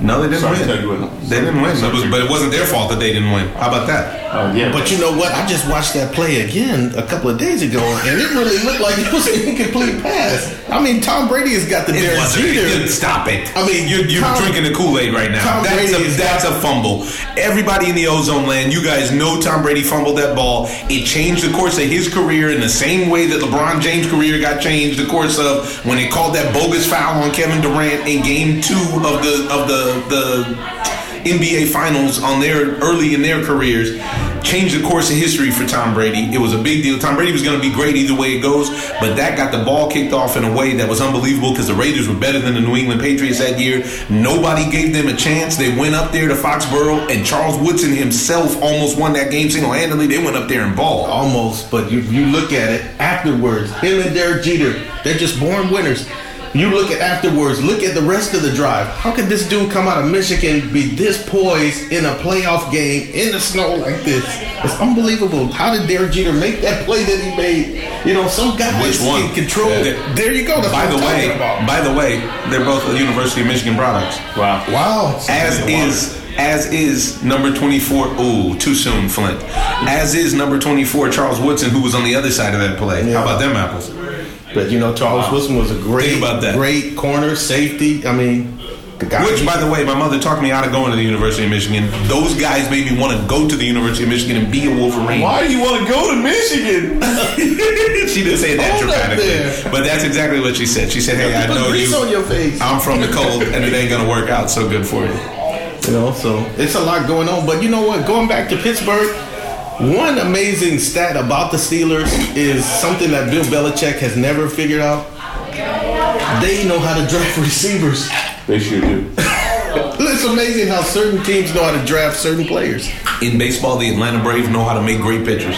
No, 0.00 0.20
they 0.22 0.28
didn't 0.28 0.40
Sorry 0.40 0.56
to 0.58 0.66
win. 0.66 0.68
tell 1.00 1.00
you. 1.00 1.10
They 1.28 1.40
didn't 1.40 1.60
win. 1.62 1.76
It 1.76 1.92
was, 1.92 2.04
but 2.10 2.20
it 2.20 2.30
wasn't 2.30 2.50
their 2.52 2.66
fault 2.66 2.90
that 2.90 2.98
they 2.98 3.12
didn't 3.12 3.30
win. 3.30 3.48
How 3.50 3.68
about 3.68 3.86
that? 3.86 4.21
Oh 4.34 4.50
yeah, 4.54 4.72
But 4.72 4.90
you 4.90 4.98
know 4.98 5.12
what? 5.12 5.30
I 5.32 5.46
just 5.46 5.68
watched 5.68 5.92
that 5.92 6.14
play 6.14 6.40
again 6.40 6.94
a 6.96 7.02
couple 7.06 7.28
of 7.28 7.36
days 7.38 7.60
ago, 7.60 7.80
and 8.06 8.18
it 8.18 8.30
really 8.32 8.56
looked 8.64 8.80
like 8.80 8.96
it 8.96 9.12
was 9.12 9.28
an 9.28 9.46
incomplete 9.46 10.00
pass. 10.02 10.56
I 10.70 10.80
mean, 10.82 11.02
Tom 11.02 11.28
Brady 11.28 11.52
has 11.52 11.68
got 11.68 11.86
the 11.86 11.92
Derek 11.92 12.18
Jeter. 12.32 12.88
stop 12.88 13.28
it. 13.28 13.54
I 13.54 13.66
mean, 13.66 13.88
you're, 13.90 14.06
you're 14.08 14.22
Tom- 14.22 14.40
drinking 14.40 14.64
the 14.64 14.72
Kool 14.72 14.98
Aid 14.98 15.12
right 15.12 15.30
now. 15.30 15.44
Tom 15.44 15.62
that's 15.62 15.92
Brady 15.92 16.14
a 16.14 16.16
that's 16.16 16.44
a 16.44 16.54
fumble. 16.60 17.04
Everybody 17.36 17.90
in 17.90 17.94
the 17.94 18.06
ozone 18.06 18.46
land, 18.48 18.72
you 18.72 18.82
guys 18.82 19.12
know 19.12 19.38
Tom 19.38 19.60
Brady 19.62 19.82
fumbled 19.82 20.16
that 20.16 20.34
ball. 20.34 20.64
It 20.88 21.04
changed 21.04 21.44
the 21.44 21.52
course 21.52 21.76
of 21.76 21.84
his 21.84 22.08
career 22.08 22.48
in 22.52 22.60
the 22.62 22.70
same 22.70 23.10
way 23.10 23.26
that 23.26 23.40
LeBron 23.42 23.82
James' 23.82 24.08
career 24.08 24.40
got 24.40 24.62
changed. 24.62 24.98
The 24.98 25.08
course 25.08 25.38
of 25.38 25.68
when 25.84 25.98
they 25.98 26.08
called 26.08 26.34
that 26.36 26.54
bogus 26.54 26.88
foul 26.88 27.22
on 27.22 27.32
Kevin 27.32 27.60
Durant 27.60 28.08
in 28.08 28.22
Game 28.22 28.62
Two 28.62 28.80
of 29.04 29.20
the 29.20 29.46
of 29.52 29.68
the 29.68 30.02
the. 30.08 31.01
NBA 31.24 31.68
Finals 31.72 32.22
on 32.22 32.40
their 32.40 32.76
early 32.76 33.14
in 33.14 33.22
their 33.22 33.44
careers 33.44 33.98
changed 34.42 34.78
the 34.78 34.86
course 34.86 35.10
of 35.10 35.16
history 35.16 35.50
for 35.50 35.66
Tom 35.66 35.94
Brady. 35.94 36.34
It 36.34 36.38
was 36.38 36.52
a 36.52 36.58
big 36.58 36.82
deal. 36.82 36.98
Tom 36.98 37.16
Brady 37.16 37.32
was 37.32 37.42
going 37.42 37.56
to 37.56 37.62
be 37.62 37.72
great 37.72 37.96
either 37.96 38.14
way 38.14 38.34
it 38.34 38.40
goes, 38.40 38.70
but 39.00 39.14
that 39.16 39.36
got 39.36 39.52
the 39.52 39.64
ball 39.64 39.90
kicked 39.90 40.12
off 40.12 40.36
in 40.36 40.44
a 40.44 40.52
way 40.52 40.74
that 40.76 40.88
was 40.88 41.00
unbelievable 41.00 41.52
because 41.52 41.68
the 41.68 41.74
Raiders 41.74 42.08
were 42.08 42.18
better 42.18 42.38
than 42.38 42.54
the 42.54 42.60
New 42.60 42.76
England 42.76 43.00
Patriots 43.00 43.38
that 43.38 43.58
year. 43.58 43.84
Nobody 44.10 44.70
gave 44.70 44.92
them 44.92 45.08
a 45.08 45.16
chance. 45.16 45.56
They 45.56 45.76
went 45.76 45.94
up 45.94 46.12
there 46.12 46.28
to 46.28 46.34
Foxborough, 46.34 47.10
and 47.10 47.24
Charles 47.24 47.58
Woodson 47.60 47.92
himself 47.92 48.60
almost 48.60 48.98
won 48.98 49.12
that 49.14 49.30
game 49.30 49.48
single 49.48 49.72
handedly. 49.72 50.06
They 50.06 50.22
went 50.22 50.36
up 50.36 50.48
there 50.48 50.62
and 50.62 50.76
balled. 50.76 51.08
Almost, 51.08 51.70
but 51.70 51.90
you 51.90 52.00
you 52.00 52.26
look 52.26 52.52
at 52.52 52.70
it 52.70 53.00
afterwards. 53.00 53.72
Him 53.78 54.02
and 54.02 54.14
Derek 54.14 54.42
Jeter, 54.42 54.72
they're 55.04 55.18
just 55.18 55.38
born 55.38 55.70
winners. 55.70 56.08
You 56.54 56.68
look 56.68 56.90
at 56.90 57.00
afterwards. 57.00 57.62
Look 57.64 57.82
at 57.82 57.94
the 57.94 58.02
rest 58.02 58.34
of 58.34 58.42
the 58.42 58.52
drive. 58.52 58.86
How 58.88 59.10
could 59.14 59.26
this 59.26 59.48
dude 59.48 59.70
come 59.70 59.88
out 59.88 60.04
of 60.04 60.10
Michigan 60.10 60.70
be 60.72 60.94
this 60.94 61.26
poised 61.28 61.90
in 61.90 62.04
a 62.04 62.10
playoff 62.16 62.70
game 62.70 63.08
in 63.14 63.32
the 63.32 63.40
snow 63.40 63.76
like 63.76 64.02
this? 64.02 64.24
It's 64.62 64.78
unbelievable. 64.78 65.46
How 65.46 65.72
did 65.74 65.88
Derek 65.88 66.12
Jeter 66.12 66.32
make 66.32 66.60
that 66.60 66.84
play 66.84 67.04
that 67.04 67.18
he 67.18 67.34
made? 67.36 67.90
You 68.06 68.12
know, 68.14 68.28
some 68.28 68.58
guys 68.58 68.82
Which 68.82 69.00
one? 69.00 69.22
can 69.22 69.34
control. 69.34 69.70
Yeah. 69.70 70.12
There 70.14 70.32
you 70.34 70.46
go. 70.46 70.60
That's 70.60 70.72
By 70.72 70.86
the 70.86 70.98
way, 70.98 71.34
about. 71.34 71.66
by 71.66 71.80
the 71.80 71.92
way, 71.94 72.18
they're 72.50 72.64
both 72.64 72.84
University 72.98 73.40
of 73.40 73.46
Michigan 73.46 73.74
products. 73.74 74.18
wow. 74.36 74.62
wow. 74.70 75.16
As 75.30 75.58
is 75.66 76.20
as 76.38 76.72
is 76.72 77.22
number 77.22 77.54
24 77.54 78.06
ooh 78.18 78.56
too 78.58 78.74
soon 78.74 79.06
flint 79.06 79.38
as 79.86 80.14
is 80.14 80.32
number 80.32 80.58
24 80.58 81.10
charles 81.10 81.38
woodson 81.38 81.68
who 81.68 81.82
was 81.82 81.94
on 81.94 82.04
the 82.04 82.14
other 82.14 82.30
side 82.30 82.54
of 82.54 82.60
that 82.60 82.78
play 82.78 83.02
how 83.12 83.20
about 83.20 83.38
them 83.38 83.54
apples 83.54 83.90
But 84.54 84.70
you 84.70 84.78
know, 84.78 84.94
Charles 84.94 85.30
Woodson 85.32 85.56
was 85.56 85.70
a 85.70 85.80
great, 85.80 86.10
Think 86.10 86.22
about 86.22 86.42
that. 86.42 86.54
great 86.56 86.96
corner 86.96 87.34
safety. 87.36 88.06
I 88.06 88.12
mean, 88.12 88.58
the 88.98 89.06
guy. 89.06 89.24
Which, 89.24 89.44
by 89.44 89.56
the 89.58 89.70
way, 89.70 89.84
my 89.84 89.94
mother 89.94 90.18
talked 90.20 90.42
me 90.42 90.50
out 90.50 90.64
of 90.66 90.72
going 90.72 90.90
to 90.90 90.96
the 90.96 91.02
University 91.02 91.44
of 91.44 91.50
Michigan. 91.50 91.88
Those 92.06 92.38
guys 92.40 92.70
made 92.70 92.90
me 92.90 92.98
want 92.98 93.18
to 93.18 93.26
go 93.26 93.48
to 93.48 93.56
the 93.56 93.64
University 93.64 94.04
of 94.04 94.10
Michigan 94.10 94.36
and 94.36 94.52
be 94.52 94.70
a 94.70 94.74
Wolverine. 94.76 95.20
Why 95.22 95.46
do 95.46 95.52
you 95.52 95.60
want 95.60 95.82
to 95.86 95.90
go 95.92 96.14
to 96.14 96.22
Michigan? 96.22 97.00
she 98.08 98.22
didn't 98.22 98.38
say 98.38 98.56
that 98.56 98.70
Hold 98.72 98.82
dramatically, 98.84 99.70
but 99.70 99.84
that's 99.84 100.04
exactly 100.04 100.40
what 100.40 100.56
she 100.56 100.66
said. 100.66 100.90
She 100.92 101.00
said, 101.00 101.16
"Hey, 101.16 101.34
I 101.34 101.46
know 101.46 101.72
you. 101.72 101.94
on 101.96 102.08
your 102.10 102.22
face. 102.22 102.60
I'm 102.60 102.80
from 102.80 103.00
the 103.00 103.08
cold, 103.08 103.42
and 103.54 103.64
it 103.64 103.72
ain't 103.72 103.90
gonna 103.90 104.08
work 104.08 104.28
out 104.28 104.50
so 104.50 104.68
good 104.68 104.86
for 104.86 105.04
you." 105.04 105.14
You 105.88 105.98
know, 105.98 106.12
so 106.12 106.38
it's 106.56 106.76
a 106.76 106.80
lot 106.80 107.08
going 107.08 107.28
on. 107.28 107.44
But 107.44 107.62
you 107.62 107.68
know 107.68 107.82
what? 107.86 108.06
Going 108.06 108.28
back 108.28 108.48
to 108.50 108.56
Pittsburgh, 108.56 109.10
one 109.80 110.18
amazing 110.18 110.78
stat 110.78 111.16
about 111.16 111.50
the 111.50 111.56
Steelers 111.56 112.36
is 112.36 112.64
something 112.64 113.10
that 113.10 113.30
Bill 113.30 113.44
Belichick 113.44 113.98
has 113.98 114.16
never 114.16 114.48
figured 114.48 114.80
out. 114.80 115.06
They 116.42 116.66
know 116.66 116.78
how 116.78 116.98
to 116.98 117.06
draft 117.08 117.38
receivers. 117.38 118.08
They 118.46 118.58
sure 118.58 118.80
do. 118.80 119.10
It's 120.04 120.24
amazing 120.24 120.68
how 120.68 120.82
certain 120.82 121.22
teams 121.24 121.54
know 121.54 121.64
how 121.64 121.72
to 121.72 121.84
draft 121.86 122.16
certain 122.16 122.44
players. 122.44 122.90
In 123.22 123.38
baseball, 123.38 123.78
the 123.78 123.88
Atlanta 123.90 124.22
Braves 124.22 124.48
know 124.48 124.62
how 124.64 124.74
to 124.74 124.82
make 124.82 125.00
great 125.00 125.24
pitchers. 125.24 125.56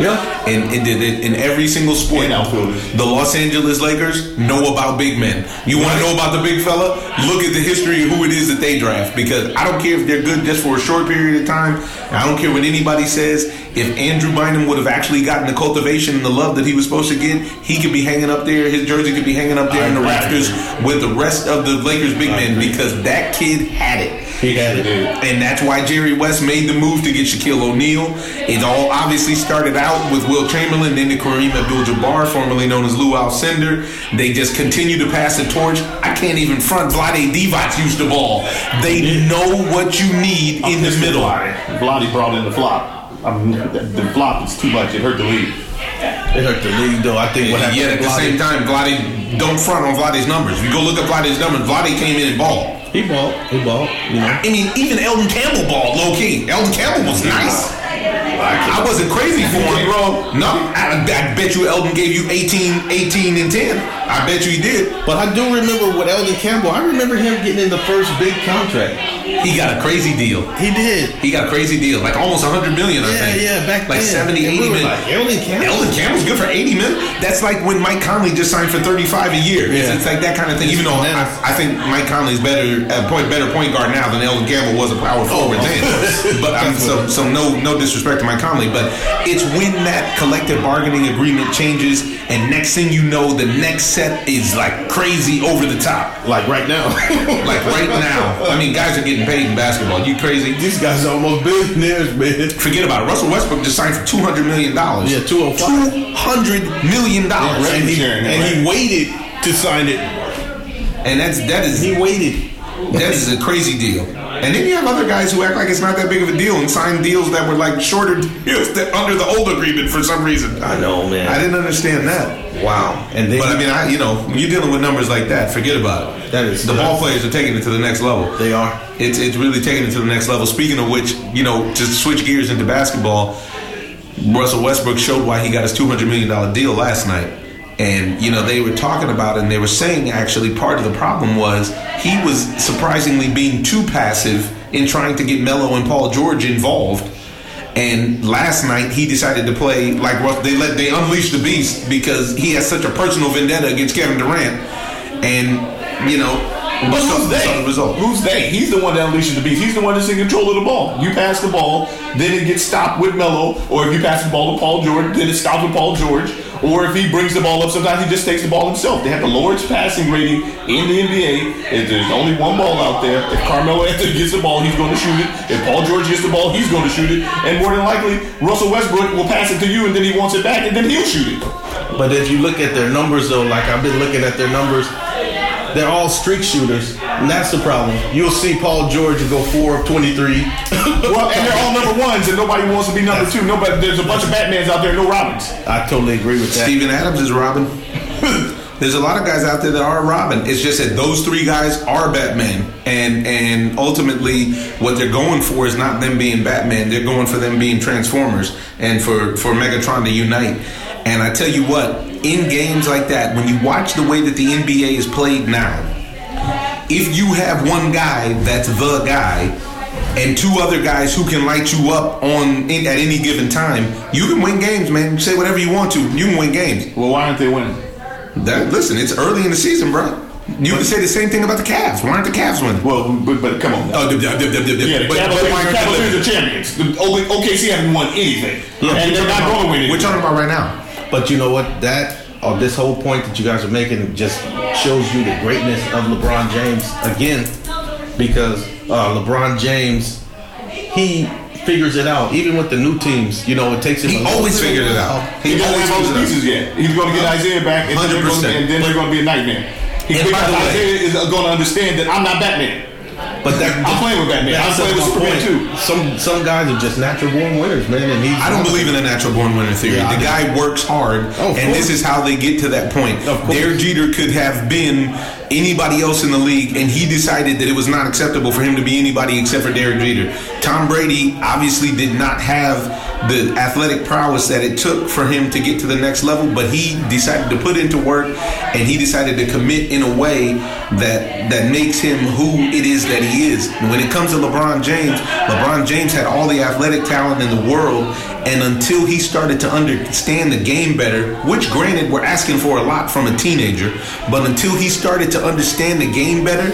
Yeah. 0.00 0.16
And 0.48 0.72
in, 0.72 0.86
in, 0.86 1.02
in 1.22 1.34
every 1.36 1.68
single 1.68 1.94
sport, 1.94 2.24
And 2.24 2.32
outfielders. 2.32 2.80
the 2.94 3.04
Los 3.04 3.34
Angeles 3.34 3.80
Lakers 3.80 4.36
know 4.38 4.72
about 4.72 4.98
big 4.98 5.18
men. 5.18 5.46
You 5.66 5.78
want 5.78 5.92
to 5.98 6.00
know 6.00 6.14
about 6.14 6.32
the 6.34 6.42
big 6.42 6.64
fella? 6.64 6.96
Look 7.28 7.44
at 7.44 7.52
the 7.52 7.60
history 7.62 8.02
of 8.04 8.08
who 8.10 8.24
it 8.24 8.30
is 8.32 8.48
that 8.48 8.60
they 8.60 8.78
draft. 8.78 9.14
Because 9.14 9.54
I 9.54 9.64
don't 9.70 9.80
care 9.80 9.98
if 10.00 10.06
they're 10.06 10.22
good 10.22 10.44
just 10.44 10.62
for 10.62 10.76
a 10.76 10.80
short 10.80 11.06
period 11.06 11.42
of 11.42 11.46
time. 11.46 11.76
I 12.10 12.26
don't 12.26 12.38
care 12.38 12.50
what 12.52 12.64
anybody 12.64 13.04
says. 13.04 13.44
If 13.76 13.96
Andrew 13.98 14.34
Bynum 14.34 14.66
would 14.66 14.78
have 14.78 14.88
actually 14.88 15.22
gotten 15.22 15.46
the 15.46 15.52
cultivation 15.54 16.16
and 16.16 16.24
the 16.24 16.30
love 16.30 16.56
that 16.56 16.66
he 16.66 16.74
was 16.74 16.84
supposed 16.84 17.08
to 17.12 17.18
get, 17.18 17.42
he 17.62 17.80
could 17.80 17.92
be 17.92 18.02
hanging 18.02 18.30
up 18.30 18.44
there. 18.44 18.68
His 18.68 18.86
jersey 18.88 19.12
could 19.14 19.24
be 19.24 19.34
hanging 19.34 19.58
up 19.58 19.70
there 19.70 19.86
in 19.86 19.94
the 19.94 20.00
rafters 20.00 20.50
with 20.84 21.00
the 21.00 21.14
rest 21.14 21.46
of 21.46 21.64
the 21.66 21.74
Lakers 21.74 22.14
big 22.14 22.30
men 22.30 22.58
because 22.58 23.00
that 23.04 23.34
kid 23.34 23.68
had 23.68 24.00
it. 24.00 24.26
He 24.40 24.56
had 24.56 24.78
it. 24.78 24.86
And 24.86 25.40
that's 25.40 25.60
why 25.62 25.84
Jerry 25.84 26.14
West 26.14 26.42
made 26.42 26.66
the 26.68 26.72
move 26.72 27.04
to 27.04 27.12
get 27.12 27.26
Shaquille 27.26 27.60
O'Neal. 27.60 28.14
It 28.48 28.64
all 28.64 28.90
obviously 28.90 29.34
started 29.34 29.76
out 29.76 30.10
with 30.10 30.26
Wilt 30.28 30.50
Chamberlain, 30.50 30.94
then 30.94 31.10
to 31.10 31.16
Kareem 31.16 31.50
Abdul-Jabbar, 31.52 32.26
formerly 32.32 32.66
known 32.66 32.86
as 32.86 32.96
Lew 32.96 33.12
Alcindor. 33.12 33.84
They 34.16 34.32
just 34.32 34.56
continue 34.56 34.96
to 34.98 35.10
pass 35.10 35.36
the 35.36 35.44
torch. 35.44 35.80
I 36.00 36.14
can't 36.14 36.38
even 36.38 36.58
front. 36.60 36.90
Vlade 36.92 37.32
Divac 37.32 37.76
used 37.84 37.98
the 37.98 38.08
ball. 38.08 38.42
They 38.80 39.28
know 39.28 39.60
what 39.76 40.00
you 40.00 40.08
need 40.20 40.64
in 40.64 40.82
the 40.82 40.96
middle. 40.98 41.22
Vladi 41.22 42.10
brought 42.10 42.34
in 42.34 42.44
the 42.44 42.52
flop. 42.52 43.12
I 43.22 43.36
mean, 43.36 43.52
the, 43.52 43.80
the 43.80 44.10
flop 44.12 44.48
is 44.48 44.58
too 44.58 44.70
much. 44.70 44.94
It 44.94 45.02
hurt 45.02 45.18
the 45.18 45.24
league. 45.24 45.52
It 46.32 46.44
hurt 46.46 46.62
the 46.62 46.70
league, 46.80 47.02
though. 47.02 47.18
I 47.18 47.28
think 47.28 47.52
what 47.52 47.60
happened. 47.60 47.76
Yet 47.76 47.92
at 47.92 48.00
the 48.00 48.08
Vlade- 48.08 48.16
same 48.16 48.38
time, 48.38 48.62
Vlade 48.64 49.38
don't 49.38 49.60
front 49.60 49.84
on 49.84 49.94
Vlade's 49.94 50.26
numbers. 50.26 50.58
If 50.58 50.64
you 50.64 50.72
go 50.72 50.80
look 50.80 50.96
at 50.96 51.04
Vlade's 51.10 51.38
numbers, 51.38 51.68
Vlade 51.68 51.98
came 51.98 52.16
in 52.16 52.28
and 52.28 52.38
balled. 52.38 52.79
He 52.92 53.06
balled. 53.06 53.34
He 53.50 53.62
balled. 53.62 53.88
You 54.10 54.20
know. 54.20 54.26
I 54.26 54.42
mean, 54.42 54.72
even 54.76 54.98
Elden 54.98 55.28
Campbell 55.28 55.62
balled 55.68 55.96
low 55.96 56.16
key. 56.16 56.50
Elden 56.50 56.72
Campbell 56.72 57.10
was 57.10 57.24
nice. 57.24 57.79
I 58.50 58.82
wasn't 58.84 59.10
crazy 59.10 59.42
for 59.48 59.60
him, 59.62 59.86
bro. 59.86 60.32
No, 60.34 60.50
I, 60.74 61.02
I 61.02 61.34
bet 61.34 61.54
you 61.54 61.68
Elden 61.68 61.94
gave 61.94 62.14
you 62.14 62.28
18, 62.30 62.90
18 62.90 63.36
and 63.36 63.50
10. 63.50 63.78
I 64.10 64.26
bet 64.26 64.44
you 64.44 64.52
he 64.52 64.60
did. 64.60 65.06
But 65.06 65.16
I 65.22 65.32
do 65.34 65.42
remember 65.54 65.96
with 65.98 66.08
Elden 66.08 66.34
Campbell. 66.36 66.70
I 66.70 66.82
remember 66.84 67.14
him 67.16 67.34
getting 67.44 67.62
in 67.62 67.70
the 67.70 67.78
first 67.86 68.10
big 68.18 68.34
contract. 68.44 68.98
He 69.30 69.56
got 69.56 69.78
a 69.78 69.80
crazy 69.80 70.16
deal. 70.16 70.42
He 70.58 70.74
did. 70.74 71.10
He 71.22 71.30
got 71.30 71.46
a 71.46 71.50
crazy 71.50 71.78
deal, 71.78 72.00
like 72.02 72.16
almost 72.16 72.42
100 72.44 72.74
million, 72.74 73.04
I 73.04 73.10
Yeah, 73.14 73.18
think. 73.30 73.42
yeah, 73.42 73.60
yeah, 73.62 73.66
back 73.66 73.88
like 73.88 74.00
then. 74.02 74.26
70, 74.34 74.44
And 74.44 74.52
80 74.54 74.58
we 74.60 74.68
million. 74.74 74.84
like, 74.90 75.06
Elden 75.06 75.40
Campbell? 75.46 75.70
Elden 75.70 75.92
Campbell's 75.94 76.24
good 76.26 76.38
for 76.38 76.50
80 76.50 76.74
million. 76.74 76.98
That's 77.22 77.40
like 77.42 77.62
when 77.64 77.78
Mike 77.80 78.02
Conley 78.02 78.34
just 78.34 78.50
signed 78.50 78.70
for 78.74 78.80
35 78.82 79.32
a 79.32 79.38
year. 79.38 79.70
Yeah. 79.70 79.94
it's 79.94 80.04
like 80.04 80.20
that 80.20 80.34
kind 80.36 80.50
of 80.50 80.58
thing. 80.58 80.68
Even 80.70 80.84
though 80.84 80.98
I. 80.98 81.22
I 81.46 81.52
think 81.54 81.78
Mike 81.78 82.06
Conley's 82.10 82.40
better 82.42 82.82
a 82.90 83.06
point 83.08 83.30
better 83.30 83.50
point 83.52 83.72
guard 83.72 83.90
now 83.94 84.10
than 84.10 84.20
Elden 84.22 84.46
Campbell 84.50 84.78
was 84.78 84.90
a 84.92 84.98
power 84.98 85.22
forward 85.26 85.58
of 85.58 85.64
then. 85.64 86.40
But 86.42 86.54
I'm 86.54 86.74
so 86.74 87.06
so 87.06 87.22
no 87.28 87.54
no 87.60 87.78
disrespect 87.78 88.20
to 88.20 88.26
Mike 88.26 88.39
Conley, 88.40 88.68
but 88.72 88.88
it's 89.28 89.44
when 89.54 89.72
that 89.84 90.16
collective 90.18 90.62
bargaining 90.62 91.12
agreement 91.12 91.52
changes, 91.52 92.02
and 92.32 92.50
next 92.50 92.74
thing 92.74 92.90
you 92.92 93.02
know, 93.04 93.34
the 93.34 93.44
next 93.46 93.92
set 93.92 94.26
is 94.28 94.56
like 94.56 94.88
crazy 94.88 95.44
over 95.44 95.66
the 95.66 95.78
top. 95.78 96.26
Like 96.26 96.48
right 96.48 96.66
now. 96.68 96.88
Like 97.50 97.64
right 97.66 97.88
now, 97.88 98.44
I 98.48 98.56
mean, 98.58 98.72
guys 98.74 98.96
are 98.98 99.02
getting 99.04 99.24
paid 99.26 99.46
in 99.46 99.56
basketball. 99.56 100.00
You 100.06 100.16
crazy? 100.16 100.52
These 100.52 100.80
guys 100.80 101.04
are 101.04 101.14
almost 101.14 101.42
billionaires, 101.44 102.14
man. 102.16 102.50
Forget 102.50 102.84
about 102.84 103.02
it. 103.02 103.06
Russell 103.06 103.30
Westbrook 103.30 103.62
just 103.64 103.76
signed 103.76 103.94
for 103.96 104.06
two 104.06 104.18
hundred 104.18 104.46
million 104.46 104.74
dollars. 104.74 105.10
Yeah, 105.10 105.24
205. 105.26 105.58
Two 105.92 106.14
hundred 106.14 106.62
million 106.84 107.28
dollars, 107.28 107.66
And 107.70 107.88
he, 107.88 108.02
and 108.04 108.42
he 108.44 108.66
waited 108.66 109.08
to 109.42 109.52
sign 109.52 109.88
it. 109.88 109.98
and 111.06 111.18
that's 111.20 111.38
that 111.48 111.64
is 111.64 111.80
He 111.80 111.98
waited. 112.00 112.50
that 112.92 113.12
is 113.14 113.32
a 113.32 113.40
crazy 113.42 113.78
deal. 113.78 114.04
And 114.42 114.54
then 114.54 114.66
you 114.66 114.74
have 114.74 114.86
other 114.86 115.06
guys 115.06 115.32
who 115.32 115.42
act 115.42 115.56
like 115.56 115.68
it's 115.68 115.80
not 115.80 115.96
that 115.96 116.08
big 116.08 116.22
of 116.22 116.28
a 116.28 116.36
deal 116.36 116.56
and 116.56 116.70
sign 116.70 117.02
deals 117.02 117.30
that 117.32 117.48
were 117.48 117.54
like 117.54 117.80
shorter 117.80 118.16
deals 118.20 118.72
that 118.74 118.92
under 118.94 119.14
the 119.14 119.24
old 119.24 119.48
agreement 119.50 119.88
for 119.90 120.02
some 120.02 120.24
reason. 120.24 120.62
I 120.62 120.78
know, 120.80 121.08
man. 121.08 121.28
I 121.28 121.38
didn't 121.38 121.56
understand 121.56 122.08
that. 122.08 122.64
Wow. 122.64 123.08
And 123.14 123.30
then 123.32 123.38
But 123.38 123.48
I 123.54 123.58
mean, 123.58 123.70
I 123.70 123.88
you 123.88 123.98
know, 123.98 124.16
when 124.28 124.38
you're 124.38 124.50
dealing 124.50 124.70
with 124.70 124.80
numbers 124.80 125.08
like 125.08 125.28
that, 125.28 125.52
forget 125.52 125.76
about 125.76 126.18
it. 126.20 126.32
That 126.32 126.44
is- 126.44 126.66
the 126.66 126.74
ball 126.74 126.98
players 126.98 127.24
are 127.24 127.30
taking 127.30 127.56
it 127.56 127.62
to 127.62 127.70
the 127.70 127.78
next 127.78 128.00
level. 128.00 128.36
they 128.38 128.52
are. 128.52 128.78
It's 128.98 129.18
it's 129.18 129.36
really 129.36 129.60
taking 129.60 129.84
it 129.88 129.92
to 129.92 130.00
the 130.00 130.06
next 130.06 130.28
level. 130.28 130.46
Speaking 130.46 130.78
of 130.78 130.88
which, 130.90 131.14
you 131.32 131.42
know, 131.42 131.72
just 131.74 132.02
switch 132.02 132.24
gears 132.24 132.50
into 132.50 132.64
basketball. 132.64 133.36
Russell 134.26 134.62
Westbrook 134.62 134.98
showed 134.98 135.26
why 135.26 135.38
he 135.44 135.50
got 135.50 135.62
his 135.62 135.72
two 135.72 135.86
hundred 135.88 136.08
million 136.08 136.28
dollar 136.28 136.52
deal 136.52 136.74
last 136.74 137.06
night, 137.06 137.30
and 137.80 138.20
you 138.20 138.30
know 138.30 138.42
they 138.42 138.60
were 138.60 138.76
talking 138.76 139.08
about 139.08 139.38
it, 139.38 139.42
and 139.42 139.50
they 139.50 139.58
were 139.58 139.66
saying 139.66 140.10
actually 140.10 140.54
part 140.54 140.78
of 140.78 140.84
the 140.84 140.92
problem 140.98 141.36
was 141.36 141.74
he 141.98 142.22
was 142.24 142.44
surprisingly 142.62 143.32
being 143.32 143.62
too 143.62 143.82
passive 143.86 144.54
in 144.74 144.86
trying 144.86 145.16
to 145.16 145.24
get 145.24 145.40
Melo 145.40 145.74
and 145.76 145.86
Paul 145.86 146.10
George 146.10 146.44
involved. 146.44 147.10
And 147.76 148.28
last 148.28 148.64
night 148.64 148.90
he 148.90 149.06
decided 149.06 149.46
to 149.46 149.54
play 149.54 149.92
like. 149.92 150.18
They 150.42 150.58
let 150.58 150.76
they 150.76 150.90
unleashed 150.90 151.32
the 151.32 151.42
beast 151.42 151.88
because 151.88 152.36
he 152.36 152.52
has 152.54 152.68
such 152.68 152.84
a 152.84 152.90
personal 152.90 153.30
vendetta 153.30 153.72
against 153.72 153.94
Kevin 153.94 154.18
Durant, 154.18 154.60
and 155.24 156.10
you 156.10 156.18
know. 156.18 156.56
But 156.82 157.02
who's 157.02 157.28
they? 157.28 157.60
the 157.60 157.66
result. 157.66 157.98
Who's 157.98 158.22
they? 158.22 158.48
He's 158.48 158.70
the 158.70 158.82
one 158.82 158.94
that 158.94 159.12
unleashes 159.12 159.34
the 159.34 159.42
beast. 159.42 159.62
He's 159.62 159.74
the 159.74 159.82
one 159.82 159.94
that's 159.94 160.08
in 160.08 160.16
control 160.16 160.48
of 160.48 160.56
the 160.56 160.64
ball. 160.64 160.98
You 161.02 161.10
pass 161.10 161.40
the 161.40 161.52
ball, 161.52 161.86
then 162.16 162.32
it 162.32 162.46
gets 162.46 162.62
stopped 162.62 163.02
with 163.02 163.14
Melo, 163.14 163.62
or 163.68 163.86
if 163.86 163.94
you 163.94 164.00
pass 164.00 164.24
the 164.24 164.30
ball 164.30 164.54
to 164.54 164.60
Paul 164.60 164.82
George, 164.82 165.14
then 165.14 165.28
it 165.28 165.34
stops 165.34 165.62
with 165.62 165.74
Paul 165.74 165.94
George. 165.94 166.32
Or 166.62 166.84
if 166.84 166.94
he 166.94 167.10
brings 167.10 167.32
the 167.32 167.40
ball 167.40 167.62
up, 167.62 167.70
sometimes 167.70 168.04
he 168.04 168.10
just 168.10 168.26
takes 168.26 168.42
the 168.42 168.48
ball 168.48 168.68
himself. 168.68 169.02
They 169.02 169.08
have 169.08 169.22
the 169.22 169.28
lowest 169.28 169.66
passing 169.66 170.10
rating 170.10 170.42
in 170.68 170.88
the 170.88 170.96
NBA. 171.08 171.72
If 171.72 171.88
there's 171.88 172.10
only 172.12 172.36
one 172.36 172.58
ball 172.58 172.76
out 172.76 173.00
there, 173.00 173.24
if 173.32 173.40
Carmelo 173.48 173.84
Anthony 173.84 174.12
gets 174.12 174.32
the 174.32 174.42
ball, 174.42 174.60
he's 174.60 174.76
going 174.76 174.92
to 174.92 175.00
shoot 175.00 175.20
it. 175.24 175.28
If 175.50 175.64
Paul 175.64 175.84
George 175.84 176.06
gets 176.08 176.22
the 176.22 176.30
ball, 176.30 176.52
he's 176.52 176.70
going 176.70 176.84
to 176.84 176.90
shoot 176.90 177.10
it. 177.10 177.22
And 177.48 177.58
more 177.64 177.74
than 177.74 177.84
likely, 177.84 178.20
Russell 178.44 178.70
Westbrook 178.70 179.14
will 179.16 179.24
pass 179.24 179.50
it 179.50 179.58
to 179.60 179.68
you, 179.72 179.86
and 179.86 179.96
then 179.96 180.04
he 180.04 180.16
wants 180.18 180.34
it 180.34 180.44
back, 180.44 180.68
and 180.68 180.76
then 180.76 180.88
he'll 180.88 181.06
shoot 181.06 181.32
it. 181.32 181.40
But 181.96 182.12
if 182.12 182.30
you 182.30 182.38
look 182.38 182.60
at 182.60 182.74
their 182.74 182.90
numbers, 182.90 183.28
though, 183.30 183.42
like 183.42 183.64
I've 183.64 183.82
been 183.82 183.98
looking 183.98 184.22
at 184.22 184.36
their 184.36 184.50
numbers, 184.50 184.86
they're 185.74 185.88
all 185.88 186.08
streak 186.08 186.42
shooters, 186.42 186.96
and 187.20 187.30
that's 187.30 187.50
the 187.50 187.58
problem. 187.58 187.96
You'll 188.14 188.30
see 188.30 188.58
Paul 188.58 188.88
George 188.88 189.18
go 189.30 189.42
four 189.44 189.80
of 189.80 189.86
twenty-three. 189.86 190.44
Well, 191.10 191.30
and 191.30 191.46
they're 191.46 191.58
all 191.58 191.74
number 191.74 192.00
ones, 192.00 192.28
and 192.28 192.36
nobody 192.36 192.62
wants 192.70 192.88
to 192.88 192.94
be 192.94 193.02
number 193.02 193.28
two. 193.30 193.42
Nobody. 193.44 193.80
There's 193.80 193.98
a 193.98 194.04
bunch 194.04 194.22
of 194.22 194.30
Batmans 194.30 194.68
out 194.68 194.82
there, 194.82 194.92
no 194.94 195.08
Robins. 195.08 195.50
I 195.66 195.86
totally 195.88 196.14
agree 196.18 196.40
with 196.40 196.54
that. 196.54 196.64
Steven 196.64 196.88
Adams 196.88 197.20
is 197.20 197.32
Robin. 197.32 197.64
There's 198.80 198.94
a 198.94 199.00
lot 199.00 199.20
of 199.20 199.26
guys 199.26 199.44
out 199.44 199.60
there 199.60 199.72
that 199.72 199.82
are 199.82 200.02
Robin. 200.06 200.46
It's 200.46 200.62
just 200.62 200.78
that 200.78 200.96
those 200.96 201.22
three 201.24 201.44
guys 201.44 201.82
are 201.82 202.10
Batman, 202.12 202.64
and 202.86 203.26
and 203.26 203.78
ultimately 203.78 204.52
what 204.78 204.96
they're 204.96 205.12
going 205.12 205.42
for 205.42 205.66
is 205.66 205.76
not 205.76 206.00
them 206.00 206.16
being 206.16 206.42
Batman. 206.44 206.88
They're 206.88 207.04
going 207.04 207.26
for 207.26 207.36
them 207.36 207.58
being 207.58 207.78
Transformers 207.80 208.56
and 208.78 209.02
for 209.02 209.36
for 209.36 209.52
Megatron 209.52 210.04
to 210.04 210.10
unite. 210.10 210.58
And 211.04 211.22
I 211.22 211.32
tell 211.32 211.48
you 211.48 211.64
what, 211.64 211.96
in 212.24 212.48
games 212.48 212.88
like 212.88 213.08
that, 213.08 213.34
when 213.36 213.48
you 213.48 213.62
watch 213.62 213.94
the 213.94 214.06
way 214.08 214.20
that 214.22 214.36
the 214.36 214.46
NBA 214.46 214.92
is 214.96 215.06
played 215.06 215.46
now, 215.48 215.76
if 216.90 217.16
you 217.16 217.32
have 217.34 217.68
one 217.68 217.92
guy 217.92 218.32
that's 218.42 218.68
the 218.68 219.02
guy 219.06 219.42
and 220.18 220.36
two 220.36 220.50
other 220.60 220.82
guys 220.82 221.14
who 221.14 221.24
can 221.28 221.46
light 221.46 221.72
you 221.72 221.90
up 221.92 222.22
on 222.22 222.68
in, 222.68 222.86
at 222.86 222.98
any 222.98 223.18
given 223.18 223.48
time, 223.48 223.84
you 224.12 224.26
can 224.26 224.42
win 224.42 224.58
games, 224.58 224.90
man. 224.90 225.14
You 225.14 225.20
say 225.20 225.36
whatever 225.36 225.58
you 225.58 225.72
want 225.72 225.92
to, 225.92 226.00
you 226.10 226.26
can 226.26 226.36
win 226.36 226.52
games. 226.52 226.94
Well, 226.96 227.10
why 227.10 227.28
aren't 227.28 227.38
they 227.38 227.48
winning? 227.48 227.76
That 228.44 228.72
listen, 228.72 228.96
it's 228.96 229.16
early 229.16 229.44
in 229.44 229.50
the 229.50 229.56
season, 229.56 229.92
bro. 229.92 230.26
You 230.58 230.72
can 230.74 230.84
say 230.84 231.00
the 231.00 231.06
same 231.06 231.30
thing 231.30 231.44
about 231.44 231.58
the 231.58 231.64
Cavs. 231.64 232.02
Why 232.02 232.10
aren't 232.10 232.26
the 232.26 232.32
Cavs 232.32 232.60
winning? 232.60 232.82
Well, 232.82 233.14
but, 233.24 233.40
but 233.40 233.60
come 233.60 233.72
on. 233.72 233.90
Oh, 233.94 234.10
dip, 234.10 234.20
dip, 234.20 234.38
dip, 234.38 234.50
dip, 234.50 234.66
dip, 234.66 234.78
dip. 234.78 234.88
yeah, 234.88 234.98
the 234.98 235.08
but, 235.08 235.16
Cavaliers, 235.16 235.42
but 235.42 235.50
why 235.52 235.62
aren't 235.62 235.70
they 235.70 235.78
Cavaliers 235.78 236.10
winning? 236.10 236.20
are 236.20 236.24
champions. 236.24 236.76
The 236.76 236.84
OKC 237.30 237.70
haven't 237.70 237.94
won 237.94 238.06
anything, 238.18 238.62
and 238.82 239.14
they're 239.14 239.28
not 239.28 239.46
going 239.46 239.66
to 239.66 239.70
win 239.70 239.90
We're 239.90 240.00
talking 240.00 240.18
about 240.18 240.34
right 240.34 240.48
now. 240.48 240.86
But 241.10 241.30
you 241.30 241.38
know 241.38 241.50
what? 241.50 241.80
That 241.80 242.19
or 242.42 242.58
this 242.58 242.74
whole 242.76 243.00
point 243.00 243.24
that 243.26 243.38
you 243.38 243.44
guys 243.44 243.64
are 243.64 243.68
making 243.70 244.14
just 244.14 244.40
shows 244.82 245.12
you 245.14 245.24
the 245.24 245.38
greatness 245.42 245.80
of 245.92 246.04
LeBron 246.04 246.50
James 246.50 246.84
again, 247.04 247.44
because 248.16 248.66
uh, 248.90 249.14
LeBron 249.22 249.58
James 249.58 250.24
he 250.70 251.26
figures 251.64 251.96
it 251.96 252.06
out. 252.06 252.32
Even 252.32 252.56
with 252.56 252.70
the 252.70 252.76
new 252.76 252.98
teams, 252.98 253.46
you 253.46 253.54
know, 253.54 253.72
it 253.74 253.82
takes 253.82 254.02
him. 254.02 254.10
He 254.10 254.24
always 254.24 254.58
figured 254.60 254.86
it 254.86 254.96
out. 254.96 255.20
He 255.42 255.52
He 255.52 255.58
doesn't 255.58 255.92
always 255.92 256.08
figures 256.08 256.30
pieces 256.30 256.44
yet. 256.44 256.76
He's 256.76 256.94
going 256.96 257.08
to 257.08 257.14
get 257.14 257.26
Isaiah 257.26 257.62
back, 257.62 257.90
and 257.90 257.98
then, 257.98 258.08
they're 258.10 258.22
going 258.22 258.40
to, 258.40 258.46
100%. 258.48 258.68
then 258.68 258.80
they're 258.82 258.94
going 258.94 259.06
to 259.06 259.12
be 259.12 259.20
a 259.20 259.24
nightmare. 259.24 259.62
He, 260.08 260.18
And 260.18 260.30
by 260.32 260.40
because 260.40 260.46
the 260.46 260.52
way- 260.52 260.68
Isaiah 260.70 261.00
is 261.06 261.12
going 261.12 261.44
to 261.44 261.50
understand 261.50 261.98
that 262.00 262.08
I'm 262.08 262.24
not 262.24 262.40
Batman. 262.40 262.86
But 263.42 263.58
that, 263.58 263.72
I'm 263.86 263.96
playing 263.98 264.20
with 264.20 264.28
Batman. 264.28 264.60
I'm 264.60 264.72
playing 264.74 264.94
with 264.96 265.04
Superman 265.04 265.32
point. 265.32 265.44
too. 265.44 265.76
Some 265.80 266.18
some 266.18 266.44
guys 266.44 266.70
are 266.70 266.78
just 266.78 266.98
natural 266.98 267.30
born 267.32 267.58
winners, 267.58 267.88
man. 267.88 268.10
And 268.10 268.22
he's 268.24 268.36
I 268.38 268.50
don't 268.50 268.64
believe 268.64 268.88
in 268.88 268.94
a 268.96 269.00
natural 269.00 269.32
born 269.32 269.56
winner 269.56 269.72
theory. 269.72 269.96
Yeah, 269.96 270.14
the 270.14 270.22
guy 270.22 270.54
works 270.56 270.82
hard, 270.86 271.26
Oh, 271.38 271.56
and 271.56 271.72
this 271.74 271.88
is 271.90 272.02
how 272.02 272.20
they 272.20 272.36
get 272.36 272.60
to 272.60 272.68
that 272.70 272.92
point. 272.92 273.20
Derek 273.50 273.78
Jeter 273.80 274.12
could 274.12 274.30
have 274.30 274.68
been 274.68 275.14
anybody 275.50 276.00
else 276.00 276.24
in 276.24 276.30
the 276.30 276.38
league, 276.38 276.76
and 276.76 276.90
he 276.90 277.06
decided 277.06 277.58
that 277.58 277.68
it 277.68 277.74
was 277.74 277.88
not 277.88 278.06
acceptable 278.06 278.52
for 278.52 278.62
him 278.62 278.76
to 278.76 278.84
be 278.84 278.98
anybody 278.98 279.38
except 279.38 279.64
for 279.64 279.72
Derek 279.72 279.98
Jeter. 279.98 280.32
Tom 280.60 280.88
Brady 280.88 281.36
obviously 281.42 281.90
did 281.90 282.16
not 282.18 282.40
have 282.40 282.88
the 283.28 283.54
athletic 283.58 284.06
prowess 284.06 284.48
that 284.48 284.64
it 284.64 284.78
took 284.78 285.08
for 285.08 285.26
him 285.26 285.50
to 285.50 285.60
get 285.60 285.78
to 285.80 285.86
the 285.86 285.96
next 285.96 286.22
level, 286.22 286.52
but 286.54 286.72
he 286.72 286.94
decided 287.10 287.50
to 287.50 287.62
put 287.62 287.76
into 287.76 287.98
work, 287.98 288.26
and 288.74 288.88
he 288.88 288.96
decided 288.96 289.36
to 289.36 289.46
commit 289.52 289.92
in 289.92 290.02
a 290.02 290.18
way 290.18 290.54
that 290.54 291.50
that 291.50 291.70
makes 291.70 291.98
him 291.98 292.18
who 292.18 292.58
it 292.70 292.86
is 292.86 293.04
that 293.04 293.22
he 293.22 293.50
is. 293.50 293.70
When 293.90 294.00
it 294.00 294.10
comes 294.10 294.30
to 294.30 294.38
LeBron 294.38 294.82
James, 294.82 295.20
LeBron 295.20 295.86
James 295.86 296.12
had 296.12 296.26
all 296.26 296.48
the 296.48 296.62
athletic 296.62 297.04
talent 297.04 297.42
in 297.42 297.50
the 297.50 297.70
world, 297.70 298.14
And 298.46 298.62
until 298.62 299.06
he 299.06 299.18
started 299.18 299.60
to 299.60 299.70
understand 299.70 300.52
the 300.52 300.62
game 300.62 300.96
better, 300.96 301.36
which 301.42 301.70
granted 301.70 302.10
we're 302.10 302.24
asking 302.24 302.58
for 302.58 302.78
a 302.78 302.82
lot 302.82 303.10
from 303.10 303.26
a 303.26 303.36
teenager, 303.36 303.92
but 304.30 304.48
until 304.48 304.74
he 304.76 304.88
started 304.88 305.30
to 305.32 305.44
understand 305.44 306.00
the 306.00 306.10
game 306.10 306.44
better, 306.44 306.70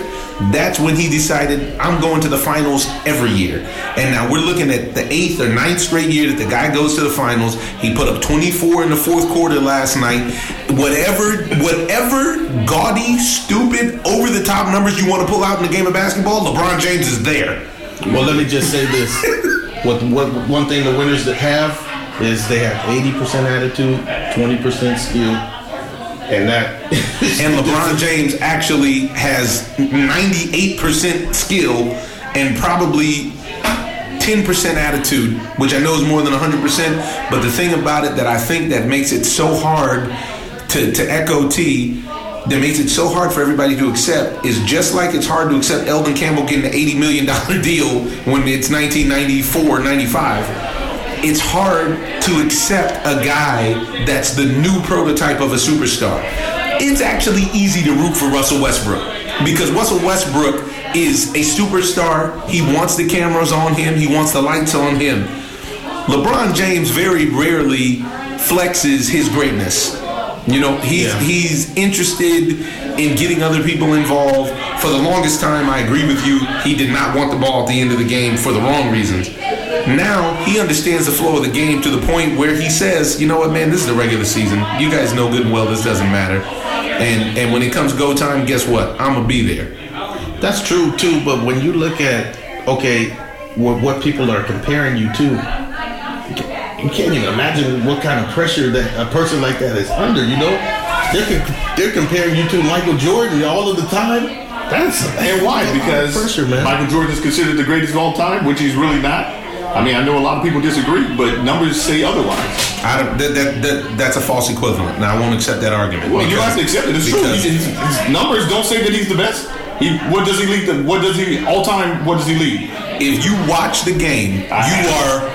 that's 0.52 0.78
when 0.78 0.94
he 0.94 1.08
decided 1.08 1.78
I'm 1.78 2.00
going 2.00 2.20
to 2.20 2.28
the 2.28 2.36
finals 2.38 2.86
every 3.06 3.30
year. 3.30 3.60
And 3.96 4.12
now 4.12 4.30
we're 4.30 4.44
looking 4.44 4.70
at 4.70 4.94
the 4.94 5.10
eighth 5.10 5.40
or 5.40 5.48
ninth 5.48 5.80
straight 5.80 6.10
year 6.10 6.30
that 6.30 6.38
the 6.38 6.48
guy 6.48 6.72
goes 6.72 6.94
to 6.96 7.00
the 7.00 7.10
finals. 7.10 7.60
He 7.80 7.94
put 7.94 8.08
up 8.08 8.22
24 8.22 8.84
in 8.84 8.90
the 8.90 8.96
fourth 8.96 9.28
quarter 9.28 9.58
last 9.58 9.96
night. 9.96 10.34
Whatever, 10.70 11.42
whatever 11.62 12.36
gaudy, 12.66 13.18
stupid, 13.18 14.06
over 14.06 14.30
the 14.30 14.44
top 14.44 14.70
numbers 14.70 15.00
you 15.00 15.08
want 15.08 15.26
to 15.26 15.32
pull 15.32 15.42
out 15.42 15.58
in 15.58 15.66
the 15.66 15.72
game 15.72 15.86
of 15.86 15.94
basketball, 15.94 16.44
LeBron 16.44 16.80
James 16.80 17.08
is 17.08 17.22
there. 17.22 17.66
Well, 18.04 18.24
let 18.24 18.36
me 18.36 18.44
just 18.44 18.70
say 18.70 18.84
this: 18.86 19.10
what, 19.86 20.02
what 20.02 20.28
one 20.48 20.66
thing 20.66 20.84
the 20.84 20.98
winners 20.98 21.24
that 21.24 21.36
have 21.36 21.72
is 22.20 22.48
they 22.48 22.58
have 22.58 22.88
eighty 22.90 23.12
percent 23.18 23.46
attitude, 23.46 24.00
twenty 24.34 24.60
percent 24.60 24.98
skill, 24.98 25.34
and 26.28 26.48
that. 26.48 26.82
And 27.40 27.54
LeBron 27.54 27.98
James 27.98 28.34
actually 28.40 29.06
has 29.08 29.68
98% 29.76 31.34
skill 31.34 31.92
and 32.34 32.56
probably 32.56 33.32
10% 34.20 34.74
attitude, 34.74 35.34
which 35.58 35.74
I 35.74 35.78
know 35.78 35.94
is 35.94 36.06
more 36.08 36.22
than 36.22 36.32
100%. 36.32 37.30
But 37.30 37.42
the 37.42 37.50
thing 37.50 37.78
about 37.78 38.04
it 38.04 38.16
that 38.16 38.26
I 38.26 38.38
think 38.38 38.70
that 38.70 38.88
makes 38.88 39.12
it 39.12 39.24
so 39.24 39.54
hard 39.54 40.08
to, 40.70 40.92
to 40.92 41.02
echo 41.10 41.48
T, 41.48 42.02
that 42.48 42.60
makes 42.60 42.78
it 42.78 42.88
so 42.88 43.08
hard 43.08 43.32
for 43.32 43.40
everybody 43.40 43.76
to 43.76 43.90
accept, 43.90 44.44
is 44.44 44.62
just 44.64 44.94
like 44.94 45.14
it's 45.14 45.26
hard 45.26 45.50
to 45.50 45.56
accept 45.56 45.88
Elden 45.88 46.14
Campbell 46.14 46.46
getting 46.46 46.66
an 46.66 46.72
$80 46.72 46.98
million 46.98 47.26
deal 47.62 48.00
when 48.24 48.46
it's 48.48 48.70
1994, 48.70 49.80
95 49.80 50.76
it's 51.20 51.40
hard 51.40 51.96
to 52.22 52.44
accept 52.44 53.04
a 53.06 53.24
guy 53.24 53.72
that's 54.04 54.34
the 54.34 54.44
new 54.44 54.80
prototype 54.82 55.40
of 55.40 55.52
a 55.52 55.56
superstar. 55.56 56.20
It's 56.78 57.00
actually 57.00 57.44
easy 57.54 57.82
to 57.84 57.92
root 57.92 58.16
for 58.16 58.26
Russell 58.26 58.62
Westbrook 58.62 59.02
because 59.44 59.70
Russell 59.70 59.98
Westbrook 59.98 60.62
is 60.94 61.30
a 61.30 61.40
superstar. 61.40 62.46
He 62.48 62.62
wants 62.62 62.96
the 62.96 63.08
cameras 63.08 63.50
on 63.50 63.74
him, 63.74 63.96
he 63.96 64.06
wants 64.06 64.32
the 64.32 64.42
lights 64.42 64.74
on 64.74 64.96
him. 64.96 65.24
LeBron 66.06 66.54
James 66.54 66.90
very 66.90 67.28
rarely 67.30 67.96
flexes 68.38 69.10
his 69.10 69.28
greatness. 69.28 70.00
You 70.46 70.60
know, 70.60 70.76
he's 70.78 71.06
Yeah. 71.06 71.18
he's 71.20 71.74
interested 71.74 72.60
in 72.98 73.16
getting 73.16 73.42
other 73.42 73.62
people 73.62 73.94
involved. 73.94 74.52
For 74.78 74.88
the 74.88 74.98
longest 74.98 75.40
time, 75.40 75.68
I 75.68 75.80
agree 75.80 76.06
with 76.06 76.24
you. 76.26 76.38
He 76.62 76.74
did 76.74 76.90
not 76.90 77.16
want 77.16 77.30
the 77.30 77.36
ball 77.36 77.62
at 77.62 77.68
the 77.68 77.80
end 77.80 77.90
of 77.92 77.98
the 77.98 78.04
game 78.04 78.36
for 78.36 78.52
the 78.52 78.60
wrong 78.60 78.90
reasons. 78.92 79.28
Now 79.86 80.34
he 80.44 80.58
understands 80.60 81.06
the 81.06 81.12
flow 81.12 81.36
of 81.36 81.42
the 81.44 81.50
game 81.50 81.80
to 81.82 81.90
the 81.90 82.04
point 82.06 82.36
where 82.38 82.54
he 82.54 82.68
says, 82.68 83.20
"You 83.20 83.26
know 83.28 83.38
what, 83.38 83.52
man? 83.52 83.70
This 83.70 83.80
is 83.80 83.86
the 83.86 83.94
regular 83.94 84.24
season. 84.24 84.64
You 84.78 84.90
guys 84.90 85.12
know 85.14 85.28
good 85.30 85.42
and 85.42 85.52
well 85.52 85.66
this 85.66 85.82
doesn't 85.82 86.10
matter." 86.10 86.42
And 86.98 87.36
and 87.38 87.52
when 87.52 87.62
it 87.62 87.72
comes 87.72 87.92
go 87.92 88.14
time, 88.14 88.46
guess 88.46 88.66
what? 88.66 88.90
I'm 89.00 89.14
gonna 89.14 89.26
be 89.26 89.42
there. 89.54 89.68
That's 90.40 90.60
true 90.62 90.92
too, 90.96 91.20
but 91.24 91.44
when 91.44 91.60
you 91.62 91.72
look 91.72 92.00
at 92.00 92.36
okay, 92.68 93.10
what, 93.54 93.80
what 93.80 94.02
people 94.02 94.30
are 94.30 94.42
comparing 94.42 94.96
you 94.96 95.10
to, 95.14 95.65
you 96.86 96.92
can't 96.92 97.12
even 97.14 97.32
imagine 97.34 97.84
what 97.84 98.02
kind 98.02 98.24
of 98.24 98.30
pressure 98.32 98.70
that 98.70 98.86
a 99.00 99.10
person 99.10 99.40
like 99.40 99.58
that 99.58 99.76
is 99.76 99.90
under. 99.90 100.24
You 100.24 100.36
know, 100.36 100.50
they're 101.12 101.42
they're 101.76 101.92
comparing 101.92 102.36
you 102.36 102.48
to 102.48 102.62
Michael 102.62 102.96
Jordan 102.96 103.42
all 103.44 103.68
of 103.70 103.76
the 103.76 103.86
time. 103.88 104.26
That's 104.70 105.04
And 105.18 105.42
why? 105.46 105.64
that's 105.64 105.70
a 105.70 105.74
lot 105.74 105.74
of 105.74 105.74
Because 105.74 106.16
pressure, 106.16 106.46
man. 106.46 106.64
Michael 106.64 106.86
Jordan 106.88 107.12
is 107.12 107.20
considered 107.20 107.56
the 107.56 107.64
greatest 107.64 107.92
of 107.92 107.98
all 107.98 108.14
time, 108.14 108.44
which 108.44 108.58
he's 108.58 108.74
really 108.74 109.00
not. 109.00 109.26
I 109.76 109.84
mean, 109.84 109.94
I 109.94 110.02
know 110.04 110.18
a 110.18 110.24
lot 110.24 110.38
of 110.38 110.42
people 110.42 110.60
disagree, 110.60 111.14
but 111.16 111.42
numbers 111.44 111.80
say 111.80 112.02
otherwise. 112.02 112.38
I 112.82 113.02
don't, 113.02 113.18
that, 113.18 113.34
that, 113.34 113.62
that, 113.62 113.98
that's 113.98 114.16
a 114.16 114.20
false 114.20 114.48
equivalent. 114.50 114.96
and 114.96 115.04
I 115.04 115.18
won't 115.20 115.34
accept 115.34 115.60
that 115.60 115.72
argument. 115.74 116.12
Well, 116.12 116.26
you 116.26 116.36
have 116.40 116.56
to 116.56 116.62
accept 116.62 116.88
it. 116.88 116.96
It's 116.96 117.08
true. 117.08 117.20
because- 117.20 117.44
His, 117.44 117.66
his 117.66 118.08
numbers 118.10 118.48
don't 118.48 118.64
say 118.64 118.82
that 118.82 118.90
he's 118.92 119.08
the 119.08 119.16
best. 119.16 119.50
He, 119.78 119.98
what 120.08 120.24
does 120.26 120.38
he 120.40 120.46
lead? 120.46 120.66
The, 120.66 120.82
what 120.82 121.02
does 121.02 121.16
he 121.16 121.44
all 121.44 121.62
time? 121.64 122.04
What 122.06 122.16
does 122.18 122.26
he 122.26 122.36
lead? 122.38 122.70
if 122.98 123.26
you 123.26 123.36
watch 123.46 123.84
the 123.84 123.92
game, 123.92 124.40
you 124.48 124.82
are 125.04 125.28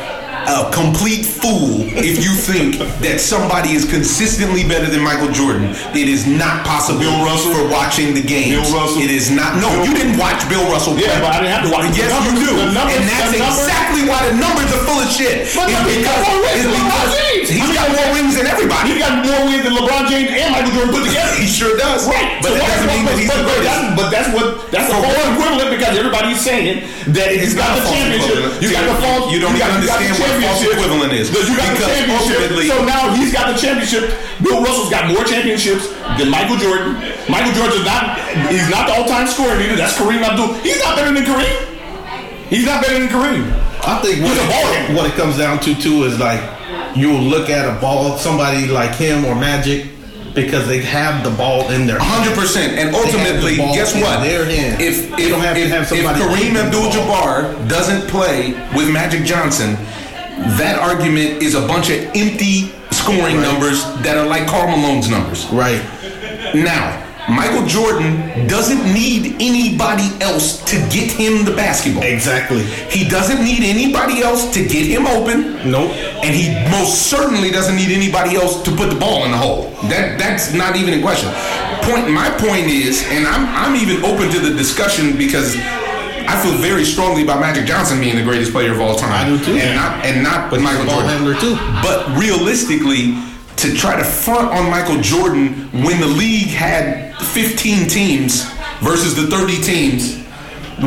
a 0.50 0.72
complete 0.74 1.26
fool 1.26 1.86
if 1.98 2.18
you 2.24 2.34
think 2.34 2.78
that 3.06 3.20
somebody 3.22 3.72
is 3.78 3.86
consistently 3.86 4.64
better 4.66 4.88
than 4.90 5.02
Michael 5.04 5.30
Jordan. 5.32 5.70
It 5.94 6.08
is 6.10 6.26
not 6.26 6.66
possible 6.66 7.00
Bill 7.02 7.22
Russell? 7.26 7.54
for 7.54 7.64
watching 7.70 8.14
the 8.14 8.24
game. 8.24 8.58
Bill 8.58 8.66
Russell? 8.74 9.02
It 9.02 9.12
is 9.12 9.30
not. 9.30 9.58
No, 9.62 9.70
Bill- 9.70 9.86
you 9.90 9.94
didn't 9.94 10.18
watch 10.18 10.42
Bill 10.50 10.64
Russell. 10.72 10.94
Play. 10.98 11.06
Yeah, 11.10 11.22
but 11.22 11.32
I 11.36 11.40
didn't 11.46 11.54
have 11.54 11.66
to 11.68 11.72
watch 11.72 11.94
Yes, 11.98 12.10
numbers. 12.10 12.34
you 12.42 12.48
do. 12.48 12.54
Numbers- 12.74 12.96
and 12.98 13.06
that's 13.10 13.32
exactly 13.38 14.04
why 14.10 14.20
the 14.30 14.36
numbers 14.40 14.70
are 14.74 14.84
full 14.88 15.00
of 15.02 15.10
shit. 15.12 15.50
But 15.54 15.70
It's 15.70 16.06
got 16.06 16.20
it's 16.58 16.68
because 16.68 17.12
James. 17.32 17.48
He's 17.48 17.64
I 17.64 17.66
mean, 17.72 17.76
got 17.80 17.90
more 17.96 18.10
rings 18.12 18.36
than 18.36 18.48
everybody. 18.48 18.92
He 18.92 19.00
got 19.00 19.24
more 19.24 19.42
wins 19.48 19.64
than 19.64 19.74
LeBron 19.80 20.04
James 20.12 20.30
and 20.36 20.52
Michael 20.52 20.74
Jordan 20.76 20.92
put 20.92 21.04
together. 21.08 21.32
He 21.40 21.48
sure 21.48 21.74
does. 21.80 22.04
Right, 22.08 22.44
But 22.44 22.52
so 22.52 22.60
that 22.60 22.68
doesn't 22.76 22.92
mean 22.92 23.06
that 23.08 23.16
he's 23.16 23.30
but, 23.32 23.40
the 23.40 23.48
greatest. 23.48 23.68
that's, 23.72 23.88
but 23.96 24.08
that's 24.12 24.30
what 24.36 24.46
that's 24.72 24.88
the 24.92 24.98
false 25.00 25.26
equivalent 25.32 25.70
because 25.72 25.94
everybody's 25.96 26.42
saying 26.44 26.84
that 27.16 27.32
he's 27.32 27.56
got 27.56 27.80
the 27.80 27.84
championship. 27.88 28.60
You 28.60 28.68
got 28.76 28.84
the 28.92 28.98
false. 29.00 29.32
You 29.32 29.40
don't 29.40 29.56
even 29.56 29.72
understand 29.72 30.12
what 30.20 30.28
false 30.44 30.60
championship. 30.60 30.76
equivalent 30.76 31.12
is. 31.16 31.28
Because 31.32 31.48
you 31.48 31.56
got 31.56 31.70
the 31.72 31.84
championship. 31.88 32.40
So 32.68 32.78
now 32.84 33.02
he's 33.16 33.32
got 33.32 33.46
the 33.48 33.58
championship. 33.58 34.04
Bill 34.44 34.60
Russell's 34.60 34.92
got 34.92 35.08
more 35.08 35.24
championships 35.24 35.88
than 36.20 36.28
Michael 36.28 36.60
Jordan. 36.60 37.00
Michael 37.32 37.56
Jordan's 37.56 37.88
not. 37.88 38.20
He's 38.52 38.68
not 38.68 38.92
the 38.92 38.94
all-time 39.00 39.26
scorer 39.28 39.56
leader. 39.56 39.80
That's 39.80 39.96
Kareem 39.96 40.20
Abdul. 40.22 40.60
He's 40.62 40.80
not 40.84 41.00
better 41.00 41.14
than 41.16 41.24
Kareem. 41.24 41.56
He's 42.52 42.66
not 42.68 42.84
better 42.84 43.00
than 43.00 43.08
Kareem. 43.08 43.48
I 43.88 43.98
think 44.04 44.22
what 44.22 44.36
He's 44.36 44.44
a 44.44 44.48
ball 44.52 44.68
it, 44.76 44.96
what 44.96 45.06
it 45.10 45.14
comes 45.18 45.38
down 45.38 45.60
to 45.62 45.74
too 45.74 46.04
is 46.04 46.20
like 46.20 46.40
you'll 46.96 47.22
look 47.22 47.50
at 47.50 47.66
a 47.66 47.80
ball, 47.80 48.18
somebody 48.18 48.68
like 48.68 48.96
him 48.96 49.26
or 49.26 49.36
Magic, 49.36 49.88
because 50.34 50.68
they 50.68 50.82
have 50.82 51.24
the 51.24 51.32
ball 51.32 51.70
in 51.72 51.86
their 51.86 52.00
hundred 52.00 52.38
percent. 52.38 52.78
And 52.78 52.96
ultimately, 52.96 53.58
guess 53.58 53.94
what? 53.94 54.22
their 54.22 54.46
hand. 54.46 54.82
If 54.82 55.12
if, 55.20 55.30
don't 55.30 55.42
have 55.42 55.56
to 55.56 55.62
if, 55.62 55.70
have 55.70 55.82
if 55.84 55.90
somebody 55.90 56.20
Kareem 56.20 56.54
the 56.54 56.72
ball. 56.72 56.88
Abdul-Jabbar 56.88 57.68
doesn't 57.70 58.08
play 58.10 58.54
with 58.76 58.92
Magic 58.92 59.24
Johnson, 59.26 59.76
that 60.58 60.80
argument 60.80 61.44
is 61.44 61.56
a 61.56 61.68
bunch 61.68 61.90
of 61.90 62.00
empty 62.16 62.72
scoring 62.92 63.42
numbers 63.42 63.84
that 64.04 64.18
are 64.18 64.28
like 64.28 64.48
Karl 64.48 64.68
Malone's 64.68 65.10
numbers. 65.10 65.46
right. 65.50 65.82
Now, 66.56 67.08
Michael 67.32 67.66
Jordan 67.66 68.48
doesn't 68.48 68.84
need 68.94 69.36
anybody 69.40 70.10
else 70.20 70.64
to 70.66 70.76
get 70.92 71.10
him 71.12 71.46
the 71.46 71.56
basketball. 71.56 72.04
Exactly. 72.04 72.64
He 72.92 73.08
doesn't 73.08 73.44
need 73.44 73.64
anybody 73.64 74.22
else 74.22 74.54
to 74.54 74.60
get 74.68 74.86
him 74.86 75.08
open. 75.08 75.72
Nope. 75.72 75.92
And 76.24 76.36
he 76.36 76.52
most 76.70 77.08
certainly 77.10 77.50
doesn't 77.50 77.76
need 77.76 77.92
anybody 77.92 78.36
else 78.36 78.62
to 78.64 78.72
put 78.76 78.90
the 78.90 79.00
ball 79.00 79.24
in 79.26 79.32
the 79.32 79.38
hole. 79.38 79.72
That 79.90 80.20
that's 80.20 80.54
not 80.54 80.76
even 80.76 80.94
in 80.94 81.02
question. 81.02 81.30
Point 81.88 82.12
my 82.12 82.30
point 82.38 82.68
is, 82.68 83.04
and 83.10 83.26
I'm 83.26 83.48
I'm 83.56 83.76
even 83.76 84.04
open 84.04 84.30
to 84.30 84.40
the 84.40 84.56
discussion 84.56 85.18
because 85.18 85.56
I 85.58 86.40
feel 86.44 86.54
very 86.60 86.86
strongly 86.86 87.24
about 87.24 87.40
Magic 87.40 87.66
Johnson 87.66 88.00
being 88.00 88.16
the 88.16 88.24
greatest 88.24 88.52
player 88.52 88.72
of 88.72 88.80
all 88.82 88.96
time. 88.96 89.12
I 89.12 89.30
do 89.30 89.44
too. 89.44 89.54
And 89.56 89.76
not 89.76 90.06
and 90.06 90.24
not 90.24 90.52
But 90.52 90.62
Michael 90.62 90.84
a 90.84 90.88
Jordan. 90.90 91.10
handler 91.10 91.36
too. 91.36 91.56
But 91.82 92.08
realistically, 92.20 93.16
to 93.58 93.74
try 93.76 93.96
to 93.96 94.04
front 94.04 94.48
on 94.50 94.70
Michael 94.70 95.00
Jordan 95.02 95.70
when 95.84 96.00
the 96.02 96.08
league 96.08 96.48
had 96.50 97.11
15 97.26 97.88
teams 97.88 98.44
versus 98.82 99.16
the 99.16 99.28
30 99.28 99.62
teams, 99.62 100.18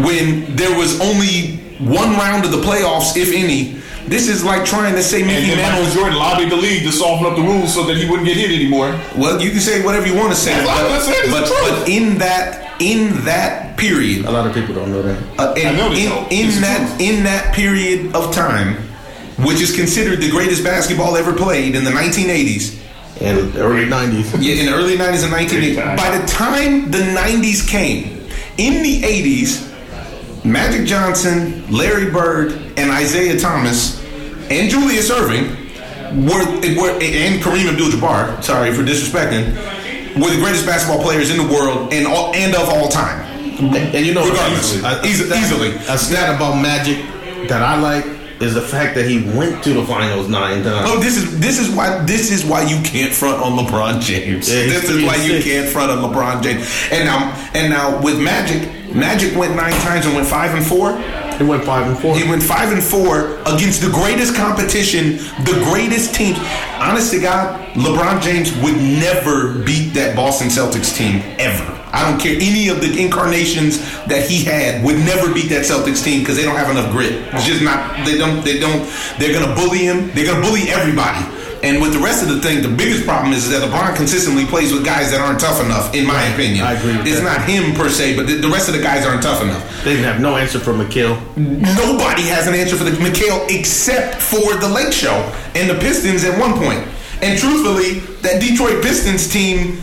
when 0.04 0.54
there 0.56 0.76
was 0.76 1.00
only 1.00 1.56
one 1.78 2.10
round 2.12 2.44
of 2.44 2.50
the 2.50 2.58
playoffs, 2.60 3.16
if 3.16 3.32
any, 3.32 3.80
this 4.08 4.28
is 4.28 4.44
like 4.44 4.64
trying 4.66 4.94
to 4.94 5.02
say 5.02 5.18
And 5.20 5.28
Mickey 5.28 5.54
then 5.54 5.72
Michael 5.72 5.90
Jordan 5.94 6.18
lobbied 6.18 6.50
the 6.50 6.56
league 6.56 6.82
to 6.84 6.92
soften 6.92 7.26
up 7.26 7.36
the 7.36 7.42
rules 7.42 7.72
so 7.72 7.84
that 7.84 7.96
he 7.96 8.08
wouldn't 8.08 8.26
get 8.28 8.36
hit 8.36 8.50
anymore. 8.50 8.88
Well, 9.16 9.40
you 9.40 9.50
can 9.50 9.60
say 9.60 9.82
whatever 9.84 10.06
you 10.06 10.14
want 10.14 10.30
to 10.30 10.36
say, 10.36 10.52
That's 10.52 10.66
what 10.68 10.76
I'm 10.84 10.90
but, 10.90 11.46
saying, 11.48 11.70
but, 11.72 11.78
but 11.78 11.88
in 11.88 12.18
that 12.18 12.60
in 12.82 13.24
that 13.24 13.78
period, 13.78 14.24
A 14.26 14.30
lot 14.32 14.46
of 14.46 14.52
people 14.52 14.74
don't 14.74 14.90
know 14.90 15.00
that. 15.02 15.38
uh, 15.38 15.54
in, 15.56 15.66
I 15.68 15.76
know 15.76 15.92
in, 15.92 15.96
in 16.32 16.60
that 16.62 16.78
truth. 16.98 17.00
in 17.00 17.24
that 17.24 17.54
period 17.54 18.14
of 18.16 18.34
time, 18.34 18.74
which 19.46 19.60
is 19.60 19.74
considered 19.74 20.20
the 20.20 20.30
greatest 20.30 20.64
basketball 20.64 21.16
ever 21.16 21.32
played 21.32 21.76
in 21.76 21.84
the 21.84 21.90
1980s. 21.92 22.76
And 23.20 23.52
the 23.52 23.60
early 23.62 23.86
nineties. 23.86 24.32
Yeah, 24.40 24.54
in 24.60 24.66
the 24.66 24.72
early 24.74 24.96
90s 24.96 25.24
and 25.24 25.32
1980s. 25.32 25.96
By 25.96 26.18
the 26.18 26.26
time 26.26 26.90
the 26.90 26.98
90s 26.98 27.66
came, 27.68 28.26
in 28.58 28.82
the 28.82 29.02
80s, 29.02 30.44
Magic 30.44 30.86
Johnson, 30.86 31.64
Larry 31.70 32.10
Bird, 32.10 32.52
and 32.76 32.90
Isiah 33.02 33.38
Thomas, 33.38 34.02
and 34.50 34.68
Julius 34.68 35.10
Erving 35.10 35.48
were, 36.26 36.44
were 36.80 36.90
and 37.00 37.40
Kareem 37.42 37.70
Abdul-Jabbar, 37.72 38.42
sorry 38.42 38.72
for 38.72 38.82
disrespecting, 38.82 39.54
were 40.20 40.30
the 40.30 40.40
greatest 40.40 40.66
basketball 40.66 41.02
players 41.02 41.30
in 41.30 41.36
the 41.38 41.52
world 41.52 41.92
and 41.92 42.06
all, 42.06 42.34
and 42.34 42.54
of 42.54 42.68
all 42.68 42.88
time. 42.88 43.20
And, 43.58 43.76
and 43.94 44.04
you 44.06 44.12
know, 44.12 44.28
Regardless. 44.28 44.82
a- 44.82 44.86
a 44.86 45.06
Easy- 45.06 45.24
easily. 45.34 45.70
a 45.88 45.96
stat 45.96 46.34
about 46.34 46.60
Magic 46.60 46.98
that 47.48 47.62
I 47.62 47.78
like 47.78 48.04
is 48.40 48.54
the 48.54 48.60
fact 48.60 48.94
that 48.96 49.06
he 49.06 49.22
went 49.36 49.62
to 49.64 49.72
the 49.72 49.84
finals 49.84 50.28
nine 50.28 50.62
times. 50.62 50.90
Oh, 50.90 50.98
this 51.00 51.16
is 51.16 51.38
this 51.40 51.58
is 51.58 51.74
why 51.74 51.98
this 52.04 52.30
is 52.30 52.44
why 52.44 52.62
you 52.62 52.82
can't 52.82 53.12
front 53.12 53.42
on 53.42 53.52
LeBron 53.52 54.00
James. 54.00 54.48
Yeah, 54.48 54.64
this 54.66 54.88
is 54.88 55.04
why 55.04 55.16
and 55.16 55.24
you 55.24 55.42
can't 55.42 55.68
front 55.68 55.90
on 55.90 55.98
LeBron 55.98 56.42
James. 56.42 56.68
And 56.90 57.04
now 57.04 57.32
and 57.54 57.70
now 57.70 58.02
with 58.02 58.20
Magic, 58.20 58.68
Magic 58.94 59.36
went 59.36 59.56
nine 59.56 59.74
times 59.82 60.06
and 60.06 60.14
went 60.14 60.26
five 60.26 60.54
and 60.54 60.64
four. 60.64 60.96
He 61.38 61.44
went 61.44 61.64
five 61.64 61.88
and 61.88 61.98
four. 61.98 62.16
He 62.16 62.28
went 62.28 62.42
five 62.42 62.72
and 62.72 62.82
four 62.82 63.38
against 63.40 63.82
the 63.82 63.90
greatest 63.90 64.36
competition, 64.36 65.16
the 65.44 65.60
greatest 65.70 66.14
team. 66.14 66.36
Honest 66.78 67.12
to 67.12 67.20
God, 67.20 67.60
LeBron 67.74 68.22
James 68.22 68.54
would 68.58 68.76
never 68.76 69.58
beat 69.64 69.94
that 69.94 70.14
Boston 70.14 70.48
Celtics 70.48 70.96
team 70.96 71.22
ever. 71.38 71.83
I 71.94 72.10
don't 72.10 72.20
care 72.20 72.34
any 72.36 72.68
of 72.68 72.80
the 72.80 72.90
incarnations 72.98 73.78
that 74.06 74.28
he 74.28 74.44
had 74.44 74.84
would 74.84 74.98
never 75.06 75.32
beat 75.32 75.48
that 75.50 75.64
Celtics 75.64 76.02
team 76.02 76.20
because 76.20 76.36
they 76.36 76.42
don't 76.44 76.56
have 76.56 76.70
enough 76.70 76.90
grit. 76.90 77.12
It's 77.32 77.46
just 77.46 77.62
not. 77.62 78.04
They 78.04 78.18
don't. 78.18 78.44
They 78.44 78.58
don't. 78.58 78.82
They're 79.18 79.32
gonna 79.32 79.54
bully 79.54 79.86
him. 79.86 80.10
They're 80.12 80.26
gonna 80.26 80.42
bully 80.42 80.68
everybody. 80.68 81.22
And 81.64 81.80
with 81.80 81.94
the 81.94 81.98
rest 81.98 82.22
of 82.22 82.28
the 82.28 82.40
thing, 82.42 82.60
the 82.60 82.68
biggest 82.68 83.06
problem 83.06 83.32
is 83.32 83.48
that 83.48 83.62
LeBron 83.62 83.96
consistently 83.96 84.44
plays 84.44 84.70
with 84.70 84.84
guys 84.84 85.10
that 85.12 85.20
aren't 85.22 85.40
tough 85.40 85.64
enough, 85.64 85.94
in 85.94 86.04
my 86.06 86.22
opinion. 86.34 86.62
I 86.62 86.74
agree 86.74 86.94
with 86.94 87.06
it's 87.06 87.20
that. 87.20 87.38
not 87.40 87.48
him 87.48 87.72
per 87.72 87.88
se, 87.88 88.16
but 88.16 88.26
the, 88.26 88.34
the 88.34 88.48
rest 88.48 88.68
of 88.68 88.74
the 88.74 88.82
guys 88.82 89.06
aren't 89.06 89.22
tough 89.22 89.40
enough. 89.40 89.64
They 89.82 89.96
have 90.04 90.20
no 90.20 90.36
answer 90.36 90.58
for 90.60 90.74
McHale. 90.74 91.16
Nobody 91.38 92.28
has 92.28 92.46
an 92.46 92.54
answer 92.54 92.76
for 92.76 92.84
the 92.84 92.90
McHale 92.90 93.48
except 93.48 94.20
for 94.20 94.52
the 94.60 94.68
Lake 94.68 94.92
Show 94.92 95.14
and 95.54 95.70
the 95.70 95.80
Pistons 95.80 96.22
at 96.24 96.38
one 96.38 96.52
point. 96.52 96.84
And 97.22 97.38
truthfully, 97.38 98.00
that 98.20 98.42
Detroit 98.42 98.82
Pistons 98.82 99.32
team 99.32 99.80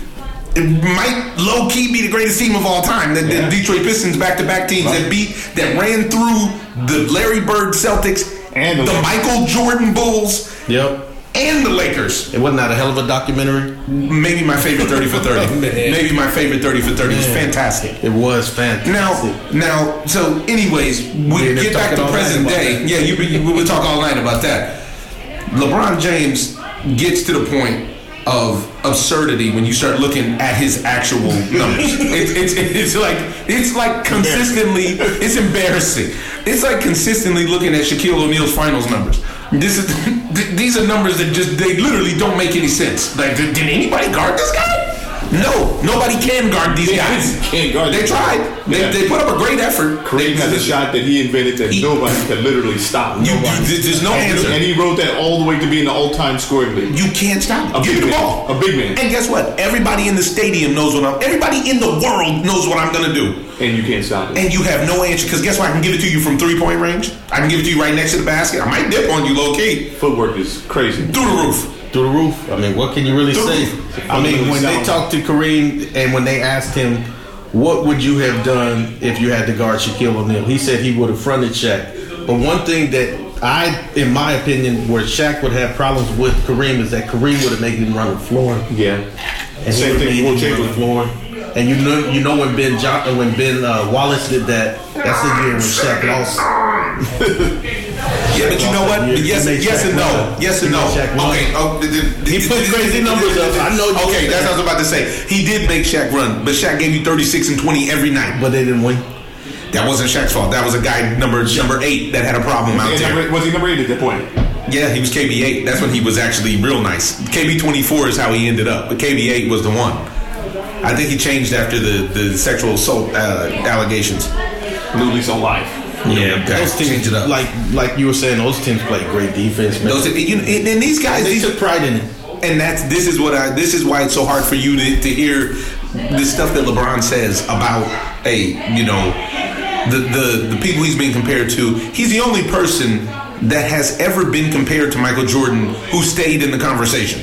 it 0.55 0.67
might 0.83 1.33
low 1.37 1.69
key 1.69 1.91
be 1.93 2.01
the 2.01 2.11
greatest 2.11 2.39
team 2.39 2.55
of 2.55 2.65
all 2.65 2.81
time. 2.81 3.13
The, 3.13 3.21
the 3.21 3.49
Detroit 3.49 3.83
Pistons 3.83 4.17
back 4.17 4.37
to 4.37 4.43
back 4.43 4.67
teams 4.67 4.85
that 4.85 5.09
beat 5.09 5.29
that 5.55 5.79
ran 5.79 6.09
through 6.09 6.85
the 6.87 7.11
Larry 7.11 7.39
Bird 7.39 7.73
Celtics 7.73 8.23
And 8.55 8.79
the 8.79 8.83
the 8.83 9.01
Michael 9.01 9.45
Jordan 9.45 9.93
Bulls 9.93 10.51
Yep. 10.67 11.07
and 11.35 11.65
the 11.65 11.69
Lakers. 11.69 12.33
It 12.33 12.39
wasn't 12.41 12.59
that 12.59 12.69
a 12.71 12.75
hell 12.75 12.89
of 12.91 12.97
a 12.97 13.07
documentary. 13.07 13.77
Maybe 13.87 14.45
my 14.45 14.57
favorite 14.57 14.87
30 14.89 15.07
for 15.07 15.19
30. 15.19 15.59
Maybe 15.91 16.13
my 16.13 16.29
favorite 16.29 16.61
30 16.61 16.81
for 16.81 16.91
30. 16.91 17.13
It 17.13 17.17
was 17.17 17.25
fantastic. 17.27 18.03
It 18.03 18.11
was 18.11 18.49
fantastic. 18.49 18.93
Now, 18.93 19.47
now, 19.53 20.05
so 20.05 20.43
anyways, 20.47 21.07
we 21.15 21.31
We 21.31 21.55
get 21.55 21.73
back 21.73 21.95
to 21.95 22.05
present 22.11 22.47
day. 22.47 22.83
Yeah, 22.85 22.99
you, 22.99 23.15
you, 23.15 23.45
we 23.47 23.53
will 23.53 23.65
talk 23.65 23.83
all 23.85 24.01
night 24.01 24.17
about 24.17 24.41
that. 24.43 24.83
LeBron 25.51 25.99
James 25.99 26.57
gets 26.99 27.23
to 27.23 27.33
the 27.39 27.45
point 27.49 27.89
of 28.27 28.69
absurdity 28.85 29.51
when 29.51 29.65
you 29.65 29.73
start 29.73 29.99
looking 29.99 30.39
at 30.41 30.55
his 30.55 30.83
actual 30.83 31.19
numbers. 31.19 31.51
it's, 31.99 32.31
it's, 32.31 32.53
it's 32.55 32.95
like 32.95 33.17
it's 33.47 33.75
like 33.75 34.05
consistently 34.05 34.97
it's 35.21 35.37
embarrassing. 35.37 36.11
It's 36.45 36.63
like 36.63 36.81
consistently 36.81 37.47
looking 37.47 37.73
at 37.73 37.81
Shaquille 37.81 38.23
O'Neal's 38.23 38.53
finals 38.55 38.89
numbers. 38.89 39.23
This 39.51 39.77
is 39.77 40.55
these 40.55 40.77
are 40.77 40.85
numbers 40.85 41.17
that 41.17 41.33
just 41.33 41.57
they 41.57 41.77
literally 41.77 42.17
don't 42.17 42.37
make 42.37 42.55
any 42.55 42.67
sense. 42.67 43.17
Like 43.17 43.35
did, 43.35 43.55
did 43.55 43.69
anybody 43.69 44.11
guard 44.11 44.37
this 44.37 44.51
guy? 44.51 44.90
No, 45.31 45.79
nobody 45.81 46.15
can 46.19 46.51
guard 46.51 46.75
these 46.77 46.91
guys. 46.91 47.39
Can't 47.49 47.73
guard 47.73 47.93
They 47.93 48.05
tried. 48.05 48.39
They, 48.67 48.81
Yeah. 48.81 48.91
they 48.91 49.07
put 49.07 49.21
up 49.21 49.33
a 49.33 49.37
great 49.37 49.59
effort. 49.59 50.03
Kareem 50.03 50.35
has 50.35 50.51
a 50.51 50.59
shot 50.59 50.91
that 50.91 51.03
he 51.03 51.21
invented 51.25 51.57
that 51.59 51.71
He- 51.71 51.81
nobody 51.81 52.13
can 52.27 52.43
literally 52.43 52.77
stop. 52.77 53.17
You, 53.25 53.39
there's 53.65 54.03
no 54.03 54.11
and, 54.13 54.31
answer. 54.37 54.51
and 54.51 54.61
he 54.61 54.73
wrote 54.73 54.97
that 54.97 55.15
all 55.17 55.39
the 55.39 55.45
way 55.45 55.57
to 55.57 55.67
being 55.69 55.85
the 55.85 55.91
all-time 55.91 56.37
scoring 56.37 56.75
leader. 56.75 56.87
You 56.91 57.09
can't 57.11 57.41
stop. 57.41 57.73
A 57.75 57.81
Give 57.81 58.01
the 58.01 58.07
man. 58.07 58.19
ball. 58.19 58.47
A 58.55 58.59
big 58.59 58.75
man. 58.77 58.97
And 58.99 59.09
guess 59.09 59.29
what? 59.29 59.57
Everybody 59.59 60.07
in 60.09 60.15
the 60.15 60.23
stadium 60.23 60.75
knows 60.75 60.93
what 60.93 61.05
I'm. 61.05 61.21
Everybody 61.23 61.69
in 61.69 61.79
the 61.79 61.87
world 62.03 62.45
knows 62.45 62.67
what 62.67 62.77
I'm 62.77 62.91
gonna 62.91 63.13
do. 63.13 63.33
And 63.61 63.77
you 63.77 63.83
can't 63.83 64.03
stop 64.03 64.31
it. 64.31 64.37
And 64.37 64.53
you 64.53 64.63
have 64.63 64.85
no 64.87 65.03
answer 65.03 65.25
because 65.25 65.41
guess 65.41 65.57
what? 65.59 65.69
I 65.69 65.71
can 65.71 65.81
give 65.81 65.93
it 65.93 66.01
to 66.01 66.09
you 66.11 66.19
from 66.19 66.37
three 66.37 66.59
point 66.59 66.79
range. 66.81 67.11
I 67.31 67.37
can 67.37 67.47
give 67.49 67.59
it 67.59 67.63
to 67.63 67.69
you 67.69 67.79
right 67.81 67.93
next 67.95 68.11
to 68.11 68.17
the 68.17 68.25
basket. 68.25 68.61
I 68.61 68.69
might 68.69 68.89
dip 68.91 69.09
on 69.11 69.25
you 69.25 69.35
low 69.35 69.53
key 69.55 69.89
Footwork 69.91 70.35
is 70.37 70.61
crazy. 70.67 71.03
through 71.03 71.25
the 71.25 71.43
roof. 71.43 71.77
Through 71.91 72.03
the 72.03 72.09
roof. 72.09 72.51
I 72.51 72.57
mean, 72.57 72.75
what 72.75 72.93
can 72.93 73.05
you 73.05 73.15
really 73.15 73.33
say? 73.33 73.71
I 74.09 74.21
mean, 74.21 74.49
when 74.49 74.63
they 74.63 74.83
talked 74.83 75.11
to 75.11 75.21
Kareem 75.21 75.93
and 75.95 76.13
when 76.13 76.23
they 76.23 76.41
asked 76.41 76.75
him, 76.75 77.03
what 77.53 77.85
would 77.85 78.01
you 78.01 78.17
have 78.19 78.45
done 78.45 78.97
if 79.01 79.19
you 79.19 79.31
had 79.31 79.45
to 79.47 79.53
guard 79.55 79.79
Shaquille 79.79 80.15
O'Neal? 80.15 80.45
He 80.45 80.57
said 80.57 80.79
he 80.79 80.97
would 80.97 81.09
have 81.09 81.19
fronted 81.19 81.51
Shaq. 81.51 82.25
But 82.25 82.39
one 82.39 82.65
thing 82.65 82.91
that 82.91 83.19
I, 83.43 83.89
in 83.95 84.13
my 84.13 84.33
opinion, 84.33 84.87
where 84.87 85.03
Shaq 85.03 85.43
would 85.43 85.51
have 85.51 85.75
problems 85.75 86.09
with 86.17 86.33
Kareem 86.45 86.79
is 86.79 86.91
that 86.91 87.09
Kareem 87.09 87.41
would 87.43 87.51
have 87.51 87.61
made 87.61 87.79
him 87.79 87.93
run 87.93 88.13
the 88.13 88.19
floor. 88.19 88.53
Yeah. 88.71 89.03
And 89.65 89.73
Same 89.73 89.97
thing 89.97 90.23
Will 90.23 90.37
him 90.37 90.59
run 90.59 90.67
the 90.67 90.73
floor. 90.73 91.03
And 91.55 91.67
you 91.67 91.75
know, 91.75 92.09
you 92.09 92.21
know 92.23 92.37
when 92.37 92.55
Ben 92.55 92.79
John, 92.79 93.17
when 93.17 93.35
Ben 93.35 93.65
uh, 93.65 93.89
Wallace 93.91 94.29
did 94.29 94.43
that, 94.43 94.79
that's 94.93 95.21
the 95.21 95.27
year 95.43 95.53
when 95.53 95.61
Shaq 95.61 96.03
lost. 96.07 97.87
Yeah, 98.41 98.49
but 98.49 98.59
you 98.61 98.71
know 98.73 98.85
what? 98.89 98.99
You- 99.07 99.23
yes, 99.23 99.45
you 99.45 99.53
yes 99.61 99.85
and 99.85 99.95
no. 99.95 100.03
run. 100.09 100.41
Yes 100.41 100.61
and 100.63 100.71
no. 100.71 100.81
made 100.81 100.97
Shaq 100.97 101.09
run. 101.15 101.29
Okay. 101.29 101.53
Oh, 101.55 101.79
th- 101.79 101.91
th- 101.93 102.27
He 102.27 102.47
put 102.47 102.57
th- 102.57 102.71
crazy 102.73 102.91
th- 102.99 103.03
numbers 103.05 103.33
th- 103.37 103.53
up. 103.55 103.71
I 103.71 103.75
know 103.77 103.87
you 103.89 103.95
Okay, 104.09 104.25
said 104.25 104.31
that's 104.33 104.45
what 104.49 104.53
I 104.53 104.57
was 104.57 104.65
about 104.65 104.79
to 104.79 104.85
say. 104.85 105.05
He 105.29 105.45
did 105.45 105.67
make 105.69 105.83
Shaq 105.85 106.11
run, 106.11 106.43
but 106.43 106.53
Shaq 106.55 106.79
gave 106.79 106.93
you 106.95 107.03
36 107.05 107.49
and 107.49 107.59
20 107.59 107.89
every 107.91 108.09
night. 108.09 108.41
But 108.41 108.51
they 108.51 108.65
didn't 108.65 108.83
win. 108.83 108.97
That 109.71 109.87
wasn't 109.87 110.09
Shaq's 110.09 110.33
fault. 110.33 110.51
That 110.51 110.65
was 110.65 110.75
a 110.75 110.81
guy 110.81 111.15
number 111.17 111.43
number 111.55 111.79
eight 111.81 112.11
that 112.11 112.25
had 112.25 112.35
a 112.35 112.41
problem 112.41 112.79
out 112.79 112.97
there. 112.97 113.13
number- 113.13 113.31
was 113.31 113.45
he 113.45 113.51
number 113.51 113.69
eight 113.69 113.79
at 113.79 113.87
that 113.87 113.99
point? 113.99 114.25
Yeah, 114.69 114.89
he 114.93 114.99
was 115.01 115.11
KB8. 115.11 115.65
That's 115.65 115.81
when 115.81 115.91
he 115.93 116.01
was 116.01 116.17
actually 116.17 116.55
real 116.61 116.81
nice. 116.81 117.19
KB24 117.29 118.07
is 118.09 118.17
how 118.17 118.31
he 118.33 118.47
ended 118.47 118.67
up, 118.67 118.89
but 118.89 118.97
KB8 118.97 119.49
was 119.49 119.63
the 119.63 119.69
one. 119.69 119.93
I 120.83 120.95
think 120.95 121.09
he 121.09 121.17
changed 121.17 121.53
after 121.53 121.77
the, 121.79 122.07
the 122.07 122.37
sexual 122.37 122.73
assault 122.73 123.13
uh, 123.13 123.49
allegations. 123.65 124.29
New 124.95 125.11
lease 125.11 125.29
on 125.29 125.41
life. 125.41 125.67
Yeah, 126.07 126.43
Those 126.45 126.75
teams, 126.75 126.89
change 126.89 127.07
it 127.07 127.13
up. 127.13 127.29
like 127.29 127.47
like 127.73 127.97
you 127.97 128.07
were 128.07 128.13
saying, 128.13 128.37
those 128.39 128.59
teams 128.63 128.81
play 128.83 129.03
great 129.11 129.33
defense, 129.35 129.79
man. 129.79 129.87
Those, 129.89 130.05
you 130.07 130.37
and 130.37 130.81
these 130.81 131.01
guys, 131.01 131.23
they 131.23 131.31
these, 131.35 131.43
took 131.45 131.57
pride 131.57 131.83
in 131.83 131.95
it. 131.95 132.03
and 132.43 132.59
that's 132.59 132.83
this 132.83 133.07
is 133.07 133.19
what 133.19 133.33
I 133.35 133.49
this 133.51 133.73
is 133.73 133.85
why 133.85 134.03
it's 134.03 134.13
so 134.13 134.25
hard 134.25 134.43
for 134.43 134.55
you 134.55 134.75
to, 134.77 135.01
to 135.01 135.09
hear 135.09 135.53
the 135.93 136.23
stuff 136.25 136.53
that 136.55 136.65
LeBron 136.65 137.03
says 137.03 137.43
about 137.45 137.85
hey 138.23 138.55
you 138.75 138.85
know 138.85 139.11
the 139.91 139.97
the 139.97 140.55
the 140.55 140.59
people 140.61 140.83
he's 140.83 140.97
being 140.97 141.11
compared 141.13 141.49
to 141.51 141.75
he's 141.93 142.09
the 142.11 142.19
only 142.21 142.43
person 142.49 143.05
that 143.49 143.69
has 143.69 143.99
ever 143.99 144.29
been 144.31 144.51
compared 144.51 144.91
to 144.93 144.97
Michael 144.99 145.25
Jordan 145.25 145.73
who 145.91 146.01
stayed 146.01 146.41
in 146.43 146.51
the 146.51 146.57
conversation 146.59 147.19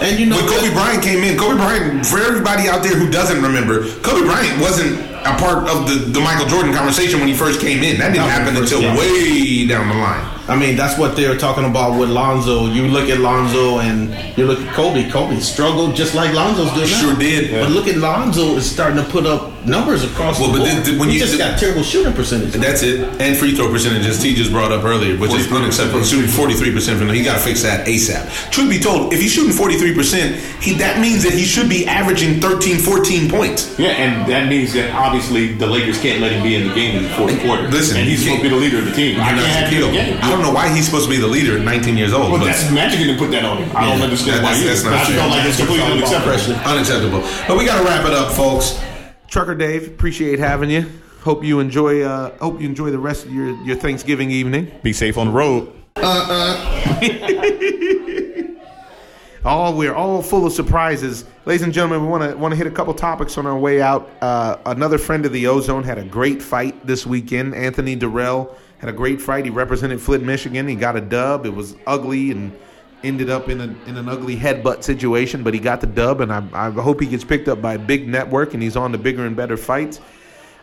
And 0.00 0.18
you 0.20 0.26
know, 0.26 0.36
when 0.36 0.46
Kobe 0.46 0.72
Bryant 0.72 1.02
came 1.02 1.24
in 1.24 1.36
Kobe 1.38 1.56
Bryant 1.56 2.06
for 2.06 2.18
everybody 2.18 2.68
out 2.68 2.82
there 2.82 2.94
who 2.94 3.10
doesn't 3.10 3.42
remember 3.42 3.88
Kobe 4.02 4.24
Bryant 4.24 4.60
wasn't 4.60 4.94
a 5.34 5.38
part 5.38 5.68
of 5.68 5.88
the, 5.88 6.10
the 6.10 6.20
Michael 6.20 6.46
Jordan 6.46 6.72
conversation 6.72 7.18
when 7.20 7.28
he 7.28 7.34
first 7.34 7.60
came 7.60 7.82
in. 7.82 7.98
That 7.98 8.12
didn't 8.12 8.28
happen 8.28 8.56
until 8.56 8.80
came 8.80 8.96
way 8.96 9.66
down 9.66 9.88
the 9.88 9.94
line 9.94 10.37
I 10.48 10.56
mean, 10.56 10.76
that's 10.76 10.98
what 10.98 11.14
they 11.14 11.28
were 11.28 11.36
talking 11.36 11.64
about 11.66 11.98
with 12.00 12.08
Lonzo. 12.08 12.66
You 12.66 12.88
look 12.88 13.10
at 13.10 13.18
Lonzo 13.20 13.80
and 13.80 14.08
you 14.38 14.46
look 14.46 14.60
at 14.60 14.74
Kobe. 14.74 15.10
Kobe 15.10 15.38
struggled 15.40 15.94
just 15.94 16.14
like 16.14 16.32
Lonzo's 16.32 16.72
doing 16.72 16.90
now. 16.90 17.00
Sure 17.00 17.14
did. 17.16 17.50
But 17.52 17.70
look 17.70 17.86
at 17.86 17.96
Lonzo 17.98 18.56
is 18.56 18.68
starting 18.70 18.96
to 18.96 19.08
put 19.10 19.26
up 19.26 19.52
numbers 19.66 20.04
across 20.04 20.40
Well, 20.40 20.50
the 20.52 20.60
but 20.60 20.70
board. 20.72 20.84
the- 20.86 20.92
the- 20.92 20.98
when 20.98 21.08
he 21.10 21.16
you- 21.16 21.20
just 21.20 21.36
got 21.36 21.58
terrible 21.58 21.82
shooting 21.82 22.14
percentage. 22.14 22.52
That's 22.52 22.82
it. 22.82 23.06
And 23.20 23.36
free 23.36 23.54
throw 23.54 23.68
percentages 23.70 24.18
T 24.22 24.34
just 24.34 24.50
brought 24.50 24.72
up 24.72 24.84
earlier, 24.84 25.16
which 25.18 25.32
is 25.34 25.52
unacceptable. 25.52 26.02
Shooting 26.02 26.30
43% 26.30 26.96
from 26.98 27.08
them. 27.08 27.16
He 27.16 27.22
got 27.22 27.34
to 27.34 27.40
fix 27.40 27.62
that 27.62 27.86
ASAP. 27.86 28.50
Truth 28.50 28.70
be 28.70 28.78
told, 28.78 29.12
if 29.12 29.20
he's 29.20 29.32
shooting 29.32 29.52
43%, 29.52 30.36
he 30.62 30.72
that 30.74 30.98
means 30.98 31.22
that 31.24 31.34
he 31.34 31.44
should 31.44 31.68
be 31.68 31.86
averaging 31.86 32.40
13, 32.40 32.78
14 32.78 33.28
points. 33.28 33.68
Yeah, 33.78 33.88
and 33.88 34.30
that 34.32 34.48
means 34.48 34.72
that 34.72 34.92
obviously 34.94 35.52
the 35.52 35.66
Lakers 35.66 35.98
can't 36.00 36.20
let 36.22 36.32
him 36.32 36.42
be 36.42 36.54
in 36.54 36.68
the 36.68 36.74
game 36.74 36.96
in 36.96 37.02
the 37.02 37.10
fourth 37.10 37.38
quarter. 37.42 37.68
Listen, 37.68 37.98
and 37.98 38.08
he's 38.08 38.20
you 38.24 38.30
supposed 38.32 38.44
to 38.44 38.48
be 38.48 38.54
the 38.54 38.60
leader 38.60 38.78
of 38.78 38.86
the 38.86 38.92
team. 38.92 39.20
I 39.20 39.24
can't 39.24 39.36
not 39.36 39.44
have 39.46 39.68
him 39.68 39.82
in 39.82 39.92
the 39.92 39.98
Shaquille. 39.98 40.06
game. 40.06 40.18
I 40.38 40.42
don't 40.42 40.50
know 40.54 40.54
why 40.54 40.68
he's 40.72 40.84
supposed 40.84 41.06
to 41.06 41.10
be 41.10 41.16
the 41.20 41.26
leader 41.26 41.58
at 41.58 41.64
19 41.64 41.96
years 41.96 42.12
old. 42.12 42.30
Well, 42.30 42.38
but 42.38 42.44
that's 42.46 42.70
Magic 42.70 43.00
didn't 43.00 43.18
put 43.18 43.32
that 43.32 43.44
on 43.44 43.56
him. 43.58 43.76
I 43.76 43.90
don't 43.90 44.00
understand 44.00 44.36
that- 44.38 44.44
why 44.44 44.50
that's- 44.54 44.62
you. 44.62 44.68
that's 44.68 44.84
not 44.84 44.92
I 44.94 45.04
fair. 45.04 45.16
feel 45.20 45.28
like 45.30 45.44
it's 45.46 45.56
completely 45.56 45.92
unacceptable. 45.92 46.70
unacceptable. 46.70 47.22
But 47.48 47.58
we 47.58 47.64
got 47.64 47.78
to 47.78 47.84
wrap 47.84 48.06
it 48.06 48.12
up, 48.12 48.30
folks. 48.30 48.78
Trucker 49.26 49.56
Dave, 49.56 49.88
appreciate 49.88 50.38
having 50.38 50.70
you. 50.70 50.86
Hope 51.22 51.42
you 51.42 51.58
enjoy. 51.58 52.02
Uh, 52.02 52.30
hope 52.38 52.60
you 52.60 52.68
enjoy 52.68 52.92
the 52.92 53.00
rest 53.00 53.26
of 53.26 53.34
your, 53.34 53.48
your 53.64 53.74
Thanksgiving 53.74 54.30
evening. 54.30 54.70
Be 54.84 54.92
safe 54.92 55.18
on 55.18 55.26
the 55.26 55.32
road. 55.32 55.72
Uh 55.96 56.26
uh. 56.30 57.00
all 59.44 59.76
we're 59.76 59.94
all 59.94 60.22
full 60.22 60.46
of 60.46 60.52
surprises, 60.52 61.24
ladies 61.46 61.62
and 61.62 61.72
gentlemen. 61.72 62.02
We 62.02 62.06
want 62.08 62.30
to 62.30 62.36
want 62.36 62.52
to 62.52 62.56
hit 62.56 62.68
a 62.68 62.70
couple 62.70 62.94
topics 62.94 63.36
on 63.36 63.44
our 63.46 63.58
way 63.58 63.82
out. 63.82 64.08
Uh, 64.20 64.58
another 64.66 64.98
friend 64.98 65.26
of 65.26 65.32
the 65.32 65.48
Ozone 65.48 65.82
had 65.82 65.98
a 65.98 66.04
great 66.04 66.40
fight 66.40 66.86
this 66.86 67.04
weekend. 67.04 67.56
Anthony 67.56 67.96
Dirrell 67.96 68.54
had 68.78 68.88
a 68.88 68.92
great 68.92 69.20
fight. 69.20 69.44
He 69.44 69.50
represented 69.50 70.00
Flint, 70.00 70.24
Michigan. 70.24 70.68
He 70.68 70.74
got 70.74 70.96
a 70.96 71.00
dub. 71.00 71.46
It 71.46 71.54
was 71.54 71.76
ugly 71.86 72.30
and 72.30 72.56
ended 73.04 73.30
up 73.30 73.48
in 73.48 73.60
a, 73.60 73.64
in 73.88 73.96
an 73.96 74.08
ugly 74.08 74.36
headbutt 74.36 74.82
situation, 74.82 75.42
but 75.42 75.54
he 75.54 75.60
got 75.60 75.80
the 75.80 75.86
dub. 75.86 76.20
And 76.20 76.32
I, 76.32 76.42
I 76.52 76.70
hope 76.70 77.00
he 77.00 77.06
gets 77.06 77.24
picked 77.24 77.48
up 77.48 77.60
by 77.62 77.74
a 77.74 77.78
big 77.78 78.08
network 78.08 78.54
and 78.54 78.62
he's 78.62 78.76
on 78.76 78.92
to 78.92 78.98
bigger 78.98 79.24
and 79.26 79.36
better 79.36 79.56
fights. 79.56 80.00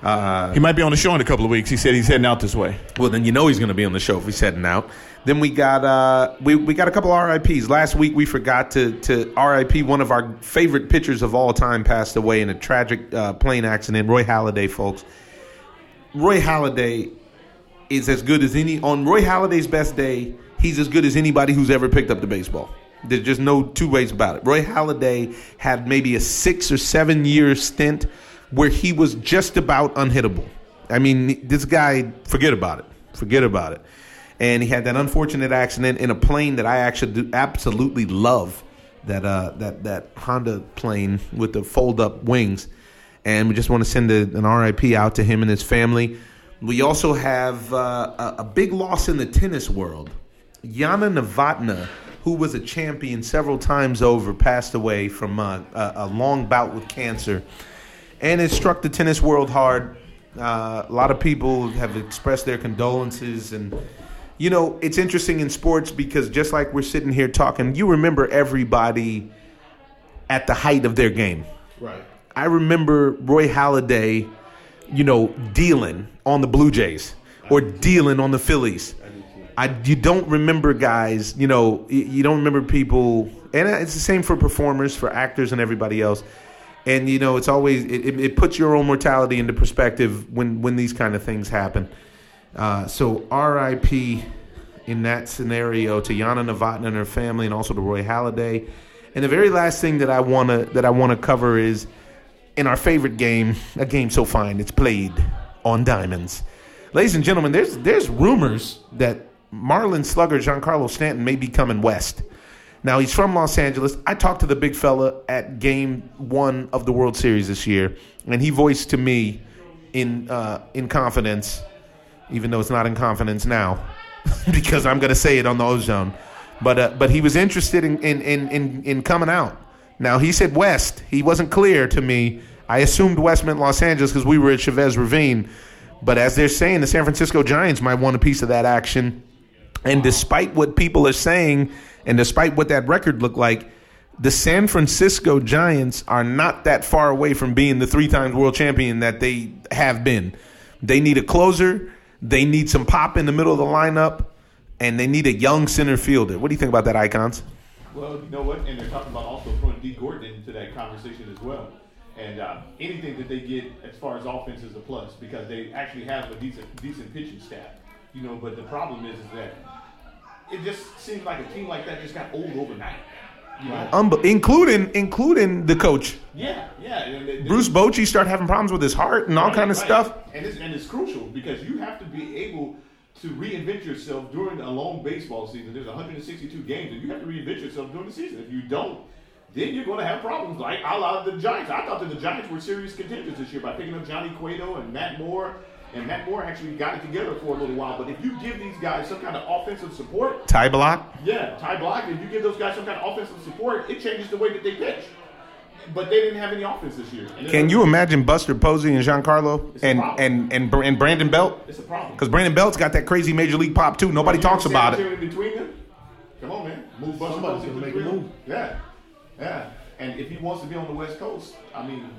Uh, 0.04 0.54
He 0.54 0.60
might 0.60 0.74
be 0.76 0.82
on 0.82 0.92
the 0.92 0.98
show 0.98 1.16
in 1.16 1.22
a 1.22 1.26
couple 1.26 1.46
of 1.46 1.52
weeks. 1.52 1.70
He 1.70 1.78
said 1.78 1.94
he's 1.94 2.08
heading 2.08 2.26
out 2.26 2.40
this 2.40 2.54
way. 2.56 2.78
well, 3.00 3.10
then 3.10 3.26
you 3.26 3.32
know 3.32 3.48
he's 3.48 3.58
going 3.60 3.70
to 3.70 3.74
be 3.76 3.86
on 3.86 3.94
the 3.94 4.00
show 4.00 4.18
if 4.18 4.26
he's 4.26 4.40
heading 4.40 4.66
out. 4.66 4.90
Then 5.24 5.40
we 5.40 5.50
got 5.50 5.84
uh, 5.84 6.36
we 6.42 6.56
we 6.56 6.76
got 6.76 6.88
a 6.88 6.92
couple 6.92 7.12
RIPS. 7.18 7.68
Last 7.68 7.96
week 7.96 8.16
we 8.16 8.26
forgot 8.26 8.70
to 8.72 8.92
to 9.00 9.34
RIP 9.36 9.84
one 9.84 10.00
of 10.00 10.12
our 10.12 10.36
favorite 10.42 10.88
pitchers 10.90 11.24
of 11.24 11.34
all 11.34 11.52
time 11.52 11.84
passed 11.84 12.16
away 12.16 12.42
in 12.42 12.50
a 12.52 12.54
tragic 12.54 13.12
uh, 13.12 13.34
plane 13.34 13.66
accident. 13.66 14.08
Roy 14.08 14.24
Halladay, 14.24 14.70
folks. 14.70 15.04
Roy 16.14 16.40
Halladay 16.40 17.12
is 17.90 18.10
as 18.10 18.22
good 18.22 18.44
as 18.44 18.56
any 18.56 18.80
on 18.82 19.06
Roy 19.06 19.22
Halladay's 19.22 19.68
best 19.68 19.96
day. 19.96 20.36
He's 20.60 20.80
as 20.80 20.88
good 20.88 21.06
as 21.06 21.16
anybody 21.16 21.54
who's 21.54 21.70
ever 21.70 21.90
picked 21.90 22.10
up 22.10 22.22
the 22.22 22.28
baseball. 22.28 22.70
There's 23.04 23.24
just 23.24 23.40
no 23.40 23.64
two 23.64 23.90
ways 23.90 24.12
about 24.12 24.38
it. 24.38 24.46
Roy 24.46 24.64
Halladay 24.64 25.36
had 25.58 25.88
maybe 25.88 26.16
a 26.16 26.20
six 26.20 26.72
or 26.72 26.78
seven 26.78 27.26
year 27.26 27.56
stint 27.56 28.06
where 28.52 28.70
he 28.70 28.94
was 28.94 29.16
just 29.16 29.58
about 29.58 29.94
unhittable. 29.96 30.48
I 30.90 31.00
mean, 31.00 31.48
this 31.48 31.66
guy, 31.66 32.12
forget 32.26 32.54
about 32.54 32.80
it. 32.80 32.86
Forget 33.14 33.44
about 33.44 33.74
it. 33.74 33.82
And 34.40 34.62
he 34.62 34.70
had 34.70 34.86
that 34.86 34.96
unfortunate 34.96 35.52
accident 35.52 36.00
in 36.00 36.10
a 36.10 36.16
plane 36.16 36.58
that 36.58 36.66
I 36.66 36.78
actually 36.78 37.30
absolutely 37.34 38.06
love. 38.06 38.64
That 39.06 39.24
uh, 39.24 39.52
that 39.58 39.84
that 39.84 40.10
Honda 40.18 40.62
plane 40.76 41.20
with 41.32 41.54
the 41.54 41.64
fold 41.64 42.02
up 42.02 42.24
wings, 42.24 42.68
and 43.24 43.48
we 43.48 43.54
just 43.54 43.70
want 43.70 43.84
to 43.84 43.90
send 43.90 44.10
a, 44.10 44.24
an 44.24 44.48
RIP 44.48 44.96
out 44.96 45.14
to 45.16 45.24
him 45.24 45.44
and 45.44 45.50
his 45.50 45.62
family. 45.62 46.18
We 46.62 46.82
also 46.82 47.14
have 47.14 47.74
uh, 47.74 48.36
a, 48.38 48.44
big 48.44 48.72
loss 48.72 49.10
in 49.10 49.18
the 49.18 49.26
tennis 49.26 49.70
world. 49.70 50.10
Jana 50.64 51.10
Novotna, 51.10 51.88
who 52.24 52.34
was 52.34 52.56
a 52.56 52.60
champion 52.60 53.22
several 53.22 53.58
times 53.58 54.02
over, 54.02 54.34
passed 54.34 54.74
away 54.74 55.10
from 55.10 55.40
uh, 55.40 55.62
a, 55.74 55.94
a 55.96 56.08
long 56.08 56.46
bout 56.46 56.74
with 56.74 56.88
cancer, 56.88 57.44
and 58.22 58.40
it 58.40 58.52
struck 58.52 58.82
the 58.82 58.90
tennis 58.90 59.22
world 59.22 59.50
hard. 59.50 59.98
Uh, 60.38 60.86
a 60.88 60.92
lot 60.92 61.12
of 61.12 61.20
people 61.20 61.68
have 61.70 61.96
expressed 61.98 62.46
their 62.46 62.58
condolences, 62.58 63.52
and 63.54 63.78
you 64.38 64.50
know 64.50 64.80
it's 64.82 64.98
interesting 64.98 65.42
in 65.42 65.50
sports 65.50 65.92
because 65.92 66.30
just 66.30 66.54
like 66.54 66.74
we're 66.74 66.82
sitting 66.82 67.12
here 67.12 67.28
talking, 67.28 67.76
you 67.76 67.86
remember 67.86 68.28
everybody 68.30 69.30
at 70.30 70.48
the 70.48 70.54
height 70.54 70.86
of 70.86 70.96
their 70.96 71.10
game. 71.10 71.46
Right. 71.80 72.02
I 72.36 72.46
remember 72.46 73.12
Roy 73.12 73.48
Halladay, 73.48 74.30
you 74.92 75.04
know, 75.04 75.28
dealing 75.54 76.08
on 76.26 76.42
the 76.42 76.48
Blue 76.48 76.72
Jays 76.72 77.16
or 77.50 77.62
dealing 77.62 78.20
on 78.20 78.32
the 78.32 78.40
Phillies. 78.40 78.96
I 79.58 79.74
you 79.84 79.96
don't 79.96 80.28
remember 80.28 80.74
guys, 80.74 81.36
you 81.38 81.48
know, 81.48 81.86
y- 81.90 82.08
you 82.08 82.24
don't 82.24 82.38
remember 82.38 82.62
people, 82.62 83.30
and 83.54 83.70
it's 83.70 83.94
the 83.94 84.00
same 84.00 84.22
for 84.22 84.36
performers, 84.36 84.96
for 84.96 85.12
actors, 85.12 85.52
and 85.52 85.62
everybody 85.62 86.02
else. 86.02 86.24
And 86.86 87.10
you 87.10 87.20
know, 87.20 87.38
it's 87.38 87.48
always 87.48 87.86
it, 87.86 88.20
it, 88.20 88.36
puts 88.36 88.60
your 88.60 88.76
own 88.76 88.86
mortality 88.86 89.40
into 89.40 89.54
perspective 89.54 90.32
when 90.32 90.62
when 90.62 90.76
these 90.76 90.94
kind 90.94 91.16
of 91.16 91.24
things 91.24 91.48
happen. 91.50 91.90
Uh, 92.56 92.86
so 92.88 93.26
R.I.P. 93.32 94.24
in 94.86 95.04
that 95.04 95.28
scenario 95.30 96.00
to 96.02 96.18
Jana 96.18 96.44
Novotny 96.44 96.88
and 96.88 96.96
her 96.96 97.06
family, 97.06 97.46
and 97.46 97.54
also 97.54 97.74
to 97.74 97.82
Roy 97.82 98.04
Halladay. 98.04 98.70
And 99.16 99.24
the 99.24 99.30
very 99.30 99.50
last 99.50 99.80
thing 99.80 100.00
that 100.00 100.10
I 100.10 100.20
wanna 100.20 100.66
that 100.66 100.84
I 100.84 100.90
wanna 100.90 101.16
cover 101.16 101.58
is 101.58 101.88
in 102.58 102.68
our 102.68 102.78
favorite 102.78 103.18
game, 103.18 103.56
a 103.78 103.86
game 103.86 104.10
so 104.10 104.26
fine 104.26 104.60
it's 104.60 104.72
played 104.72 105.14
on 105.64 105.84
diamonds. 105.84 106.44
Ladies 106.94 107.16
and 107.16 107.24
gentlemen, 107.24 107.52
there's 107.52 107.78
there's 107.80 108.10
rumors 108.10 108.80
that 108.94 109.28
Marlin 109.52 110.04
slugger 110.04 110.40
Giancarlo 110.40 110.90
Stanton 110.90 111.24
may 111.24 111.36
be 111.36 111.48
coming 111.48 111.82
west. 111.82 112.24
Now 112.84 113.00
he's 113.00 113.14
from 113.14 113.34
Los 113.34 113.58
Angeles. 113.58 113.98
I 114.06 114.14
talked 114.14 114.42
to 114.42 114.46
the 114.46 114.56
big 114.56 114.76
fella 114.76 115.22
at 115.28 115.60
Game 115.60 116.10
One 116.18 116.70
of 116.72 116.86
the 116.86 116.92
World 116.94 117.18
Series 117.18 117.48
this 117.48 117.66
year, 117.66 117.98
and 118.28 118.42
he 118.42 118.52
voiced 118.52 118.92
to 118.92 118.98
me 118.98 119.42
in 119.94 120.30
uh, 120.30 120.62
in 120.74 120.88
confidence, 120.88 121.62
even 122.30 122.52
though 122.52 122.60
it's 122.60 122.70
not 122.70 122.86
in 122.86 122.96
confidence 122.96 123.46
now, 123.46 123.84
because 124.52 124.86
I'm 124.86 125.00
going 125.00 125.10
to 125.10 125.16
say 125.16 125.40
it 125.40 125.46
on 125.46 125.58
the 125.58 125.66
ozone. 125.66 126.14
But 126.62 126.80
uh, 126.80 126.90
but 126.98 127.10
he 127.10 127.22
was 127.22 127.36
interested 127.36 127.84
in 127.84 127.98
in, 128.04 128.22
in 128.22 128.48
in 128.50 128.84
in 128.84 129.02
coming 129.02 129.30
out. 129.30 129.60
Now 130.00 130.20
he 130.20 130.32
said 130.32 130.56
West. 130.56 131.04
He 131.10 131.22
wasn't 131.22 131.52
clear 131.52 131.88
to 131.88 132.02
me. 132.02 132.42
I 132.68 132.80
assumed 132.80 133.20
West 133.20 133.46
meant 133.46 133.60
Los 133.60 133.82
Angeles 133.82 134.12
because 134.12 134.26
we 134.26 134.38
were 134.38 134.52
at 134.52 134.60
Chavez 134.60 134.98
Ravine. 134.98 135.50
But 136.02 136.18
as 136.18 136.36
they're 136.36 136.50
saying, 136.50 136.82
the 136.82 136.88
San 136.88 137.04
Francisco 137.04 137.44
Giants 137.44 137.82
might 137.82 137.96
want 137.96 138.16
a 138.16 138.20
piece 138.20 138.42
of 138.42 138.50
that 138.50 138.66
action. 138.66 139.24
And 139.84 140.02
despite 140.04 140.54
what 140.56 140.76
people 140.76 141.08
are 141.08 141.14
saying, 141.14 141.72
and 142.06 142.18
despite 142.18 142.56
what 142.56 142.70
that 142.70 142.88
record 142.88 143.22
looked 143.22 143.38
like, 143.38 143.72
the 144.20 144.32
San 144.32 144.68
Francisco 144.68 145.40
Giants 145.40 146.04
are 146.08 146.24
not 146.24 146.64
that 146.64 146.86
far 146.86 147.10
away 147.10 147.34
from 147.34 147.54
being 147.54 147.80
the 147.80 147.88
three 147.88 148.08
times 148.08 148.34
world 148.34 148.56
champion 148.56 149.00
that 149.00 149.20
they 149.20 149.52
have 149.72 150.04
been. 150.04 150.36
They 150.82 151.00
need 151.00 151.18
a 151.18 151.24
closer, 151.24 151.92
they 152.22 152.46
need 152.46 152.70
some 152.70 152.86
pop 152.86 153.18
in 153.18 153.26
the 153.26 153.32
middle 153.32 153.52
of 153.52 153.58
the 153.58 153.66
lineup, 153.66 154.28
and 154.80 155.00
they 155.00 155.08
need 155.08 155.28
a 155.28 155.34
young 155.34 155.68
center 155.68 155.98
fielder. 155.98 156.40
What 156.40 156.50
do 156.50 156.54
you 156.54 156.60
think 156.60 156.70
about 156.70 156.86
that, 156.86 156.96
Icons? 156.96 157.44
Well, 157.96 158.20
you 158.22 158.30
know 158.30 158.42
what? 158.42 158.60
And 158.68 158.78
they're 158.78 158.90
talking 158.90 159.12
about 159.12 159.26
also 159.26 159.52
throwing 159.60 159.80
Dee 159.80 159.94
Gordon 159.94 160.26
into 160.26 160.52
that 160.52 160.76
conversation 160.76 161.32
as 161.32 161.42
well. 161.42 161.72
And 162.18 162.40
uh, 162.40 162.62
anything 162.80 163.18
that 163.18 163.28
they 163.28 163.40
get 163.42 163.66
as 163.84 163.96
far 163.98 164.18
as 164.18 164.26
offense 164.26 164.64
is 164.64 164.76
a 164.76 164.80
plus 164.80 165.14
because 165.14 165.48
they 165.48 165.72
actually 165.74 166.06
have 166.06 166.30
a 166.32 166.36
decent 166.36 166.66
decent 166.82 167.14
pitching 167.14 167.40
staff. 167.40 167.68
You 168.14 168.22
know, 168.22 168.36
but 168.36 168.56
the 168.56 168.64
problem 168.64 169.06
is, 169.06 169.18
is 169.20 169.26
that 169.34 169.54
it 170.52 170.64
just 170.64 170.98
seems 171.00 171.24
like 171.24 171.40
a 171.46 171.54
team 171.54 171.68
like 171.68 171.86
that 171.86 172.02
just 172.02 172.14
got 172.14 172.28
old 172.34 172.52
overnight. 172.58 172.96
You 173.64 173.70
know? 173.70 173.90
Unbe- 173.94 174.24
including 174.26 174.92
including 174.94 175.66
the 175.66 175.76
coach. 175.76 176.18
yeah, 176.34 176.68
yeah. 176.82 177.04
and 177.04 177.28
they- 177.28 177.38
they- 177.38 177.48
Bruce 177.48 177.70
Bochy 177.70 178.06
started 178.06 178.30
having 178.30 178.48
problems 178.48 178.72
with 178.72 178.82
his 178.82 178.94
heart 178.94 179.30
and 179.30 179.40
all 179.40 179.48
Right, 179.48 179.56
kind 179.56 179.72
of 179.72 179.78
right. 179.78 179.86
stuff. 179.86 180.14
And 180.34 180.46
it's, 180.46 180.58
and 180.58 180.74
it's 180.74 180.86
crucial 180.86 181.24
because 181.28 181.64
you 181.64 181.78
have 181.80 181.98
to 182.00 182.06
be 182.06 182.36
able 182.38 182.76
to 183.22 183.30
reinvent 183.30 183.86
yourself 183.86 184.32
during 184.32 184.60
a 184.62 184.70
long 184.70 185.02
baseball 185.04 185.48
season. 185.48 185.74
There's 185.74 185.88
162 185.88 186.62
games, 186.64 186.92
and 186.92 187.02
you 187.02 187.08
have 187.10 187.22
to 187.22 187.26
reinvent 187.26 187.62
yourself 187.62 187.92
during 187.92 188.08
the 188.08 188.14
season. 188.14 188.44
If 188.46 188.52
you 188.52 188.62
don't, 188.64 189.00
then 189.54 189.74
you're 189.74 189.86
going 189.86 190.00
to 190.00 190.06
have 190.06 190.22
problems 190.22 190.60
like 190.60 190.80
a 190.86 190.98
lot 190.98 191.26
of 191.26 191.34
the 191.34 191.40
Giants. 191.42 191.72
I 191.72 191.86
thought 191.86 192.02
that 192.02 192.10
the 192.10 192.20
Giants 192.20 192.50
were 192.52 192.60
serious 192.60 192.96
contenders 192.96 193.38
this 193.38 193.54
year 193.54 193.62
by 193.62 193.74
picking 193.74 193.94
up 193.94 194.06
Johnny 194.06 194.32
Cueto 194.38 194.76
and 194.76 194.92
Matt 194.92 195.18
Moore. 195.18 195.56
And 195.94 196.06
Matt 196.06 196.30
Moore 196.30 196.44
actually 196.44 196.76
got 196.76 196.96
it 196.96 197.02
together 197.04 197.36
for 197.36 197.56
a 197.56 197.58
little 197.58 197.76
while. 197.76 197.98
But 197.98 198.10
if 198.10 198.22
you 198.22 198.38
give 198.42 198.60
these 198.60 198.76
guys 198.82 199.08
some 199.08 199.22
kind 199.22 199.38
of 199.38 199.44
offensive 199.48 199.94
support, 199.94 200.46
Ty 200.46 200.68
Blach. 200.68 201.06
yeah, 201.24 201.56
Ty 201.58 201.78
Blach, 201.78 202.12
if 202.14 202.20
you 202.20 202.28
give 202.28 202.44
those 202.44 202.58
guys 202.58 202.76
some 202.76 202.86
kind 202.86 203.00
of 203.00 203.14
offensive 203.14 203.42
support, 203.44 203.90
it 203.90 204.02
changes 204.02 204.30
the 204.30 204.36
way 204.36 204.52
that 204.52 204.62
they 204.62 204.76
pitch. 204.76 205.06
But 205.94 206.10
they 206.10 206.22
didn't 206.22 206.40
have 206.40 206.54
any 206.54 206.64
offense 206.64 206.96
this 206.96 207.12
year. 207.14 207.28
Can 207.50 207.70
you 207.70 207.84
imagine 207.84 208.24
Buster 208.24 208.56
Posey 208.56 208.94
and 208.94 209.04
Giancarlo 209.04 209.76
It's 209.76 209.84
and 209.84 210.00
and 210.20 210.52
and, 210.52 210.74
and 210.74 211.00
Brandon 211.00 211.30
Belt? 211.30 211.64
It's 211.68 211.80
a 211.80 211.84
problem. 211.84 212.14
Because 212.14 212.30
Brandon 212.30 212.54
Belt's 212.56 212.78
got 212.78 212.94
that 212.94 213.06
crazy 213.06 213.34
major 213.34 213.58
league 213.58 213.76
pop 213.76 213.98
too. 213.98 214.12
Nobody 214.12 214.40
talks 214.40 214.66
about 214.66 215.00
it. 215.00 215.20
Between 215.20 215.56
them. 215.56 215.74
Come 216.42 216.52
on, 216.52 216.68
man. 216.68 216.84
Move 217.00 217.20
Buster 217.20 217.34
Somebody's 217.36 217.60
Posey 217.66 217.74
gonna 217.74 217.86
make 217.86 217.96
a 217.96 218.00
move. 218.00 218.32
Yeah, 218.48 218.80
yeah. 219.40 219.70
And 220.00 220.20
if 220.20 220.30
he 220.30 220.38
wants 220.38 220.64
to 220.64 220.68
be 220.68 220.76
on 220.76 220.88
the 220.88 220.94
West 220.94 221.20
Coast, 221.20 221.56
I 221.74 221.86
mean, 221.88 222.10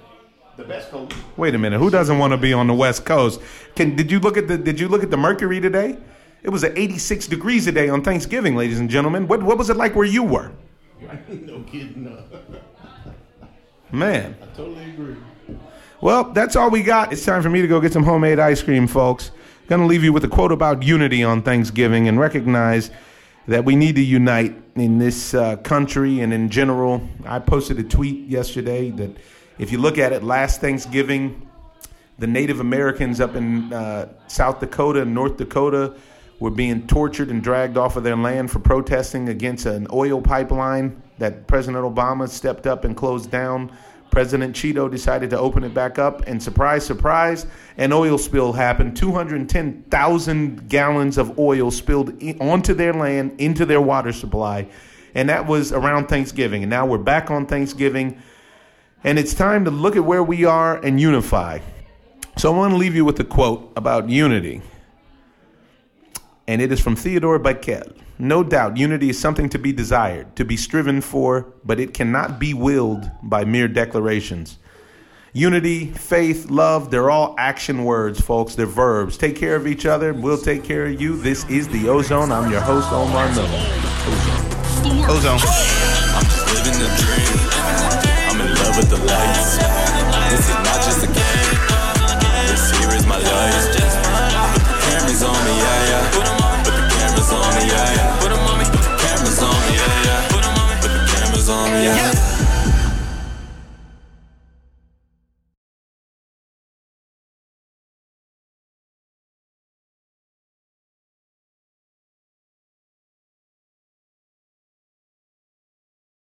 the 0.57 0.65
best 0.65 0.91
coast. 0.91 1.15
Wait 1.37 1.55
a 1.55 1.59
minute. 1.59 1.79
Who 1.79 1.91
doesn't 1.91 2.19
want 2.19 2.33
to 2.33 2.37
be 2.37 2.53
on 2.53 2.67
the 2.67 2.75
West 2.75 3.05
Coast? 3.05 3.41
Can 3.75 3.95
did 3.95 4.11
you 4.11 4.19
look 4.19 4.37
at 4.37 4.49
the 4.49 4.57
did 4.57 4.81
you 4.81 4.89
look 4.89 5.03
at 5.03 5.11
the 5.11 5.17
Mercury 5.17 5.61
today? 5.61 5.99
It 6.43 6.51
was 6.51 6.63
at 6.65 6.79
86 6.79 7.27
degrees 7.27 7.65
today 7.65 7.89
on 7.89 8.03
Thanksgiving, 8.03 8.55
ladies 8.55 8.79
and 8.79 8.89
gentlemen. 8.89 9.27
What 9.29 9.43
what 9.43 9.59
was 9.59 9.71
it 9.71 9.77
like 9.77 9.95
where 9.95 10.07
you 10.07 10.23
were? 10.23 10.53
no 11.29 11.63
kidding. 11.63 12.05
No. 12.05 12.23
Man. 13.93 14.37
I 14.43 14.47
totally 14.57 14.91
agree. 14.91 15.17
Well, 16.01 16.25
that's 16.33 16.57
all 16.57 16.71
we 16.71 16.83
got. 16.83 17.13
It's 17.13 17.25
time 17.25 17.43
for 17.43 17.49
me 17.49 17.63
to 17.63 17.69
go 17.69 17.81
get 17.81 17.93
some 17.93 18.03
homemade 18.03 18.39
ice 18.39 18.63
cream, 18.63 18.87
folks. 18.87 19.31
Gonna 19.69 19.87
leave 19.87 20.05
you 20.05 20.13
with 20.13 20.25
a 20.25 20.29
quote 20.29 20.53
about 20.53 20.83
unity 20.83 21.25
on 21.25 21.43
Thanksgiving 21.43 22.09
and 22.09 22.21
recognize 22.21 22.91
that 23.49 23.65
we 23.65 23.77
need 23.77 23.97
to 23.97 24.03
unite 24.03 24.55
in 24.75 24.99
this 24.99 25.35
uh, 25.35 25.57
country 25.57 26.21
and 26.21 26.33
in 26.33 26.51
general. 26.51 27.01
I 27.25 27.39
posted 27.39 27.79
a 27.79 27.83
tweet 27.83 28.29
yesterday 28.29 28.91
that 28.91 29.17
if 29.59 29.73
you 29.73 29.79
look 29.79 29.99
at 29.99 30.13
it, 30.13 30.23
last 30.23 30.61
Thanksgiving, 30.61 31.49
the 32.19 32.27
Native 32.27 32.61
Americans 32.61 33.21
up 33.21 33.35
in 33.35 33.73
uh, 33.73 34.09
South 34.27 34.61
Dakota 34.61 35.03
and 35.03 35.15
North 35.15 35.37
Dakota 35.37 35.95
were 36.39 36.51
being 36.51 36.87
tortured 36.87 37.31
and 37.31 37.43
dragged 37.43 37.79
off 37.79 37.97
of 37.97 38.05
their 38.05 38.17
land 38.17 38.51
for 38.51 38.59
protesting 38.59 39.29
against 39.29 39.67
an 39.67 39.87
oil 39.93 40.21
pipeline 40.21 41.03
that 41.19 41.47
President 41.47 41.83
Obama 41.83 42.29
stepped 42.29 42.67
up 42.67 42.85
and 42.85 42.97
closed 42.97 43.31
down. 43.31 43.73
President 44.11 44.55
Cheeto 44.55 44.91
decided 44.91 45.31
to 45.31 45.39
open 45.39 45.65
it 45.65 45.75
back 45.75 45.99
up, 45.99 46.27
and 46.27 46.43
surprise, 46.43 46.85
surprise, 46.87 47.47
an 47.77 47.93
oil 47.93 48.17
spill 48.19 48.53
happened. 48.53 48.97
210,000 48.97 50.69
gallons 50.69 51.19
of 51.19 51.39
oil 51.39 51.71
spilled 51.71 52.23
onto 52.41 52.73
their 52.73 52.93
land, 52.93 53.39
into 53.41 53.67
their 53.67 53.81
water 53.81 54.13
supply. 54.13 54.69
And 55.15 55.29
that 55.29 55.47
was 55.47 55.73
around 55.73 56.07
Thanksgiving. 56.09 56.63
And 56.63 56.71
now 56.71 56.87
we're 56.87 56.99
back 56.99 57.31
on 57.31 57.47
Thanksgiving, 57.47 58.21
and 59.05 59.19
it's 59.19 59.35
time 59.35 59.65
to 59.65 59.71
look 59.71 59.97
at 59.97 60.05
where 60.05 60.23
we 60.23 60.45
are 60.45 60.77
and 60.77 61.01
unify. 61.01 61.59
So 62.37 62.53
I 62.53 62.57
want 62.57 62.73
to 62.73 62.77
leave 62.77 62.95
you 62.95 63.05
with 63.05 63.19
a 63.21 63.25
quote 63.25 63.73
about 63.77 64.09
unity. 64.09 64.63
And 66.49 66.63
it 66.63 66.71
is 66.71 66.81
from 66.81 66.95
Theodore 66.97 67.41
Bikel. 67.41 67.97
No 68.19 68.43
doubt, 68.43 68.77
unity 68.77 69.11
is 69.11 69.19
something 69.19 69.49
to 69.51 69.59
be 69.59 69.73
desired, 69.73 70.37
to 70.37 70.45
be 70.45 70.57
striven 70.57 71.01
for, 71.01 71.53
but 71.65 71.79
it 71.79 71.93
cannot 71.93 72.39
be 72.39 72.55
willed 72.55 73.11
by 73.23 73.45
mere 73.45 73.69
declarations. 73.69 74.59
Unity, 75.33 75.93
faith, 75.93 76.49
love, 76.49 76.91
they're 76.91 77.11
all 77.11 77.35
action 77.37 77.85
words, 77.85 78.21
folks. 78.21 78.55
They're 78.55 78.65
verbs. 78.65 79.19
Take 79.19 79.37
care 79.37 79.55
of 79.55 79.67
each 79.67 79.85
other. 79.85 80.15
We'll 80.15 80.39
take 80.39 80.65
care 80.65 80.87
of 80.87 80.99
you. 80.99 81.17
This 81.19 81.45
is 81.51 81.69
The 81.69 81.91
Ozone. 81.91 82.33
I'm 82.33 82.51
your 82.51 82.63
host, 82.63 82.91
Omar 82.91 83.29
Miller. 83.35 83.49
Ozone. 84.07 85.11
Ozone. 85.11 85.41
I'm 86.15 86.25
just 86.25 86.47
living 86.55 86.79
the 86.81 86.89
dream. 87.03 87.37
I'm 88.31 88.41
in 88.41 88.55
love 88.55 88.77
with 88.79 88.89
the 88.89 88.97
lights. 89.05 89.46